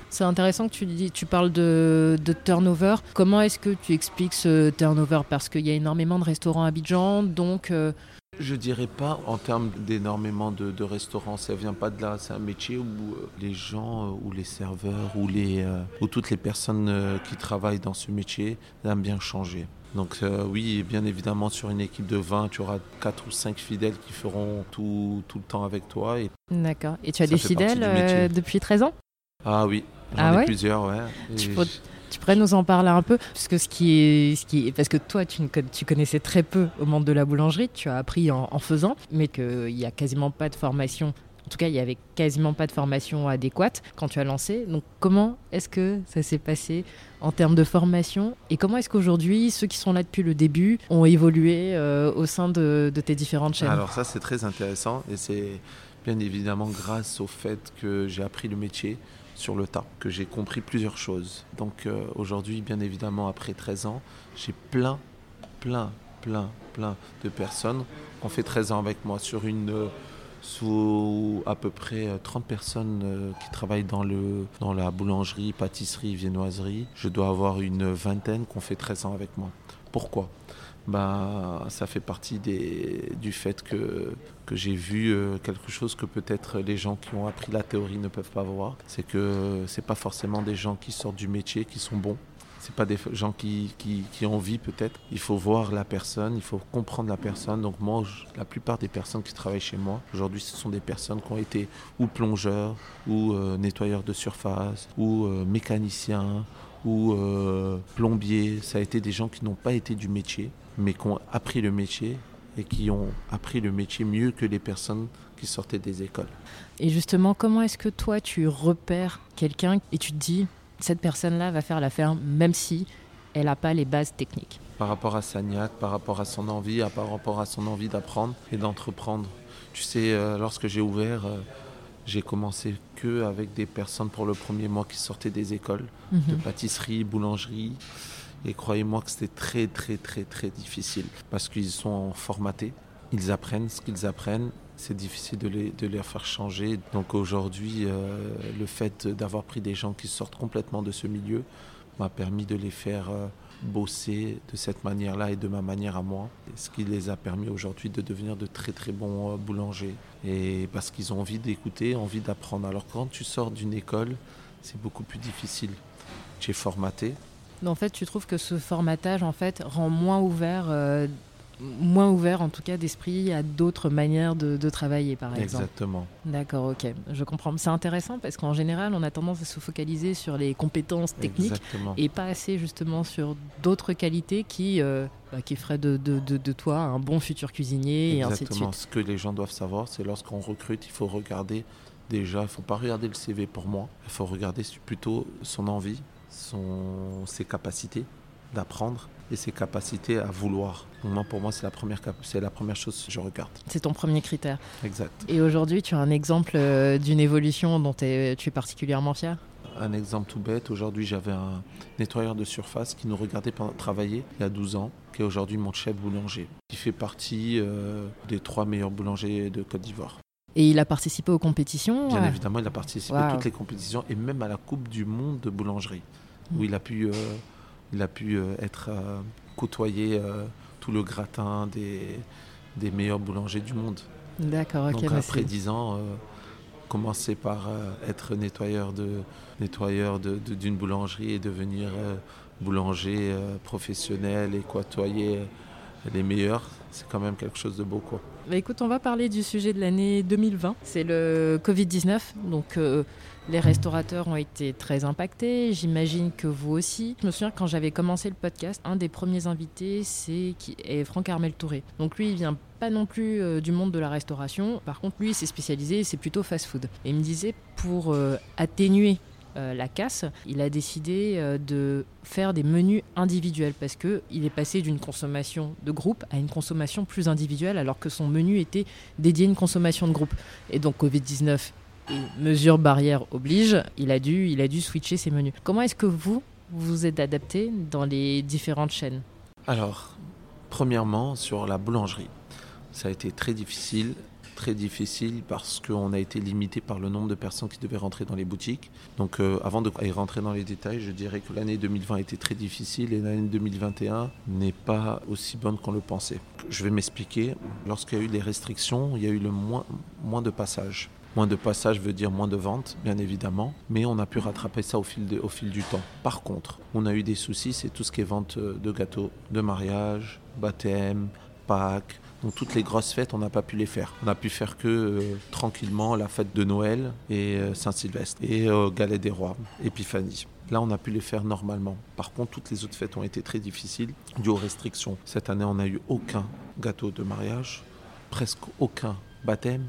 C'est 0.08 0.24
intéressant 0.24 0.68
que 0.68 0.74
tu, 0.74 0.86
dis, 0.86 1.10
tu 1.10 1.26
parles 1.26 1.52
de, 1.52 2.16
de 2.24 2.32
turnover. 2.32 2.96
Comment 3.12 3.42
est-ce 3.42 3.58
que 3.58 3.76
tu 3.82 3.92
expliques 3.92 4.34
ce 4.34 4.70
turnover? 4.70 5.20
Parce 5.28 5.48
qu'il 5.48 5.66
y 5.66 5.70
a 5.70 5.74
énormément 5.74 6.18
de 6.18 6.24
restaurants 6.24 6.64
à 6.64 6.68
Abidjan, 6.68 7.22
donc... 7.22 7.70
Euh, 7.70 7.92
je 8.38 8.54
dirais 8.54 8.86
pas 8.86 9.20
en 9.26 9.36
termes 9.36 9.70
d'énormément 9.76 10.50
de, 10.50 10.82
restaurants, 10.82 11.36
ça 11.36 11.54
vient 11.54 11.74
pas 11.74 11.90
de 11.90 12.00
là. 12.00 12.16
C'est 12.18 12.32
un 12.32 12.38
métier 12.38 12.78
où 12.78 12.84
euh, 12.84 13.28
les 13.38 13.52
gens, 13.52 14.06
euh, 14.06 14.18
ou 14.24 14.32
les 14.32 14.44
serveurs, 14.44 15.14
ou, 15.14 15.28
les, 15.28 15.66
ou 16.00 16.06
toutes 16.06 16.30
les 16.30 16.38
personnes 16.38 17.18
qui 17.28 17.36
travaillent 17.36 17.80
dans 17.80 17.92
ce 17.92 18.10
métier 18.10 18.56
aiment 18.84 19.02
bien 19.02 19.20
changer. 19.20 19.66
Donc 19.94 20.18
oui, 20.48 20.82
bien 20.82 21.04
évidemment, 21.04 21.48
sur 21.48 21.70
une 21.70 21.80
équipe 21.80 22.06
de 22.06 22.16
20, 22.16 22.48
tu 22.48 22.60
auras 22.60 22.78
4 23.00 23.24
ou 23.26 23.30
5 23.30 23.58
fidèles 23.58 23.98
qui 24.06 24.12
feront 24.12 24.64
tout, 24.70 25.22
tout 25.26 25.38
le 25.38 25.44
temps 25.44 25.64
avec 25.64 25.88
toi. 25.88 26.16
D'accord. 26.50 26.96
Et 27.02 27.12
tu 27.12 27.22
as 27.22 27.26
des 27.26 27.38
fidèles 27.38 28.30
depuis 28.32 28.60
13 28.60 28.82
ans? 28.84 28.92
Ah 29.44 29.66
oui, 29.66 29.84
j'en 30.16 30.36
ah 30.36 30.42
ai 30.42 30.44
plusieurs, 30.44 30.84
ouais. 30.86 30.98
Tu 32.10 32.18
pourrais 32.18 32.36
nous 32.36 32.54
en 32.54 32.64
parler 32.64 32.88
un 32.88 33.02
peu? 33.02 33.18
Parce 33.18 33.46
que 33.46 33.56
ce 33.56 33.68
qui 33.68 34.00
est, 34.00 34.34
ce 34.34 34.44
qui 34.44 34.68
est, 34.68 34.72
parce 34.72 34.88
que 34.88 34.96
toi, 34.96 35.24
tu, 35.24 35.42
tu 35.72 35.84
connaissais 35.84 36.18
très 36.18 36.42
peu 36.42 36.66
au 36.80 36.84
monde 36.84 37.04
de 37.04 37.12
la 37.12 37.24
boulangerie, 37.24 37.70
tu 37.72 37.88
as 37.88 37.96
appris 37.96 38.30
en, 38.32 38.58
faisant, 38.58 38.96
mais 39.12 39.28
qu'il 39.28 39.74
n'y 39.74 39.84
a 39.84 39.92
quasiment 39.92 40.30
pas 40.30 40.48
de 40.48 40.56
formation. 40.56 41.14
En 41.50 41.54
tout 41.54 41.58
cas, 41.58 41.66
il 41.66 41.72
n'y 41.72 41.80
avait 41.80 41.98
quasiment 42.14 42.52
pas 42.52 42.68
de 42.68 42.70
formation 42.70 43.26
adéquate 43.26 43.82
quand 43.96 44.06
tu 44.06 44.20
as 44.20 44.24
lancé. 44.24 44.66
Donc, 44.68 44.84
comment 45.00 45.36
est-ce 45.50 45.68
que 45.68 45.98
ça 46.06 46.22
s'est 46.22 46.38
passé 46.38 46.84
en 47.20 47.32
termes 47.32 47.56
de 47.56 47.64
formation 47.64 48.36
Et 48.50 48.56
comment 48.56 48.76
est-ce 48.76 48.88
qu'aujourd'hui, 48.88 49.50
ceux 49.50 49.66
qui 49.66 49.76
sont 49.76 49.92
là 49.92 50.04
depuis 50.04 50.22
le 50.22 50.36
début 50.36 50.78
ont 50.90 51.04
évolué 51.04 51.74
euh, 51.74 52.12
au 52.14 52.24
sein 52.26 52.48
de, 52.48 52.92
tes 53.04 53.16
différentes 53.16 53.54
chaînes? 53.54 53.68
Alors, 53.68 53.90
ça, 53.90 54.04
c'est 54.04 54.20
très 54.20 54.44
intéressant 54.44 55.02
et 55.10 55.16
c'est 55.16 55.60
bien 56.04 56.20
évidemment 56.20 56.68
grâce 56.68 57.20
au 57.20 57.26
fait 57.26 57.72
que 57.82 58.06
j'ai 58.06 58.22
appris 58.22 58.46
le 58.46 58.54
métier 58.54 58.96
sur 59.34 59.56
le 59.56 59.66
tas, 59.66 59.84
que 59.98 60.08
j'ai 60.08 60.26
compris 60.26 60.60
plusieurs 60.60 60.98
choses. 60.98 61.44
Donc 61.58 61.86
euh, 61.86 62.04
aujourd'hui, 62.14 62.60
bien 62.60 62.78
évidemment, 62.78 63.26
après 63.26 63.54
13 63.54 63.86
ans, 63.86 64.02
j'ai 64.36 64.54
plein, 64.70 65.00
plein, 65.58 65.90
plein, 66.22 66.48
plein 66.74 66.94
de 67.24 67.28
personnes 67.28 67.84
qui 68.20 68.26
ont 68.26 68.28
fait 68.28 68.44
13 68.44 68.70
ans 68.70 68.78
avec 68.78 69.04
moi 69.04 69.18
sur 69.18 69.46
une... 69.46 69.70
Euh, 69.70 69.86
sous 70.42 71.42
à 71.46 71.54
peu 71.54 71.70
près 71.70 72.08
30 72.22 72.42
euh, 72.42 72.46
personnes 72.46 73.34
qui 73.42 73.50
travaillent 73.50 73.84
dans, 73.84 74.02
le, 74.02 74.46
dans 74.60 74.72
la 74.72 74.90
boulangerie, 74.90 75.52
pâtisserie, 75.52 76.14
viennoiserie. 76.14 76.86
Je 76.94 77.08
dois 77.08 77.28
avoir 77.28 77.60
une 77.60 77.92
vingtaine 77.92 78.46
qui 78.46 78.56
ont 78.56 78.60
fait 78.60 78.76
13 78.76 79.06
ans 79.06 79.14
avec 79.14 79.36
moi. 79.36 79.50
Pourquoi? 79.92 80.28
Bah, 80.86 81.66
ça 81.68 81.86
fait 81.86 82.00
partie 82.00 82.38
des, 82.38 83.12
du 83.20 83.32
fait 83.32 83.62
que, 83.62 84.12
que 84.46 84.56
j'ai 84.56 84.74
vu 84.74 85.12
euh, 85.12 85.38
quelque 85.38 85.70
chose 85.70 85.94
que 85.94 86.06
peut-être 86.06 86.58
les 86.58 86.76
gens 86.76 86.96
qui 86.96 87.14
ont 87.14 87.26
appris 87.26 87.52
la 87.52 87.62
théorie 87.62 87.98
ne 87.98 88.08
peuvent 88.08 88.30
pas 88.30 88.42
voir. 88.42 88.76
C'est 88.86 89.06
que 89.06 89.64
c'est 89.66 89.84
pas 89.84 89.94
forcément 89.94 90.42
des 90.42 90.54
gens 90.54 90.76
qui 90.76 90.90
sortent 90.90 91.16
du 91.16 91.28
métier 91.28 91.64
qui 91.64 91.78
sont 91.78 91.96
bons. 91.96 92.16
C'est 92.60 92.74
pas 92.74 92.84
des 92.84 92.98
gens 93.12 93.32
qui, 93.32 93.74
qui, 93.78 94.26
ont 94.26 94.34
envie 94.36 94.58
peut-être. 94.58 95.00
Il 95.10 95.18
faut 95.18 95.36
voir 95.36 95.72
la 95.72 95.84
personne, 95.84 96.36
il 96.36 96.42
faut 96.42 96.60
comprendre 96.70 97.08
la 97.08 97.16
personne. 97.16 97.62
Donc 97.62 97.80
moi, 97.80 98.04
la 98.36 98.44
plupart 98.44 98.78
des 98.78 98.88
personnes 98.88 99.22
qui 99.22 99.32
travaillent 99.32 99.60
chez 99.60 99.78
moi, 99.78 100.00
aujourd'hui, 100.12 100.40
ce 100.40 100.56
sont 100.56 100.68
des 100.68 100.80
personnes 100.80 101.20
qui 101.20 101.32
ont 101.32 101.38
été 101.38 101.68
ou 101.98 102.06
plongeurs, 102.06 102.76
ou 103.06 103.32
euh, 103.32 103.56
nettoyeurs 103.56 104.02
de 104.02 104.12
surface, 104.12 104.88
ou 104.98 105.24
euh, 105.24 105.44
mécaniciens, 105.44 106.44
ou 106.84 107.14
plombiers. 107.96 108.60
Ça 108.62 108.78
a 108.78 108.80
été 108.80 109.00
des 109.00 109.12
gens 109.12 109.28
qui 109.28 109.44
n'ont 109.44 109.54
pas 109.54 109.72
été 109.72 109.94
du 109.94 110.08
métier, 110.08 110.50
mais 110.78 110.94
qui 110.94 111.06
ont 111.06 111.18
appris 111.32 111.60
le 111.60 111.70
métier 111.70 112.16
et 112.58 112.64
qui 112.64 112.90
ont 112.90 113.08
appris 113.30 113.60
le 113.60 113.72
métier 113.72 114.04
mieux 114.04 114.30
que 114.32 114.44
les 114.46 114.58
personnes 114.58 115.08
qui 115.36 115.46
sortaient 115.46 115.78
des 115.78 116.02
écoles. 116.02 116.28
Et 116.78 116.90
justement, 116.90 117.34
comment 117.34 117.62
est-ce 117.62 117.78
que 117.78 117.88
toi 117.88 118.20
tu 118.20 118.46
repères 118.48 119.20
quelqu'un 119.36 119.80
et 119.92 119.98
tu 119.98 120.12
te 120.12 120.16
dis 120.16 120.46
cette 120.84 121.00
personne-là 121.00 121.50
va 121.50 121.60
faire 121.60 121.80
l'affaire 121.80 122.14
même 122.14 122.54
si 122.54 122.86
elle 123.34 123.44
n'a 123.44 123.56
pas 123.56 123.74
les 123.74 123.84
bases 123.84 124.12
techniques 124.16 124.60
Par 124.78 124.88
rapport 124.88 125.16
à 125.16 125.22
sa 125.22 125.42
niaque, 125.42 125.72
par 125.72 125.90
rapport 125.90 126.20
à 126.20 126.24
son 126.24 126.48
envie, 126.48 126.82
par 126.94 127.10
rapport 127.10 127.40
à 127.40 127.46
son 127.46 127.66
envie 127.66 127.88
d'apprendre 127.88 128.34
et 128.52 128.56
d'entreprendre. 128.56 129.28
Tu 129.72 129.82
sais, 129.82 130.12
euh, 130.12 130.36
lorsque 130.36 130.66
j'ai 130.66 130.80
ouvert, 130.80 131.26
euh, 131.26 131.38
j'ai 132.06 132.22
commencé 132.22 132.74
que 132.96 133.24
avec 133.24 133.54
des 133.54 133.66
personnes 133.66 134.10
pour 134.10 134.26
le 134.26 134.34
premier 134.34 134.68
mois 134.68 134.84
qui 134.84 134.96
sortaient 134.96 135.30
des 135.30 135.54
écoles 135.54 135.86
de 136.12 136.34
mhm. 136.34 136.40
pâtisserie, 136.40 137.04
boulangerie. 137.04 137.72
Et 138.44 138.54
croyez-moi 138.54 139.02
que 139.02 139.10
c'était 139.10 139.28
très 139.28 139.66
très 139.66 139.98
très 139.98 140.24
très 140.24 140.48
difficile 140.48 141.04
parce 141.30 141.48
qu'ils 141.48 141.70
sont 141.70 142.12
formatés, 142.14 142.72
ils 143.12 143.30
apprennent 143.30 143.68
ce 143.68 143.80
qu'ils 143.80 144.06
apprennent. 144.06 144.50
C'est 144.80 144.96
difficile 144.96 145.38
de 145.38 145.86
les, 145.86 146.02
faire 146.02 146.24
changer. 146.24 146.80
Donc 146.94 147.12
aujourd'hui, 147.12 147.84
euh, 147.84 148.32
le 148.58 148.64
fait 148.64 149.06
d'avoir 149.06 149.44
pris 149.44 149.60
des 149.60 149.74
gens 149.74 149.92
qui 149.92 150.08
sortent 150.08 150.36
complètement 150.36 150.80
de 150.80 150.90
ce 150.90 151.06
milieu 151.06 151.44
m'a 151.98 152.08
permis 152.08 152.46
de 152.46 152.56
les 152.56 152.70
faire 152.70 153.10
euh, 153.10 153.26
bosser 153.62 154.38
de 154.50 154.56
cette 154.56 154.82
manière-là 154.82 155.32
et 155.32 155.36
de 155.36 155.48
ma 155.48 155.60
manière 155.60 155.98
à 155.98 156.02
moi. 156.02 156.30
Ce 156.56 156.70
qui 156.70 156.84
les 156.84 157.10
a 157.10 157.16
permis 157.16 157.50
aujourd'hui 157.50 157.90
de 157.90 158.00
devenir 158.00 158.36
de 158.36 158.46
très 158.46 158.72
très 158.72 158.90
bons 158.90 159.34
euh, 159.34 159.36
boulangers. 159.36 159.94
Et 160.24 160.66
parce 160.72 160.90
qu'ils 160.90 161.12
ont 161.12 161.20
envie 161.20 161.38
d'écouter, 161.38 161.94
envie 161.94 162.20
d'apprendre. 162.20 162.66
Alors 162.66 162.86
quand 162.90 163.04
tu 163.10 163.22
sors 163.22 163.50
d'une 163.50 163.74
école, 163.74 164.16
c'est 164.62 164.80
beaucoup 164.80 165.02
plus 165.02 165.18
difficile. 165.18 165.72
Tu 166.40 166.54
formaté, 166.54 167.12
en 167.66 167.74
fait, 167.74 167.90
tu 167.90 168.06
trouves 168.06 168.26
que 168.26 168.38
ce 168.38 168.56
formatage 168.56 169.22
en 169.22 169.32
fait 169.32 169.62
rend 169.62 169.90
moins 169.90 170.20
ouvert, 170.20 170.70
moins 171.60 172.08
ouvert 172.10 172.42
en 172.42 172.48
tout 172.48 172.62
cas 172.62 172.76
d'esprit 172.76 173.32
à 173.32 173.42
d'autres 173.42 173.90
manières 173.90 174.34
de, 174.34 174.70
travailler, 174.70 175.16
par 175.16 175.36
exemple. 175.36 175.64
Exactement. 175.64 176.06
D'accord, 176.24 176.66
ok, 176.66 176.92
je 177.12 177.24
comprends. 177.24 177.56
C'est 177.56 177.70
intéressant 177.70 178.18
parce 178.18 178.36
qu'en 178.36 178.54
général, 178.54 178.94
on 178.94 179.02
a 179.02 179.10
tendance 179.10 179.42
à 179.42 179.44
se 179.44 179.58
focaliser 179.60 180.14
sur 180.14 180.36
les 180.36 180.54
compétences 180.54 181.14
techniques 181.14 181.60
et 181.96 182.08
pas 182.08 182.24
assez 182.24 182.58
justement 182.58 183.04
sur 183.04 183.36
d'autres 183.62 183.92
qualités 183.92 184.44
qui, 184.44 184.80
euh, 184.80 185.06
bah, 185.32 185.42
qui 185.42 185.56
feraient 185.56 185.78
de, 185.78 185.96
de, 185.96 186.52
toi 186.52 186.78
un 186.78 186.98
bon 186.98 187.20
futur 187.20 187.52
cuisinier 187.52 188.16
et 188.16 188.22
ainsi 188.22 188.44
de 188.44 188.52
suite. 188.52 188.74
Ce 188.74 188.86
que 188.86 188.98
les 188.98 189.18
gens 189.18 189.32
doivent 189.32 189.50
savoir, 189.50 189.88
c'est 189.88 190.04
lorsqu'on 190.04 190.40
recrute, 190.40 190.86
il 190.86 190.92
faut 190.92 191.06
regarder 191.06 191.64
déjà, 192.08 192.40
il 192.40 192.44
ne 192.44 192.48
faut 192.48 192.62
pas 192.62 192.76
regarder 192.76 193.08
le 193.08 193.14
CV 193.14 193.46
pour 193.46 193.66
moi, 193.66 193.88
il 194.04 194.10
faut 194.10 194.26
regarder 194.26 194.62
plutôt 194.84 195.26
son 195.42 195.68
envie, 195.68 196.00
son, 196.28 197.24
ses 197.26 197.44
capacités 197.44 198.04
d'apprendre 198.54 199.08
et 199.30 199.36
ses 199.36 199.52
capacités 199.52 200.18
à 200.18 200.26
vouloir. 200.26 200.86
Moi, 201.04 201.24
pour 201.28 201.40
moi, 201.40 201.52
c'est 201.52 201.62
la 201.62 201.70
première, 201.70 202.00
c'est 202.22 202.40
la 202.40 202.50
première 202.50 202.76
chose 202.76 203.04
que 203.04 203.12
je 203.12 203.20
regarde. 203.20 203.50
C'est 203.68 203.80
ton 203.80 203.92
premier 203.92 204.20
critère. 204.20 204.58
Exact. 204.84 205.24
Et 205.28 205.40
aujourd'hui, 205.40 205.82
tu 205.82 205.94
as 205.94 205.98
un 205.98 206.10
exemple 206.10 206.52
euh, 206.54 206.98
d'une 206.98 207.20
évolution 207.20 207.80
dont 207.80 207.94
tu 207.94 208.04
es 208.04 208.50
particulièrement 208.52 209.14
fier? 209.14 209.36
Un 209.78 209.92
exemple 209.92 210.30
tout 210.30 210.40
bête. 210.40 210.70
Aujourd'hui, 210.70 211.06
j'avais 211.06 211.32
un 211.32 211.62
nettoyeur 211.98 212.34
de 212.34 212.44
surface 212.44 212.94
qui 212.94 213.06
nous 213.06 213.16
regardait 213.16 213.52
travailler 213.78 214.24
il 214.38 214.42
y 214.42 214.44
a 214.44 214.48
12 214.48 214.76
ans, 214.76 214.90
qui 215.14 215.22
est 215.22 215.24
aujourd'hui 215.24 215.56
mon 215.56 215.72
chef 215.72 215.94
boulanger, 215.96 216.48
qui 216.68 216.76
fait 216.76 216.92
partie 216.92 217.58
euh, 217.60 218.06
des 218.28 218.40
trois 218.40 218.64
meilleurs 218.64 218.90
boulangers 218.90 219.48
de 219.48 219.62
Côte 219.62 219.80
d'Ivoire. 219.80 220.18
Et 220.56 220.68
il 220.68 220.80
a 220.80 220.84
participé 220.84 221.30
aux 221.30 221.38
compétitions 221.38 222.08
Bien 222.08 222.24
évidemment, 222.24 222.58
il 222.58 222.66
a 222.66 222.70
participé 222.70 223.16
à 223.16 223.32
toutes 223.32 223.44
les 223.44 223.52
compétitions 223.52 224.04
et 224.10 224.16
même 224.16 224.42
à 224.42 224.48
la 224.48 224.56
Coupe 224.56 224.88
du 224.88 225.04
Monde 225.04 225.38
de 225.40 225.48
boulangerie 225.48 226.02
où 226.56 226.64
il 226.64 226.74
a 226.74 226.80
pu, 226.80 227.06
euh, 227.06 227.12
il 227.92 228.02
a 228.02 228.08
pu 228.08 228.36
euh, 228.36 228.54
être 228.60 228.88
euh, 228.90 229.20
côtoyer 229.56 230.20
tout 230.80 230.90
le 230.90 231.02
gratin 231.02 231.66
des, 231.66 232.18
des 232.76 232.90
meilleurs 232.90 233.18
boulangers 233.18 233.60
du 233.60 233.74
monde. 233.74 234.00
D'accord, 234.38 234.86
ok. 234.86 235.02
Donc 235.02 235.12
après 235.12 235.42
dix 235.42 235.68
ans, 235.68 236.00
commencer 236.88 237.34
par 237.34 237.68
être 238.08 238.34
nettoyeur 238.36 238.94
de 238.94 239.20
nettoyeur 239.60 240.18
d'une 240.18 240.76
boulangerie 240.76 241.32
et 241.32 241.38
devenir 241.38 241.90
boulanger 242.62 243.36
professionnel 243.64 244.54
et 244.54 244.60
côtoyer 244.60 245.40
les 246.14 246.22
meilleurs, 246.22 246.62
c'est 246.90 247.06
quand 247.06 247.20
même 247.20 247.36
quelque 247.36 247.58
chose 247.58 247.76
de 247.76 247.84
beau. 247.84 247.98
Quoi. 247.98 248.22
Bah 248.50 248.56
écoute, 248.56 248.82
on 248.82 248.88
va 248.88 248.98
parler 248.98 249.28
du 249.28 249.44
sujet 249.44 249.72
de 249.72 249.78
l'année 249.78 250.24
2020. 250.24 250.74
C'est 250.82 251.04
le 251.04 251.60
Covid-19. 251.62 252.20
Donc 252.46 252.76
les 253.48 253.60
restaurateurs 253.60 254.26
ont 254.26 254.34
été 254.34 254.72
très 254.72 255.04
impactés, 255.04 255.72
j'imagine 255.72 256.30
que 256.36 256.46
vous 256.46 256.72
aussi. 256.72 257.16
Je 257.20 257.26
me 257.26 257.30
souviens 257.30 257.50
quand 257.50 257.66
j'avais 257.66 257.90
commencé 257.90 258.28
le 258.28 258.34
podcast, 258.34 258.80
un 258.84 258.96
des 258.96 259.08
premiers 259.08 259.46
invités, 259.46 260.02
c'est 260.04 260.54
Franck 261.04 261.28
Armel 261.28 261.52
Touré. 261.52 261.82
Donc 261.98 262.16
lui, 262.16 262.30
il 262.30 262.36
vient 262.36 262.56
pas 262.80 262.90
non 262.90 263.06
plus 263.06 263.40
euh, 263.40 263.60
du 263.60 263.72
monde 263.72 263.92
de 263.92 263.98
la 263.98 264.08
restauration. 264.08 264.80
Par 264.84 265.00
contre, 265.00 265.16
lui, 265.20 265.30
il 265.30 265.34
s'est 265.34 265.46
spécialisé, 265.46 266.02
c'est 266.02 266.16
plutôt 266.16 266.42
fast-food. 266.42 266.86
Et 267.04 267.10
il 267.10 267.16
me 267.16 267.22
disait, 267.22 267.54
pour 267.76 268.12
euh, 268.12 268.36
atténuer 268.56 269.18
euh, 269.56 269.74
la 269.74 269.88
casse, 269.88 270.24
il 270.46 270.60
a 270.60 270.70
décidé 270.70 271.40
de 271.66 272.04
faire 272.22 272.54
des 272.54 272.62
menus 272.62 273.02
individuels 273.16 273.74
parce 273.78 273.96
que 273.96 274.22
il 274.30 274.44
est 274.44 274.50
passé 274.50 274.82
d'une 274.82 274.98
consommation 274.98 275.74
de 275.84 275.92
groupe 275.92 276.24
à 276.30 276.38
une 276.38 276.48
consommation 276.48 277.04
plus 277.04 277.28
individuelle 277.28 277.78
alors 277.78 277.98
que 277.98 278.08
son 278.08 278.28
menu 278.28 278.58
était 278.58 278.84
dédié 279.18 279.46
à 279.46 279.48
une 279.48 279.56
consommation 279.56 280.06
de 280.06 280.12
groupe. 280.12 280.34
Et 280.70 280.78
donc 280.78 280.96
Covid-19 280.98 281.72
mesures 282.38 282.78
barrières 282.78 283.24
oblige, 283.30 283.82
il 283.96 284.10
a 284.10 284.18
dû, 284.18 284.48
il 284.48 284.60
a 284.60 284.68
dû 284.68 284.80
switcher 284.80 285.16
ses 285.16 285.30
menus. 285.30 285.52
Comment 285.62 285.82
est-ce 285.82 285.94
que 285.94 286.06
vous 286.06 286.42
vous 286.72 287.06
êtes 287.06 287.20
adapté 287.20 287.70
dans 287.90 288.04
les 288.04 288.42
différentes 288.42 288.92
chaînes? 288.92 289.22
Alors, 289.66 290.16
premièrement, 290.70 291.34
sur 291.36 291.66
la 291.66 291.78
boulangerie. 291.78 292.28
Ça 292.92 293.08
a 293.08 293.10
été 293.10 293.32
très 293.32 293.54
difficile 293.54 294.14
très 294.60 294.74
difficile 294.74 295.42
parce 295.48 295.80
qu'on 295.80 296.12
a 296.12 296.18
été 296.18 296.38
limité 296.38 296.82
par 296.82 296.98
le 296.98 297.08
nombre 297.08 297.28
de 297.28 297.34
personnes 297.34 297.70
qui 297.70 297.78
devaient 297.78 297.96
rentrer 297.96 298.26
dans 298.26 298.34
les 298.34 298.44
boutiques. 298.44 298.90
Donc 299.16 299.40
euh, 299.40 299.58
avant 299.64 299.80
de 299.80 299.90
rentrer 300.12 300.42
dans 300.42 300.52
les 300.52 300.64
détails, 300.64 301.00
je 301.00 301.12
dirais 301.12 301.40
que 301.40 301.54
l'année 301.54 301.78
2020 301.78 302.16
était 302.16 302.36
très 302.36 302.54
difficile 302.54 303.14
et 303.14 303.20
l'année 303.20 303.48
2021 303.48 304.30
n'est 304.48 304.72
pas 304.72 305.22
aussi 305.30 305.56
bonne 305.56 305.78
qu'on 305.78 305.92
le 305.92 306.00
pensait. 306.00 306.40
Je 306.68 306.84
vais 306.84 306.90
m'expliquer. 306.90 307.54
Lorsqu'il 307.86 308.18
y 308.18 308.20
a 308.20 308.24
eu 308.24 308.28
des 308.28 308.38
restrictions, 308.38 309.16
il 309.16 309.22
y 309.22 309.26
a 309.26 309.30
eu 309.30 309.38
le 309.38 309.50
moins, 309.50 309.86
moins 310.22 310.42
de 310.42 310.50
passages. 310.50 311.08
Moins 311.36 311.46
de 311.46 311.56
passages 311.56 311.98
veut 311.98 312.12
dire 312.12 312.30
moins 312.30 312.48
de 312.48 312.56
ventes, 312.56 312.98
bien 313.02 313.16
évidemment, 313.16 313.72
mais 313.88 314.04
on 314.04 314.18
a 314.18 314.26
pu 314.26 314.40
rattraper 314.40 314.82
ça 314.82 314.98
au 314.98 315.04
fil, 315.04 315.26
au 315.42 315.48
fil 315.48 315.70
du 315.70 315.82
temps. 315.84 316.02
Par 316.22 316.42
contre, 316.42 316.80
on 316.92 317.06
a 317.06 317.14
eu 317.14 317.22
des 317.22 317.36
soucis, 317.36 317.72
c'est 317.72 317.88
tout 317.88 318.04
ce 318.04 318.12
qui 318.12 318.20
est 318.20 318.24
vente 318.24 318.58
de 318.58 318.92
gâteaux, 318.92 319.30
de 319.52 319.62
mariage, 319.62 320.38
baptême, 320.60 321.28
Pâques, 321.70 322.20
donc 322.42 322.54
toutes 322.54 322.74
les 322.74 322.82
grosses 322.82 323.12
fêtes, 323.12 323.34
on 323.34 323.38
n'a 323.38 323.50
pas 323.50 323.62
pu 323.62 323.76
les 323.76 323.86
faire. 323.86 324.14
On 324.24 324.28
a 324.28 324.34
pu 324.34 324.48
faire 324.48 324.78
que 324.78 324.88
euh, 324.88 325.36
tranquillement 325.50 326.16
la 326.16 326.28
fête 326.28 326.54
de 326.54 326.64
Noël 326.64 327.12
et 327.28 327.56
euh, 327.56 327.74
Saint-Sylvestre 327.74 328.42
et 328.42 328.66
euh, 328.68 328.88
Galet 328.90 329.18
des 329.18 329.30
Rois, 329.30 329.56
Épiphanie. 329.84 330.46
Là, 330.70 330.80
on 330.80 330.90
a 330.90 330.98
pu 330.98 331.10
les 331.10 331.20
faire 331.20 331.44
normalement. 331.44 331.96
Par 332.16 332.32
contre, 332.32 332.52
toutes 332.52 332.70
les 332.70 332.84
autres 332.84 332.94
fêtes 332.94 333.16
ont 333.16 333.22
été 333.22 333.42
très 333.42 333.58
difficiles 333.58 334.14
dû 334.38 334.48
aux 334.48 334.54
restrictions. 334.54 335.18
Cette 335.24 335.50
année, 335.50 335.64
on 335.64 335.74
n'a 335.74 335.86
eu 335.86 336.00
aucun 336.08 336.46
gâteau 336.80 337.10
de 337.10 337.22
mariage, 337.22 337.82
presque 338.30 338.60
aucun 338.78 339.16
baptême, 339.44 339.84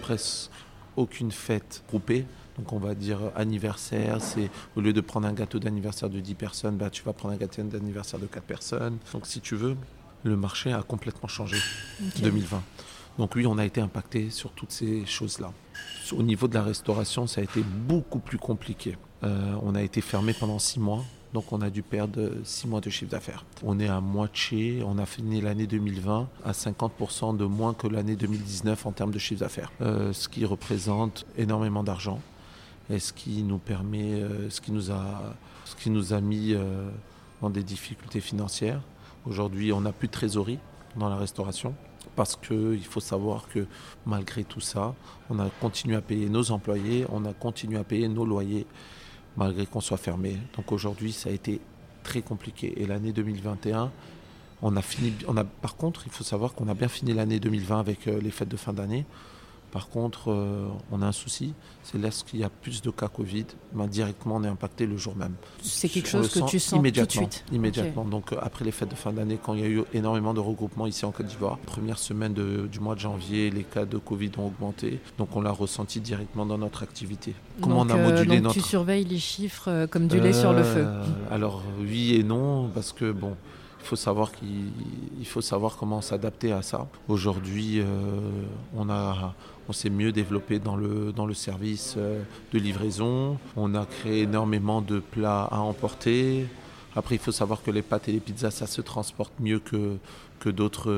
presque 0.00 0.50
aucune 0.96 1.30
fête 1.30 1.84
groupée. 1.88 2.24
Donc 2.58 2.72
on 2.72 2.78
va 2.78 2.94
dire 2.94 3.18
anniversaire, 3.36 4.20
c'est 4.20 4.48
au 4.76 4.80
lieu 4.80 4.92
de 4.92 5.00
prendre 5.00 5.26
un 5.26 5.32
gâteau 5.32 5.58
d'anniversaire 5.58 6.08
de 6.08 6.20
10 6.20 6.34
personnes, 6.34 6.76
bah, 6.76 6.88
tu 6.88 7.02
vas 7.02 7.12
prendre 7.12 7.34
un 7.34 7.36
gâteau 7.36 7.62
d'anniversaire 7.62 8.20
de 8.20 8.26
4 8.26 8.44
personnes. 8.44 8.98
Donc 9.12 9.26
si 9.26 9.40
tu 9.40 9.56
veux, 9.56 9.76
le 10.24 10.36
marché 10.36 10.72
a 10.72 10.82
complètement 10.82 11.28
changé 11.28 11.56
en 12.02 12.20
2020. 12.22 12.62
Donc 13.18 13.36
oui, 13.36 13.46
on 13.46 13.58
a 13.58 13.64
été 13.64 13.80
impacté 13.80 14.30
sur 14.30 14.50
toutes 14.50 14.72
ces 14.72 15.06
choses-là. 15.06 15.52
Au 16.12 16.22
niveau 16.22 16.48
de 16.48 16.54
la 16.54 16.62
restauration, 16.62 17.26
ça 17.26 17.40
a 17.40 17.44
été 17.44 17.62
beaucoup 17.62 18.18
plus 18.18 18.38
compliqué. 18.38 18.96
Euh, 19.22 19.54
on 19.62 19.74
a 19.74 19.82
été 19.82 20.00
fermé 20.00 20.32
pendant 20.32 20.58
six 20.58 20.80
mois, 20.80 21.04
donc 21.32 21.52
on 21.52 21.60
a 21.60 21.70
dû 21.70 21.82
perdre 21.82 22.32
six 22.42 22.66
mois 22.66 22.80
de 22.80 22.90
chiffre 22.90 23.10
d'affaires. 23.10 23.44
On 23.62 23.78
est 23.78 23.88
à 23.88 24.00
moitié, 24.00 24.82
on 24.84 24.98
a 24.98 25.06
fini 25.06 25.40
l'année 25.40 25.66
2020 25.66 26.28
à 26.44 26.52
50% 26.52 27.36
de 27.36 27.44
moins 27.44 27.72
que 27.72 27.86
l'année 27.86 28.16
2019 28.16 28.86
en 28.86 28.92
termes 28.92 29.12
de 29.12 29.18
chiffre 29.18 29.40
d'affaires, 29.40 29.70
euh, 29.80 30.12
ce 30.12 30.28
qui 30.28 30.44
représente 30.44 31.24
énormément 31.36 31.84
d'argent 31.84 32.20
et 32.90 32.98
ce 32.98 33.12
qui 33.12 33.42
nous 33.44 33.58
permet, 33.58 34.14
euh, 34.14 34.50
ce 34.50 34.60
qui 34.60 34.72
nous 34.72 34.90
a, 34.90 35.36
ce 35.64 35.76
qui 35.76 35.90
nous 35.90 36.12
a 36.12 36.20
mis 36.20 36.54
dans 37.40 37.50
des 37.50 37.62
difficultés 37.62 38.20
financières. 38.20 38.80
Aujourd'hui, 39.26 39.72
on 39.72 39.80
n'a 39.80 39.92
plus 39.92 40.08
de 40.08 40.12
trésorerie 40.12 40.58
dans 40.96 41.08
la 41.08 41.16
restauration 41.16 41.74
parce 42.14 42.36
qu'il 42.36 42.84
faut 42.84 43.00
savoir 43.00 43.48
que 43.48 43.66
malgré 44.06 44.44
tout 44.44 44.60
ça, 44.60 44.94
on 45.30 45.38
a 45.38 45.48
continué 45.60 45.96
à 45.96 46.00
payer 46.00 46.28
nos 46.28 46.50
employés, 46.50 47.06
on 47.10 47.24
a 47.24 47.32
continué 47.32 47.78
à 47.78 47.84
payer 47.84 48.08
nos 48.08 48.24
loyers 48.24 48.66
malgré 49.36 49.66
qu'on 49.66 49.80
soit 49.80 49.96
fermé. 49.96 50.38
Donc 50.56 50.72
aujourd'hui, 50.72 51.12
ça 51.12 51.30
a 51.30 51.32
été 51.32 51.60
très 52.02 52.22
compliqué. 52.22 52.80
Et 52.80 52.86
l'année 52.86 53.12
2021, 53.12 53.90
on 54.62 54.76
a 54.76 54.82
fini. 54.82 55.12
Par 55.60 55.76
contre, 55.76 56.06
il 56.06 56.12
faut 56.12 56.24
savoir 56.24 56.54
qu'on 56.54 56.68
a 56.68 56.74
bien 56.74 56.88
fini 56.88 57.12
l'année 57.14 57.40
2020 57.40 57.80
avec 57.80 58.06
euh, 58.06 58.20
les 58.20 58.30
fêtes 58.30 58.48
de 58.48 58.56
fin 58.56 58.72
d'année. 58.72 59.04
Par 59.74 59.88
contre, 59.88 60.30
euh, 60.30 60.68
on 60.92 61.02
a 61.02 61.06
un 61.06 61.10
souci, 61.12 61.52
c'est 61.82 61.98
lorsqu'il 61.98 62.38
y 62.38 62.44
a 62.44 62.48
plus 62.48 62.80
de 62.80 62.90
cas 62.90 63.08
Covid, 63.08 63.46
ben, 63.72 63.88
directement 63.88 64.36
on 64.36 64.44
est 64.44 64.48
impacté 64.48 64.86
le 64.86 64.96
jour 64.96 65.16
même. 65.16 65.34
C'est 65.62 65.88
quelque 65.88 66.08
chose 66.08 66.28
que 66.32 66.48
tu 66.48 66.60
sens 66.60 66.78
immédiatement, 66.78 67.22
tout 67.22 67.28
de 67.28 67.34
suite 67.34 67.44
Immédiatement. 67.52 68.04
Donc 68.04 68.32
euh, 68.32 68.36
après 68.40 68.64
les 68.64 68.70
fêtes 68.70 68.90
de 68.90 68.94
fin 68.94 69.12
d'année, 69.12 69.36
quand 69.42 69.54
il 69.54 69.60
y 69.60 69.64
a 69.64 69.66
eu 69.66 69.82
énormément 69.92 70.32
de 70.32 70.38
regroupements 70.38 70.86
ici 70.86 71.04
en 71.04 71.10
Côte 71.10 71.26
d'Ivoire, 71.26 71.58
première 71.58 71.98
semaine 71.98 72.34
du 72.34 72.78
mois 72.78 72.94
de 72.94 73.00
janvier, 73.00 73.50
les 73.50 73.64
cas 73.64 73.84
de 73.84 73.98
Covid 73.98 74.30
ont 74.38 74.46
augmenté. 74.46 75.00
Donc 75.18 75.34
on 75.34 75.40
l'a 75.40 75.50
ressenti 75.50 75.98
directement 75.98 76.46
dans 76.46 76.58
notre 76.58 76.84
activité. 76.84 77.34
Comment 77.60 77.80
on 77.80 77.90
a 77.90 77.96
euh, 77.96 78.10
modulé 78.12 78.40
donc 78.40 78.52
Tu 78.52 78.60
surveilles 78.60 79.04
les 79.04 79.18
chiffres 79.18 79.86
comme 79.90 80.06
du 80.06 80.20
lait 80.20 80.32
sur 80.32 80.52
le 80.52 80.62
feu. 80.62 80.86
Alors 81.32 81.64
oui 81.80 82.14
et 82.14 82.22
non, 82.22 82.68
parce 82.72 82.92
que 82.92 83.10
bon. 83.10 83.34
Il 83.80 83.88
faut 83.88 83.96
savoir 83.96 84.32
qu'il 84.32 85.26
faut 85.26 85.42
savoir 85.42 85.76
comment 85.76 86.00
s'adapter 86.00 86.52
à 86.52 86.62
ça. 86.62 86.86
Aujourd'hui, 87.06 87.82
on 88.74 88.88
a 88.88 89.34
on 89.68 89.72
s'est 89.72 89.90
mieux 89.90 90.12
développé 90.12 90.58
dans 90.58 90.76
le, 90.76 91.12
dans 91.12 91.26
le 91.26 91.34
service 91.34 91.94
euh, 91.96 92.22
de 92.52 92.58
livraison. 92.58 93.38
On 93.56 93.74
a 93.74 93.86
créé 93.86 94.22
énormément 94.22 94.82
de 94.82 94.98
plats 94.98 95.48
à 95.50 95.58
emporter. 95.58 96.46
Après, 96.96 97.16
il 97.16 97.20
faut 97.20 97.32
savoir 97.32 97.62
que 97.62 97.70
les 97.70 97.82
pâtes 97.82 98.08
et 98.08 98.12
les 98.12 98.20
pizzas, 98.20 98.50
ça 98.50 98.66
se 98.66 98.80
transporte 98.80 99.32
mieux 99.40 99.58
que, 99.58 99.96
que 100.38 100.48
d'autres 100.48 100.90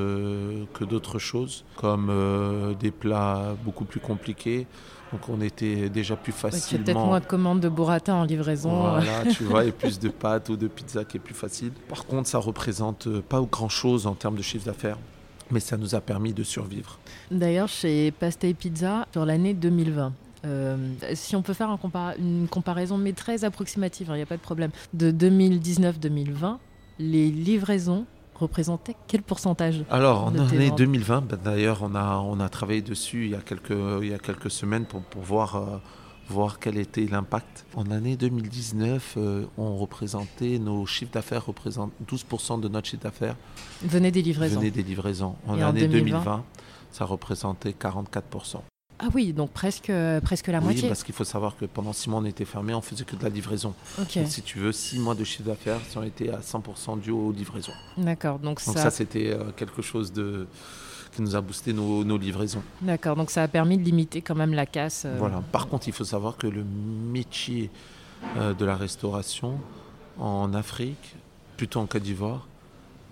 que 0.73 0.83
d'autres 0.83 1.17
choses, 1.17 1.63
comme 1.75 2.09
euh, 2.11 2.73
des 2.75 2.91
plats 2.91 3.55
beaucoup 3.63 3.85
plus 3.85 3.99
compliqués. 3.99 4.67
Donc 5.11 5.29
on 5.29 5.39
était 5.41 5.89
déjà 5.89 6.15
plus 6.17 6.33
facilement. 6.33 6.83
peut-être 6.83 6.99
moins 6.99 7.19
de 7.19 7.25
commandes 7.25 7.61
de 7.61 7.69
burrata 7.69 8.13
en 8.13 8.25
livraison. 8.25 8.69
Voilà, 8.69 9.23
tu 9.31 9.43
vois, 9.43 9.63
et 9.63 9.71
plus 9.71 9.97
de 9.99 10.09
pâtes 10.09 10.49
ou 10.49 10.57
de 10.57 10.67
pizza 10.67 11.05
qui 11.05 11.17
est 11.17 11.21
plus 11.21 11.33
facile. 11.33 11.71
Par 11.87 12.05
contre, 12.05 12.27
ça 12.27 12.39
représente 12.39 13.07
pas 13.21 13.41
grand-chose 13.41 14.05
en 14.05 14.13
termes 14.13 14.35
de 14.35 14.41
chiffre 14.41 14.65
d'affaires 14.65 14.97
mais 15.51 15.59
ça 15.59 15.77
nous 15.77 15.95
a 15.95 16.01
permis 16.01 16.33
de 16.33 16.43
survivre. 16.43 16.99
D'ailleurs, 17.31 17.67
chez 17.67 18.11
Pasta 18.11 18.47
et 18.47 18.53
Pizza, 18.53 19.07
sur 19.11 19.25
l'année 19.25 19.53
2020, 19.53 20.13
euh, 20.45 20.77
si 21.13 21.35
on 21.35 21.41
peut 21.41 21.53
faire 21.53 21.75
une 22.19 22.47
comparaison, 22.47 22.97
mais 22.97 23.13
très 23.13 23.43
approximative, 23.43 24.07
il 24.09 24.13
hein, 24.13 24.15
n'y 24.17 24.21
a 24.21 24.25
pas 24.25 24.37
de 24.37 24.41
problème, 24.41 24.71
de 24.93 25.11
2019-2020, 25.11 26.57
les 26.99 27.29
livraisons 27.29 28.05
représentaient 28.35 28.95
quel 29.07 29.23
pourcentage 29.23 29.83
Alors, 29.89 30.25
en 30.25 30.35
année 30.37 30.71
2020, 30.71 31.21
ben, 31.21 31.39
d'ailleurs, 31.43 31.79
on 31.81 31.95
a, 31.95 32.17
on 32.17 32.39
a 32.39 32.49
travaillé 32.49 32.81
dessus 32.81 33.25
il 33.25 33.31
y 33.31 33.35
a 33.35 33.41
quelques, 33.41 33.75
il 34.01 34.09
y 34.09 34.13
a 34.13 34.19
quelques 34.19 34.51
semaines 34.51 34.85
pour, 34.85 35.01
pour 35.01 35.23
voir 35.23 35.55
euh, 35.55 35.77
voir 36.29 36.59
quel 36.59 36.77
était 36.77 37.05
l'impact. 37.05 37.65
En 37.75 37.89
année 37.91 38.15
2019, 38.15 39.15
euh, 39.17 39.45
on 39.57 39.77
représentait, 39.77 40.59
nos 40.59 40.85
chiffres 40.85 41.11
d'affaires 41.11 41.45
représentent 41.45 41.93
12% 42.07 42.59
de 42.59 42.67
notre 42.67 42.87
chiffre 42.87 43.03
d'affaires. 43.03 43.35
Venait 43.83 44.11
des 44.11 44.21
livraisons. 44.21 44.59
Venait 44.59 44.71
des 44.71 44.83
livraisons. 44.83 45.35
En 45.47 45.59
année 45.61 45.87
2020, 45.87 46.43
ça 46.91 47.05
représentait 47.05 47.71
44%. 47.71 48.61
Ah 48.99 49.09
oui, 49.13 49.31
donc 49.31 49.51
presque, 49.51 49.91
presque 50.23 50.47
la 50.47 50.57
oui, 50.57 50.63
moitié. 50.63 50.87
parce 50.87 51.03
qu'il 51.03 51.13
faut 51.13 51.23
savoir 51.23 51.55
que 51.55 51.65
pendant 51.65 51.93
six 51.93 52.09
mois, 52.09 52.19
on 52.19 52.25
était 52.25 52.45
fermé, 52.45 52.73
on 52.73 52.81
faisait 52.81 53.03
que 53.03 53.15
de 53.15 53.23
la 53.23 53.29
livraison. 53.29 53.75
Donc, 53.97 54.17
si 54.25 54.41
tu 54.41 54.57
veux, 54.57 54.71
six 54.71 54.97
mois 54.97 55.13
de 55.13 55.23
chiffre 55.23 55.43
d'affaires, 55.43 55.79
on 55.95 56.03
était 56.03 56.29
à 56.29 56.39
100% 56.39 56.99
dû 56.99 57.11
aux 57.11 57.31
livraisons. 57.31 57.73
D'accord. 57.97 58.39
Donc, 58.39 58.65
donc 58.65 58.75
ça, 58.75 58.89
c'était 58.89 59.29
euh, 59.29 59.51
quelque 59.55 59.83
chose 59.83 60.11
de 60.11 60.47
qui 61.17 61.23
nous 61.23 61.35
a 61.35 61.41
boosté 61.41 61.73
nos, 61.73 62.17
livraisons. 62.17 62.61
D'accord, 62.79 63.15
donc 63.15 63.31
ça 63.31 63.41
a 63.41 63.47
permis 63.47 63.79
de 63.79 63.83
limiter 63.83 64.21
quand 64.21 64.35
même 64.35 64.53
la 64.53 64.67
casse. 64.67 65.03
Euh. 65.05 65.15
Voilà. 65.17 65.41
Par 65.51 65.67
contre, 65.67 65.87
il 65.87 65.91
faut 65.91 66.03
savoir 66.03 66.37
que 66.37 66.45
le 66.45 66.63
métier 66.63 67.71
euh, 68.37 68.53
de 68.53 68.63
la 68.65 68.75
restauration 68.75 69.59
en 70.19 70.53
Afrique, 70.53 71.15
plutôt 71.57 71.79
en 71.79 71.87
Côte 71.87 72.03
d'Ivoire, 72.03 72.47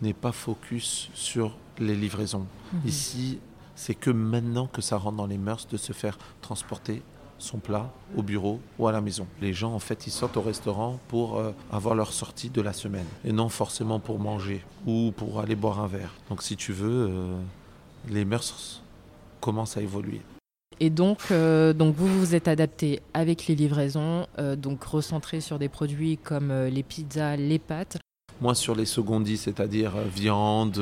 n'est 0.04 0.14
pas 0.14 0.32
focus 0.32 1.10
sur 1.16 1.58
les 1.80 1.96
livraisons. 1.96 2.46
Mhm. 2.74 2.82
Ici, 2.86 3.40
c'est 3.76 3.96
que 3.96 4.12
maintenant 4.12 4.68
que 4.68 4.84
ça 4.84 4.98
rentre 4.98 5.18
dans 5.18 5.26
les 5.26 5.40
mœurs 5.40 5.68
de 5.68 5.78
se 5.78 5.92
faire 5.92 6.20
transporter 6.42 7.02
son 7.40 7.58
plat 7.58 7.92
au 8.16 8.22
bureau 8.22 8.60
ou 8.78 8.88
à 8.88 8.92
la 8.92 9.02
maison. 9.02 9.26
Les 9.42 9.52
gens, 9.52 9.74
en 9.74 9.80
fait, 9.80 10.06
ils 10.06 10.12
sortent 10.12 10.38
au 10.38 10.42
restaurant 10.44 11.00
pour 11.08 11.40
euh, 11.40 11.54
avoir 11.72 11.96
leur 11.96 12.14
sortie 12.14 12.52
de 12.52 12.62
la 12.62 12.72
semaine 12.72 13.08
et 13.26 13.32
non 13.32 13.50
forcément 13.50 14.00
pour 14.00 14.20
manger 14.20 14.64
ou 14.86 15.12
pour 15.18 15.40
aller 15.40 15.56
boire 15.56 15.80
un 15.80 15.88
verre. 15.88 16.14
Donc, 16.30 16.44
si 16.44 16.56
tu 16.56 16.72
veux, 16.72 17.10
les 18.10 18.26
mœurs 18.26 18.82
commencent 19.42 19.78
à 19.78 19.82
évoluer. 19.82 20.22
Et 20.80 20.90
donc, 20.90 21.20
euh, 21.32 21.74
donc 21.74 21.96
vous 21.96 22.08
vous 22.08 22.36
êtes 22.36 22.48
adapté 22.48 23.02
avec 23.14 23.48
les 23.48 23.56
livraisons, 23.56 24.28
euh, 24.40 24.56
donc 24.56 24.84
recentré 24.84 25.40
sur 25.40 25.58
des 25.58 25.70
produits 25.70 26.18
comme 26.18 26.52
euh, 26.52 26.70
les 26.70 26.84
pizzas, 26.84 27.38
les 27.38 27.60
pâtes. 27.60 27.98
Moi 28.42 28.54
sur 28.54 28.76
les 28.76 28.86
secondis, 28.86 29.38
c'est-à-dire 29.38 29.94
viande, 30.14 30.82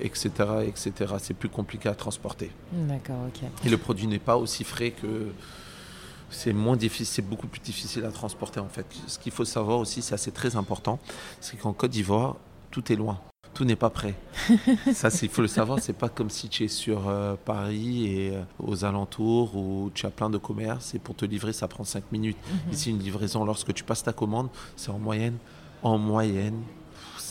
etc., 0.00 0.30
mhm. 0.38 0.62
etc. 0.68 1.14
C'est 1.18 1.34
plus 1.34 1.48
compliqué 1.48 1.88
à 1.88 1.94
transporter. 1.96 2.52
D'accord, 2.72 3.16
ok. 3.26 3.48
Et 3.64 3.68
le 3.68 3.76
produit 3.76 4.06
n'est 4.06 4.20
pas 4.20 4.36
aussi 4.36 4.62
frais 4.62 4.92
que 4.92 5.32
c'est 6.30 6.52
moins 6.52 6.76
difficile, 6.76 7.06
c'est 7.06 7.28
beaucoup 7.28 7.48
plus 7.48 7.60
difficile 7.60 8.04
à 8.04 8.12
transporter 8.12 8.60
en 8.60 8.68
fait. 8.68 8.86
Ce 9.08 9.18
qu'il 9.18 9.32
faut 9.32 9.44
savoir 9.44 9.78
aussi, 9.80 10.02
ça 10.02 10.16
c'est 10.16 10.30
très 10.30 10.54
important, 10.54 11.00
c'est 11.40 11.56
qu'en 11.56 11.72
Côte 11.72 11.90
d'Ivoire, 11.90 12.36
tout 12.70 12.92
est 12.92 12.96
loin 12.96 13.18
tout 13.54 13.64
n'est 13.64 13.76
pas 13.76 13.90
prêt. 13.90 14.14
ça, 14.92 15.08
il 15.22 15.28
faut 15.28 15.42
le 15.42 15.48
savoir, 15.48 15.80
c'est 15.80 15.92
pas 15.92 16.08
comme 16.08 16.30
si 16.30 16.48
tu 16.48 16.64
es 16.64 16.68
sur 16.68 17.08
euh, 17.08 17.34
Paris 17.44 18.06
et 18.06 18.36
euh, 18.36 18.42
aux 18.58 18.84
alentours 18.84 19.56
où 19.56 19.90
tu 19.94 20.06
as 20.06 20.10
plein 20.10 20.30
de 20.30 20.38
commerces 20.38 20.94
et 20.94 20.98
pour 20.98 21.14
te 21.14 21.24
livrer, 21.24 21.52
ça 21.52 21.68
prend 21.68 21.84
5 21.84 22.12
minutes. 22.12 22.36
Mhm. 22.46 22.72
Ici, 22.72 22.90
une 22.90 22.98
livraison, 22.98 23.44
lorsque 23.44 23.74
tu 23.74 23.84
passes 23.84 24.02
ta 24.02 24.12
commande, 24.12 24.48
c'est 24.76 24.90
en 24.90 24.98
moyenne, 24.98 25.36
en 25.82 25.98
moyenne, 25.98 26.60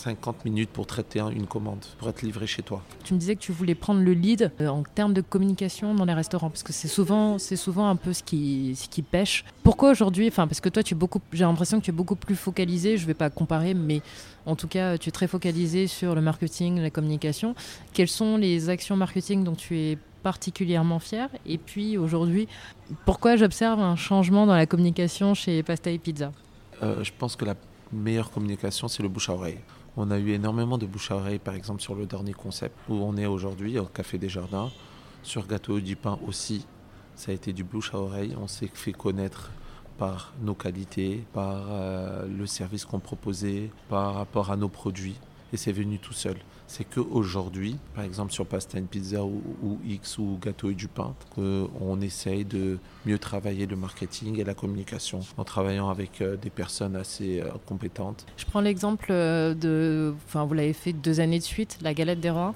50 0.00 0.44
minutes 0.44 0.70
pour 0.70 0.86
traiter 0.86 1.20
une 1.20 1.46
commande, 1.46 1.84
pour 1.98 2.08
être 2.08 2.22
livré 2.22 2.46
chez 2.46 2.62
toi. 2.62 2.82
Tu 3.04 3.12
me 3.14 3.18
disais 3.18 3.36
que 3.36 3.40
tu 3.40 3.52
voulais 3.52 3.74
prendre 3.74 4.00
le 4.00 4.12
lead 4.12 4.50
euh, 4.60 4.68
en 4.68 4.82
termes 4.82 5.12
de 5.12 5.20
communication 5.20 5.94
dans 5.94 6.04
les 6.06 6.14
restaurants, 6.14 6.48
parce 6.50 6.62
que 6.62 6.72
c'est 6.72 6.88
souvent, 6.88 7.38
c'est 7.38 7.56
souvent 7.56 7.88
un 7.88 7.96
peu 7.96 8.12
ce 8.12 8.22
qui, 8.22 8.74
ce 8.76 8.88
qui 8.88 9.02
pêche. 9.02 9.44
Pourquoi 9.62 9.90
aujourd'hui 9.90 10.26
Enfin, 10.28 10.46
parce 10.48 10.60
que 10.60 10.68
toi, 10.70 10.82
tu 10.82 10.94
es 10.94 10.96
beaucoup, 10.96 11.20
j'ai 11.32 11.44
l'impression 11.44 11.78
que 11.80 11.84
tu 11.84 11.90
es 11.90 11.94
beaucoup 11.94 12.16
plus 12.16 12.36
focalisé. 12.36 12.96
Je 12.96 13.02
ne 13.02 13.06
vais 13.08 13.14
pas 13.14 13.28
comparer, 13.30 13.74
mais 13.74 14.00
en 14.46 14.56
tout 14.56 14.68
cas, 14.68 14.96
tu 14.98 15.10
es 15.10 15.12
très 15.12 15.26
focalisé 15.28 15.86
sur 15.86 16.14
le 16.14 16.20
marketing, 16.22 16.80
la 16.80 16.90
communication. 16.90 17.54
Quelles 17.92 18.08
sont 18.08 18.36
les 18.38 18.68
actions 18.70 18.96
marketing 18.96 19.44
dont 19.44 19.54
tu 19.54 19.78
es 19.78 19.98
particulièrement 20.22 20.98
fier? 20.98 21.28
Et 21.46 21.58
puis 21.58 21.98
aujourd'hui, 21.98 22.48
pourquoi 23.04 23.36
j'observe 23.36 23.80
un 23.80 23.96
changement 23.96 24.46
dans 24.46 24.56
la 24.56 24.66
communication 24.66 25.34
chez 25.34 25.62
Pasta 25.62 25.90
et 25.90 25.98
Pizza? 25.98 26.32
Euh, 26.82 27.04
Je 27.04 27.12
pense 27.18 27.36
que 27.36 27.44
la 27.44 27.54
meilleure 27.92 28.30
communication, 28.30 28.88
c'est 28.88 29.02
le 29.02 29.08
bouche 29.08 29.28
à 29.28 29.34
oreille. 29.34 29.58
On 30.02 30.10
a 30.10 30.18
eu 30.18 30.30
énormément 30.30 30.78
de 30.78 30.86
bouche 30.86 31.10
à 31.10 31.16
oreille, 31.16 31.38
par 31.38 31.54
exemple, 31.54 31.82
sur 31.82 31.94
le 31.94 32.06
dernier 32.06 32.32
concept 32.32 32.74
où 32.88 32.94
on 32.94 33.18
est 33.18 33.26
aujourd'hui, 33.26 33.78
au 33.78 33.84
Café 33.84 34.16
des 34.16 34.30
Jardins. 34.30 34.70
Sur 35.22 35.46
Gâteau 35.46 35.78
du 35.78 35.94
Pain 35.94 36.18
aussi, 36.26 36.66
ça 37.16 37.32
a 37.32 37.34
été 37.34 37.52
du 37.52 37.64
bouche 37.64 37.92
à 37.92 37.98
oreille. 37.98 38.34
On 38.40 38.46
s'est 38.46 38.70
fait 38.72 38.92
connaître 38.92 39.50
par 39.98 40.32
nos 40.40 40.54
qualités, 40.54 41.22
par 41.34 41.66
euh, 41.68 42.26
le 42.26 42.46
service 42.46 42.86
qu'on 42.86 42.98
proposait, 42.98 43.68
par 43.90 44.14
rapport 44.14 44.50
à 44.50 44.56
nos 44.56 44.70
produits. 44.70 45.18
Et 45.52 45.56
c'est 45.56 45.72
venu 45.72 45.98
tout 45.98 46.12
seul 46.12 46.36
c'est 46.70 46.84
qu'aujourd'hui, 46.84 47.76
par 47.96 48.04
exemple 48.04 48.32
sur 48.32 48.46
Pasta 48.46 48.78
and 48.78 48.84
Pizza 48.84 49.24
ou, 49.24 49.42
X 49.84 50.18
ou 50.18 50.38
Gâteau 50.40 50.70
et 50.70 50.74
du 50.74 50.86
pain, 50.86 51.14
qu'on 51.34 52.00
essaye 52.00 52.44
de 52.44 52.78
mieux 53.04 53.18
travailler 53.18 53.66
le 53.66 53.74
marketing 53.74 54.38
et 54.38 54.44
la 54.44 54.54
communication 54.54 55.18
en 55.36 55.42
travaillant 55.42 55.88
avec 55.88 56.20
euh, 56.20 56.36
des 56.36 56.48
personnes 56.48 56.94
assez 56.94 57.40
euh, 57.40 57.48
compétentes. 57.66 58.24
Je 58.36 58.44
prends 58.44 58.60
l'exemple 58.60 59.08
euh, 59.10 59.52
de, 59.52 60.14
enfin 60.26 60.44
vous 60.44 60.54
l'avez 60.54 60.72
fait 60.72 60.92
deux 60.92 61.18
années 61.18 61.40
de 61.40 61.44
suite, 61.44 61.76
la 61.82 61.92
galette 61.92 62.20
des 62.20 62.30
rois, 62.30 62.52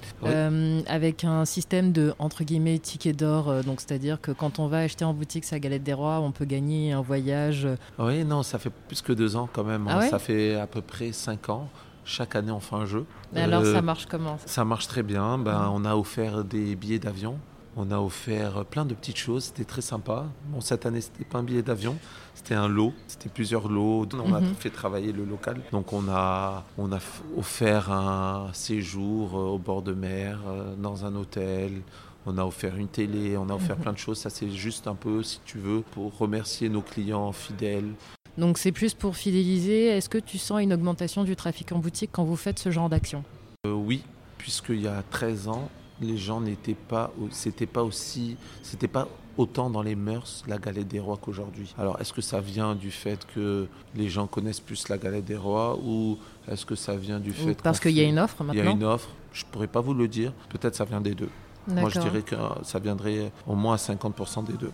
avec 0.86 1.24
un 1.24 1.44
système 1.44 1.90
de 1.90 2.14
entre 2.20 2.44
guillemets 2.44 2.78
ticket 2.78 3.14
d'or, 3.14 3.64
donc 3.64 3.80
c'est-à-dire 3.80 4.20
que 4.20 4.30
quand 4.30 4.60
on 4.60 4.68
va 4.68 4.78
acheter 4.78 5.04
en 5.04 5.12
boutique 5.12 5.44
sa 5.44 5.58
galette 5.58 5.82
des 5.82 5.92
rois, 5.92 6.20
on 6.20 6.30
peut 6.30 6.44
gagner 6.44 6.92
un 6.92 7.00
voyage. 7.00 7.66
Oui, 7.98 8.24
non, 8.24 8.44
ça 8.44 8.60
fait 8.60 8.70
plus 8.86 9.02
que 9.02 9.12
deux 9.12 9.34
ans 9.34 9.48
quand 9.52 9.64
même, 9.64 9.88
hein. 9.88 9.98
ah 10.02 10.08
ça 10.08 10.20
fait 10.20 10.54
à 10.54 10.68
peu 10.68 10.82
près 10.82 11.10
cinq 11.10 11.48
ans. 11.48 11.68
Chaque 12.04 12.36
année, 12.36 12.52
on 12.52 12.60
fait 12.60 12.76
un 12.76 12.86
jeu. 12.86 13.06
Mais 13.32 13.42
alors, 13.42 13.62
ça 13.64 13.78
euh, 13.78 13.82
marche 13.82 14.06
comment 14.06 14.38
Ça? 14.44 14.64
marche 14.64 14.88
très 14.88 15.02
bien. 15.02 15.38
Ben, 15.38 15.70
On 15.72 15.84
a 15.84 15.96
offert 15.96 16.44
des 16.44 16.76
billets 16.76 16.98
d'avion. 16.98 17.38
On 17.76 17.90
a 17.90 17.98
offert 17.98 18.64
plein 18.66 18.84
de 18.84 18.94
petites 18.94 19.16
choses. 19.16 19.44
C'était 19.44 19.64
très 19.64 19.80
sympa. 19.80 20.26
Bon, 20.48 20.60
cette 20.60 20.86
année, 20.86 21.00
c'était 21.00 21.24
pas 21.24 21.38
un 21.38 21.42
billet 21.42 21.62
d'avion. 21.62 21.96
C'était 22.34 22.54
un 22.54 22.68
lot. 22.68 22.92
C'était 23.08 23.28
plusieurs 23.28 23.68
lots. 23.68 24.06
On 24.12 24.34
a 24.34 24.40
mhm. 24.40 24.54
fait 24.54 24.70
travailler 24.70 25.12
le 25.12 25.24
local. 25.24 25.60
Donc, 25.72 25.92
on 25.92 26.04
a, 26.08 26.64
on 26.78 26.92
a 26.92 26.98
offert 27.36 27.90
un 27.90 28.50
séjour 28.52 29.36
euh, 29.36 29.54
au 29.54 29.58
bord 29.58 29.82
de 29.82 29.92
mer, 29.92 30.40
euh, 30.46 30.74
dans 30.76 31.04
un 31.04 31.16
hôtel. 31.16 31.82
On 32.26 32.38
a 32.38 32.44
offert 32.44 32.76
une 32.76 32.88
télé, 32.88 33.36
on 33.36 33.50
a 33.50 33.54
offert 33.54 33.76
mhm. 33.76 33.82
plein 33.82 33.92
de 33.92 33.98
choses. 33.98 34.18
Ça, 34.18 34.30
c'est 34.30 34.50
juste 34.50 34.86
un 34.86 34.94
peu, 34.94 35.22
si 35.22 35.40
tu 35.44 35.58
veux, 35.58 35.82
pour 35.92 36.16
remercier 36.16 36.68
nos 36.68 36.82
clients 36.82 37.32
fidèles. 37.32 37.92
Donc 38.38 38.58
c'est 38.58 38.72
plus 38.72 38.94
pour 38.94 39.16
fidéliser. 39.16 39.86
Est-ce 39.86 40.08
que 40.08 40.18
tu 40.18 40.38
sens 40.38 40.60
une 40.60 40.72
augmentation 40.72 41.24
du 41.24 41.36
trafic 41.36 41.70
en 41.72 41.78
boutique 41.78 42.10
quand 42.12 42.24
vous 42.24 42.36
faites 42.36 42.58
ce 42.58 42.70
genre 42.70 42.88
d'action? 42.88 43.22
Euh, 43.66 43.72
Oui, 43.72 44.02
puisqu'il 44.38 44.80
y 44.82 44.88
a 44.88 45.02
13 45.10 45.48
ans, 45.48 45.68
les 46.00 46.16
gens 46.16 46.40
n'étaient 46.40 46.74
pas, 46.74 47.12
c'était 47.30 47.66
pas 47.66 47.82
aussi, 47.82 48.36
c'était 48.62 48.88
pas 48.88 49.08
autant 49.36 49.68
dans 49.70 49.82
les 49.82 49.94
mœurs 49.94 50.44
la 50.46 50.58
galette 50.58 50.88
des 50.88 51.00
rois 51.00 51.16
qu'aujourd'hui. 51.20 51.74
Alors 51.78 52.00
est-ce 52.00 52.12
que 52.12 52.20
ça 52.22 52.40
vient 52.40 52.74
du 52.74 52.90
fait 52.90 53.26
que 53.34 53.66
les 53.94 54.08
gens 54.08 54.26
connaissent 54.26 54.60
plus 54.60 54.88
la 54.88 54.98
galette 54.98 55.24
des 55.24 55.36
rois 55.36 55.78
ou 55.82 56.18
est-ce 56.48 56.64
que 56.66 56.74
ça 56.74 56.96
vient 56.96 57.20
du 57.20 57.32
fait 57.32 57.60
parce 57.62 57.80
qu'il 57.80 57.92
y 57.92 58.00
a 58.00 58.04
une 58.04 58.18
offre 58.18 58.42
maintenant 58.44 58.62
Il 58.62 58.64
y 58.64 58.68
a 58.68 58.72
une 58.72 58.84
offre. 58.84 59.08
Je 59.32 59.44
pourrais 59.50 59.66
pas 59.66 59.80
vous 59.80 59.94
le 59.94 60.06
dire. 60.06 60.32
Peut-être 60.48 60.76
ça 60.76 60.84
vient 60.84 61.00
des 61.00 61.14
deux. 61.14 61.30
Moi, 61.68 61.88
je 61.88 62.00
dirais 62.00 62.22
que 62.22 62.36
ça 62.62 62.78
viendrait 62.78 63.32
au 63.46 63.54
moins 63.54 63.74
à 63.74 63.76
50% 63.76 64.44
des 64.44 64.54
deux. 64.54 64.72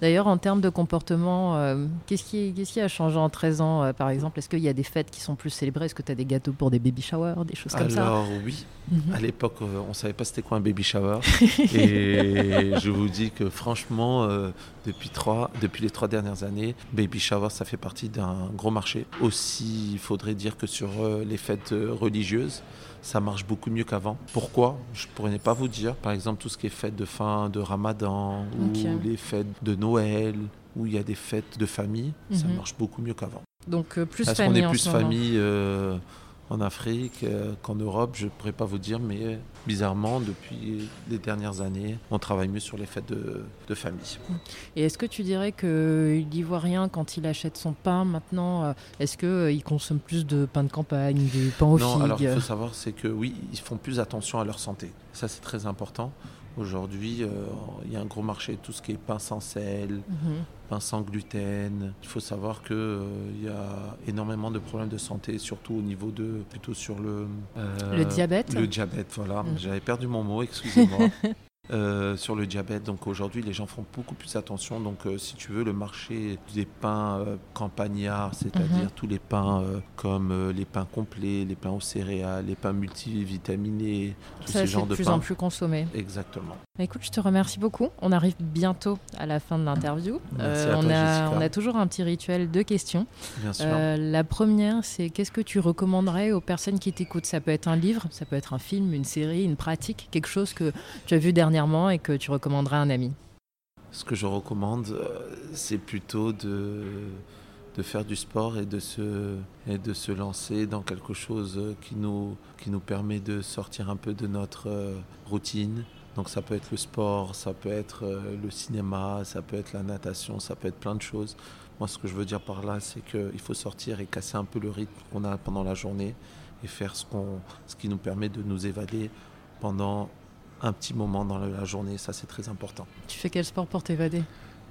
D'ailleurs, 0.00 0.26
en 0.26 0.38
termes 0.38 0.60
de 0.60 0.68
comportement, 0.68 1.56
euh, 1.56 1.86
qu'est-ce 2.06 2.24
qui, 2.24 2.52
qui, 2.52 2.80
a 2.80 2.88
changé 2.88 3.16
en 3.16 3.28
13 3.28 3.60
ans, 3.60 3.82
euh, 3.82 3.92
par 3.92 4.10
exemple? 4.10 4.38
Est-ce 4.38 4.48
qu'il 4.48 4.60
y 4.60 4.68
a 4.68 4.72
des 4.72 4.82
fêtes 4.82 5.10
qui 5.10 5.20
sont 5.20 5.34
plus 5.34 5.50
célébrées? 5.50 5.86
Est-ce 5.86 5.94
que 5.94 6.02
tu 6.02 6.12
as 6.12 6.14
des 6.14 6.24
gâteaux 6.24 6.52
pour 6.52 6.70
des 6.70 6.78
baby 6.78 7.02
showers, 7.02 7.44
des 7.46 7.54
choses 7.54 7.74
comme 7.74 7.90
ça? 7.90 8.02
Alors, 8.02 8.26
oui. 8.44 8.64
Mhm. 8.90 9.14
À 9.14 9.20
l'époque, 9.20 9.56
euh, 9.60 9.80
on 9.84 9.90
ne 9.90 9.94
savait 9.94 10.14
pas 10.14 10.24
c'était 10.24 10.42
quoi 10.42 10.56
un 10.56 10.60
baby 10.60 10.82
shower. 10.82 11.20
et 11.58 12.72
je 12.80 12.90
vous 12.90 13.08
dis 13.08 13.30
que 13.30 13.50
franchement, 13.50 14.26
depuis, 14.86 15.10
trois, 15.10 15.50
depuis 15.60 15.82
les 15.82 15.90
trois 15.90 16.08
dernières 16.08 16.42
années, 16.42 16.74
baby 16.92 17.20
shower, 17.20 17.50
ça 17.50 17.64
fait 17.64 17.76
partie 17.76 18.08
d'un 18.08 18.50
gros 18.56 18.70
marché. 18.70 19.06
Aussi, 19.20 19.90
il 19.92 19.98
faudrait 19.98 20.34
dire 20.34 20.56
que 20.56 20.66
sur 20.66 20.88
les 21.26 21.36
fêtes 21.36 21.72
religieuses, 21.72 22.62
ça 23.02 23.20
marche 23.20 23.46
beaucoup 23.46 23.70
mieux 23.70 23.84
qu'avant. 23.84 24.16
Pourquoi? 24.32 24.78
Je 24.94 25.06
ne 25.06 25.12
pourrais 25.12 25.38
pas 25.38 25.52
vous 25.52 25.68
dire. 25.68 25.94
Par 25.94 26.12
exemple, 26.12 26.40
tout 26.42 26.48
ce 26.48 26.58
qui 26.58 26.66
est 26.66 26.70
fête 26.70 26.96
de 26.96 27.04
fin 27.04 27.48
de 27.48 27.60
Ramadan 27.60 28.44
ou 28.58 28.72
les 29.04 29.16
fêtes 29.16 29.46
de 29.62 29.74
Noël, 29.74 30.34
où 30.76 30.86
il 30.86 30.94
y 30.94 30.98
a 30.98 31.02
des 31.02 31.14
fêtes 31.14 31.58
de 31.58 31.66
famille, 31.66 32.12
ça 32.32 32.46
mhm. 32.46 32.56
marche 32.56 32.74
beaucoup 32.78 33.02
mieux 33.02 33.14
qu'avant. 33.14 33.42
Donc 33.66 33.98
euh, 33.98 34.06
plus 34.06 34.24
Parce 34.24 34.36
famille. 34.38 34.62
qu'on 34.62 34.68
est 34.68 34.70
plus 34.70 34.88
famille 34.88 35.32
euh, 35.36 35.98
en 36.50 36.60
Afrique 36.60 37.24
euh, 37.24 37.52
qu'en 37.62 37.74
Europe, 37.74 38.12
je 38.14 38.26
ne 38.26 38.30
pourrais 38.30 38.52
pas 38.52 38.64
vous 38.64 38.78
dire, 38.78 38.98
mais 38.98 39.38
bizarrement, 39.66 40.20
depuis 40.20 40.88
les 41.10 41.18
dernières 41.18 41.60
années, 41.60 41.98
on 42.10 42.18
travaille 42.18 42.48
mieux 42.48 42.60
sur 42.60 42.78
les 42.78 42.86
fêtes 42.86 43.10
de, 43.10 43.74
famille. 43.74 44.18
Et 44.76 44.84
est-ce 44.84 44.96
que 44.96 45.06
tu 45.06 45.22
dirais 45.22 45.52
que 45.52 46.24
l'Ivoirien, 46.30 46.88
quand 46.88 47.16
il 47.16 47.26
achète 47.26 47.56
son 47.56 47.72
pain 47.72 48.04
maintenant, 48.04 48.64
euh, 48.64 48.72
est-ce 48.98 49.18
qu'il 49.18 49.28
euh, 49.28 49.52
il 49.52 49.62
consomme 49.62 49.98
plus 49.98 50.26
de 50.26 50.46
pain 50.46 50.64
de 50.64 50.70
campagne, 50.70 51.26
du 51.26 51.52
pain 51.58 51.66
au 51.66 51.78
Non, 51.78 52.00
alors 52.00 52.20
il 52.20 52.30
faut 52.30 52.40
savoir, 52.40 52.74
c'est 52.74 52.92
que 52.92 53.08
oui, 53.08 53.34
ils 53.52 53.58
font 53.58 53.76
plus 53.76 54.00
attention 54.00 54.40
à 54.40 54.44
leur 54.44 54.58
santé. 54.58 54.90
Ça, 55.12 55.28
c'est 55.28 55.40
très 55.40 55.66
important. 55.66 56.12
Aujourd'hui, 56.58 57.22
euh, 57.22 57.28
il 57.84 57.92
y 57.92 57.96
a 57.96 58.00
un 58.00 58.04
gros 58.04 58.22
marché 58.22 58.52
de 58.52 58.58
tout 58.58 58.72
ce 58.72 58.82
qui 58.82 58.92
est 58.92 58.98
pain 58.98 59.20
sans 59.20 59.38
sel, 59.38 60.00
mhm. 60.08 60.44
pain 60.68 60.80
sans 60.80 61.02
gluten. 61.02 61.92
Il 62.02 62.08
faut 62.08 62.18
savoir 62.18 62.62
qu'il 62.62 62.74
euh, 62.74 63.04
y 63.40 63.48
a 63.48 63.96
énormément 64.08 64.50
de 64.50 64.58
problèmes 64.58 64.88
de 64.88 64.98
santé, 64.98 65.38
surtout 65.38 65.74
au 65.74 65.82
niveau 65.82 66.10
de, 66.10 66.42
plutôt 66.50 66.74
sur 66.74 66.98
le... 66.98 67.28
Euh, 67.56 67.96
le 67.96 68.04
diabète 68.04 68.54
Le 68.54 68.66
diabète, 68.66 69.12
voilà. 69.14 69.44
Mhm. 69.44 69.58
J'avais 69.58 69.80
perdu 69.80 70.08
mon 70.08 70.24
mot, 70.24 70.42
excusez-moi. 70.42 71.08
Euh, 71.70 72.16
sur 72.16 72.34
le 72.34 72.46
diabète. 72.46 72.84
Donc 72.84 73.06
aujourd'hui, 73.06 73.42
les 73.42 73.52
gens 73.52 73.66
font 73.66 73.84
beaucoup 73.94 74.14
plus 74.14 74.36
attention. 74.36 74.80
Donc 74.80 75.04
euh, 75.04 75.18
si 75.18 75.34
tu 75.34 75.52
veux, 75.52 75.64
le 75.64 75.74
marché 75.74 76.38
des 76.54 76.64
pains 76.64 77.18
euh, 77.18 77.36
campagnards, 77.52 78.34
c'est-à-dire 78.34 78.84
mhm. 78.84 78.90
tous 78.96 79.06
les 79.06 79.18
pains 79.18 79.62
comme 79.96 80.50
les 80.50 80.64
pains 80.64 80.86
complets, 80.90 81.44
les 81.44 81.56
pains 81.56 81.70
aux 81.70 81.80
céréales, 81.80 82.46
les 82.46 82.54
pains 82.54 82.72
multivitaminés, 82.72 84.16
tous 84.46 84.52
ces 84.52 84.66
genres 84.66 84.86
de 84.86 84.94
plus 84.94 85.08
en 85.08 85.18
plus 85.18 85.34
consommé. 85.34 85.86
Exactement. 85.94 86.56
Bah, 86.78 86.84
écoute, 86.84 87.00
je 87.02 87.10
te 87.10 87.18
remercie 87.18 87.58
beaucoup. 87.58 87.88
On 88.00 88.12
arrive 88.12 88.36
bientôt 88.38 89.00
à 89.16 89.26
la 89.26 89.40
fin 89.40 89.58
de 89.58 89.64
l'interview. 89.64 90.20
on, 90.38 90.90
a, 90.90 91.28
on 91.30 91.40
a 91.40 91.48
toujours 91.48 91.74
un 91.76 91.88
petit 91.88 92.04
rituel 92.04 92.52
de 92.52 92.62
questions. 92.62 93.04
Bien 93.38 93.52
sûr. 93.52 93.66
la 93.66 94.22
première, 94.22 94.84
c'est 94.84 95.10
qu'est-ce 95.10 95.32
que 95.32 95.40
tu 95.40 95.58
recommanderais 95.58 96.30
aux 96.30 96.40
personnes 96.40 96.78
qui 96.78 96.92
t'écoutent? 96.92 97.26
Ça 97.26 97.40
peut 97.40 97.50
être 97.50 97.66
un 97.66 97.74
livre, 97.74 98.06
ça 98.10 98.26
peut 98.26 98.36
être 98.36 98.52
un 98.52 98.60
film, 98.60 98.94
une 98.94 99.02
série, 99.02 99.42
une 99.42 99.56
pratique, 99.56 100.06
quelque 100.12 100.28
chose 100.28 100.52
que 100.52 100.72
tu 101.06 101.14
as 101.14 101.18
vu 101.18 101.32
dernièrement 101.32 101.90
et 101.90 101.98
que 101.98 102.12
tu 102.12 102.30
recommanderais 102.30 102.76
à 102.76 102.80
un 102.80 102.90
ami? 102.90 103.12
Ce 103.90 104.04
que 104.04 104.14
je 104.14 104.26
recommande, 104.26 104.86
euh, 104.90 105.34
c'est 105.54 105.78
plutôt 105.78 106.32
de, 106.32 106.84
de 107.76 107.82
faire 107.82 108.04
du 108.04 108.14
sport 108.14 108.56
et 108.56 108.66
de, 108.66 108.78
se, 108.78 109.34
et 109.66 109.78
de 109.78 109.92
se 109.92 110.12
lancer 110.12 110.66
dans 110.66 110.82
quelque 110.82 111.12
chose 111.12 111.74
qui 111.80 111.96
nous, 111.96 112.36
qui 112.56 112.70
nous 112.70 112.78
permet 112.80 113.18
de 113.18 113.40
sortir 113.40 113.90
un 113.90 113.96
peu 113.96 114.14
de 114.14 114.28
notre 114.28 114.68
euh, 114.68 114.94
routine. 115.26 115.82
Donc 116.18 116.28
ça 116.28 116.42
peut 116.42 116.56
être 116.56 116.72
le 116.72 116.76
sport, 116.76 117.36
ça 117.36 117.52
peut 117.54 117.68
être 117.68 118.04
euh, 118.04 118.36
le 118.42 118.50
cinéma, 118.50 119.20
ça 119.22 119.40
peut 119.40 119.54
être 119.54 119.72
la 119.72 119.84
natation, 119.84 120.40
ça 120.40 120.56
peut 120.56 120.66
être 120.66 120.80
plein 120.80 120.96
de 120.96 121.00
choses. 121.00 121.36
Moi, 121.78 121.86
ce 121.86 121.96
que 121.96 122.08
je 122.08 122.14
veux 122.14 122.24
dire 122.24 122.40
par 122.40 122.64
là, 122.64 122.80
c'est 122.80 123.04
qu'il 123.04 123.38
faut 123.38 123.54
sortir 123.54 124.00
et 124.00 124.06
casser 124.06 124.36
un 124.36 124.42
peu 124.44 124.58
le 124.58 124.68
rythme 124.68 125.00
qu'on 125.12 125.22
a 125.22 125.38
pendant 125.38 125.62
la 125.62 125.74
journée 125.74 126.16
et 126.64 126.66
faire 126.66 126.96
ce, 126.96 127.06
qu'on, 127.06 127.38
ce 127.68 127.76
qui 127.76 127.88
nous 127.88 127.98
permet 127.98 128.28
de 128.28 128.42
nous 128.42 128.66
évader 128.66 129.12
pendant 129.60 130.08
un 130.60 130.72
petit 130.72 130.92
moment 130.92 131.24
dans 131.24 131.38
la 131.38 131.64
journée, 131.64 131.98
ça 131.98 132.12
c'est 132.12 132.26
très 132.26 132.48
important. 132.48 132.88
Tu 133.06 133.16
fais 133.16 133.30
quel 133.30 133.44
sport 133.44 133.68
pour 133.68 133.84
t'évader? 133.84 134.24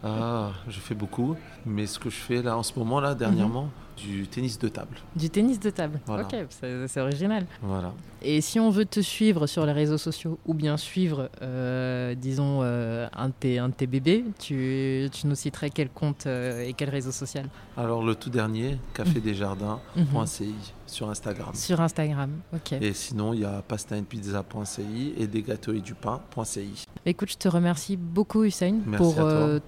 Ah, 0.04 0.52
je 0.68 0.82
fais 0.82 0.96
beaucoup, 0.96 1.38
mais 1.66 1.88
ce 1.88 1.98
que 1.98 2.10
je 2.10 2.18
fais 2.18 2.42
là 2.42 2.58
en 2.58 2.64
ce 2.64 2.78
moment 2.78 3.00
là 3.00 3.16
dernièrement, 3.16 3.64
mhm. 3.64 3.72
Du 3.98 4.28
tennis 4.28 4.60
de 4.60 4.68
table. 4.68 4.98
Du 5.16 5.30
tennis 5.30 5.60
de 5.60 5.70
table. 5.70 6.00
Ok, 6.08 6.36
c'est 6.50 7.02
original. 7.02 7.46
Voilà. 7.62 7.94
Et 8.22 8.42
si 8.42 8.60
on 8.60 8.70
veut 8.70 8.86
te 8.86 9.00
suivre 9.00 9.46
sur 9.46 9.66
les 9.66 9.72
réseaux 9.72 9.98
sociaux 9.98 10.40
ou 10.46 10.54
bien 10.54 10.78
suivre, 10.78 11.30
euh, 11.42 12.16
disons, 12.16 12.60
euh, 12.64 13.08
un, 13.16 13.28
de 13.28 13.34
tes, 13.40 13.60
un, 13.60 13.70
tes, 13.70 13.86
bébés, 13.86 14.26
tu, 14.40 15.08
tu, 15.12 15.28
nous 15.28 15.36
citerais 15.36 15.70
quel 15.70 15.90
compte 15.90 16.26
euh, 16.26 16.64
et 16.64 16.74
quel 16.74 16.90
réseau 16.90 17.12
social? 17.12 17.48
Alors 17.76 18.04
le 18.04 18.16
tout 18.16 18.30
dernier, 18.30 18.80
cafédesjardins.ci. 18.94 20.44
Mhm 20.44 20.54
sur 20.88 21.10
Instagram. 21.10 21.54
Sur 21.54 21.82
Instagram, 21.82 22.32
ok. 22.54 22.72
Et 22.82 22.94
sinon, 22.94 23.34
il 23.34 23.42
y 23.42 23.46
a 23.46 23.62
pastaandpizza.ci 23.62 25.16
et 25.18 25.28
des 25.28 25.42
gâteaux 25.42 25.74
et 25.74 25.82
du 25.82 25.94
pain.ci. 25.94 26.86
Écoute, 27.06 27.30
je 27.30 27.38
te 27.38 27.50
remercie 27.50 27.98
beaucoup, 27.98 28.46
Hussein, 28.46 28.76
pour 28.96 29.16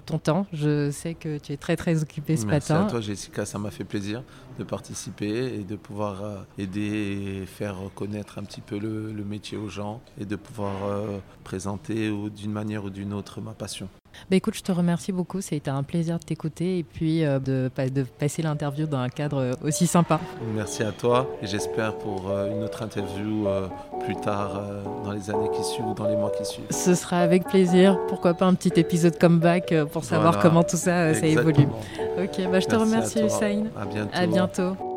ton 0.06 0.18
temps. 0.18 0.46
Je 0.54 0.90
sais 0.90 1.12
que 1.12 1.36
tu 1.36 1.52
es 1.52 1.56
très, 1.58 1.76
très 1.76 2.02
occupé 2.02 2.38
ce 2.38 2.46
matin. 2.46 2.52
Merci 2.52 2.72
à 2.72 2.90
toi, 2.90 3.00
Jessica, 3.02 3.44
ça 3.44 3.58
m'a 3.58 3.70
fait 3.70 3.84
plaisir. 3.84 4.19
De 4.58 4.64
participer 4.64 5.54
et 5.54 5.64
de 5.64 5.76
pouvoir 5.76 6.22
euh, 6.22 6.36
aider 6.58 7.42
et 7.42 7.46
faire 7.46 7.76
connaître 7.94 8.38
un 8.38 8.42
petit 8.42 8.60
peu 8.60 8.78
le, 8.78 9.24
métier 9.24 9.56
aux 9.58 9.68
gens 9.68 10.00
et 10.18 10.24
de 10.24 10.36
pouvoir 10.36 10.84
euh, 10.84 11.18
présenter 11.44 12.10
d'une 12.34 12.52
manière 12.52 12.84
ou 12.84 12.90
d'une 12.90 13.12
autre 13.12 13.40
ma 13.40 13.52
passion. 13.52 13.88
Bah 14.30 14.36
écoute, 14.36 14.54
je 14.54 14.62
te 14.62 14.72
remercie 14.72 15.12
beaucoup. 15.12 15.40
Ça 15.40 15.54
a 15.54 15.56
été 15.56 15.70
un 15.70 15.82
plaisir 15.82 16.18
de 16.18 16.24
t'écouter 16.24 16.78
et 16.78 16.82
puis 16.82 17.24
euh, 17.24 17.38
de, 17.38 17.70
de, 17.88 18.02
passer 18.02 18.42
l'interview 18.42 18.86
dans 18.86 18.98
un 18.98 19.08
cadre 19.08 19.56
aussi 19.62 19.86
sympa. 19.86 20.20
Merci 20.54 20.82
à 20.82 20.92
toi 20.92 21.28
et 21.42 21.46
j'espère 21.46 21.96
pour 21.96 22.30
une 22.30 22.62
autre 22.62 22.82
interview 22.82 23.46
plus 24.04 24.16
tard 24.16 24.62
dans 25.04 25.12
les 25.12 25.30
années 25.30 25.50
qui 25.54 25.64
suivent 25.64 25.86
ou 25.86 25.94
dans 25.94 26.08
les 26.08 26.16
mois 26.16 26.30
qui 26.30 26.44
suivent. 26.44 26.64
Ce 26.70 26.94
sera 26.94 27.18
avec 27.18 27.44
plaisir. 27.44 27.98
Pourquoi 28.08 28.34
pas 28.34 28.46
un 28.46 28.54
petit 28.54 28.78
épisode 28.80 29.18
comeback 29.18 29.74
pour 29.92 30.04
savoir 30.04 30.38
comment 30.38 30.62
tout 30.62 30.76
ça, 30.76 31.14
ça 31.14 31.26
évolue. 31.26 31.66
Ok, 32.18 32.40
bah 32.50 32.60
je 32.60 32.66
te 32.66 32.76
remercie, 32.76 33.20
Hussein. 33.24 33.64
À 33.78 33.84
bientôt. 33.84 34.10
À 34.12 34.26
bientôt. 34.26 34.89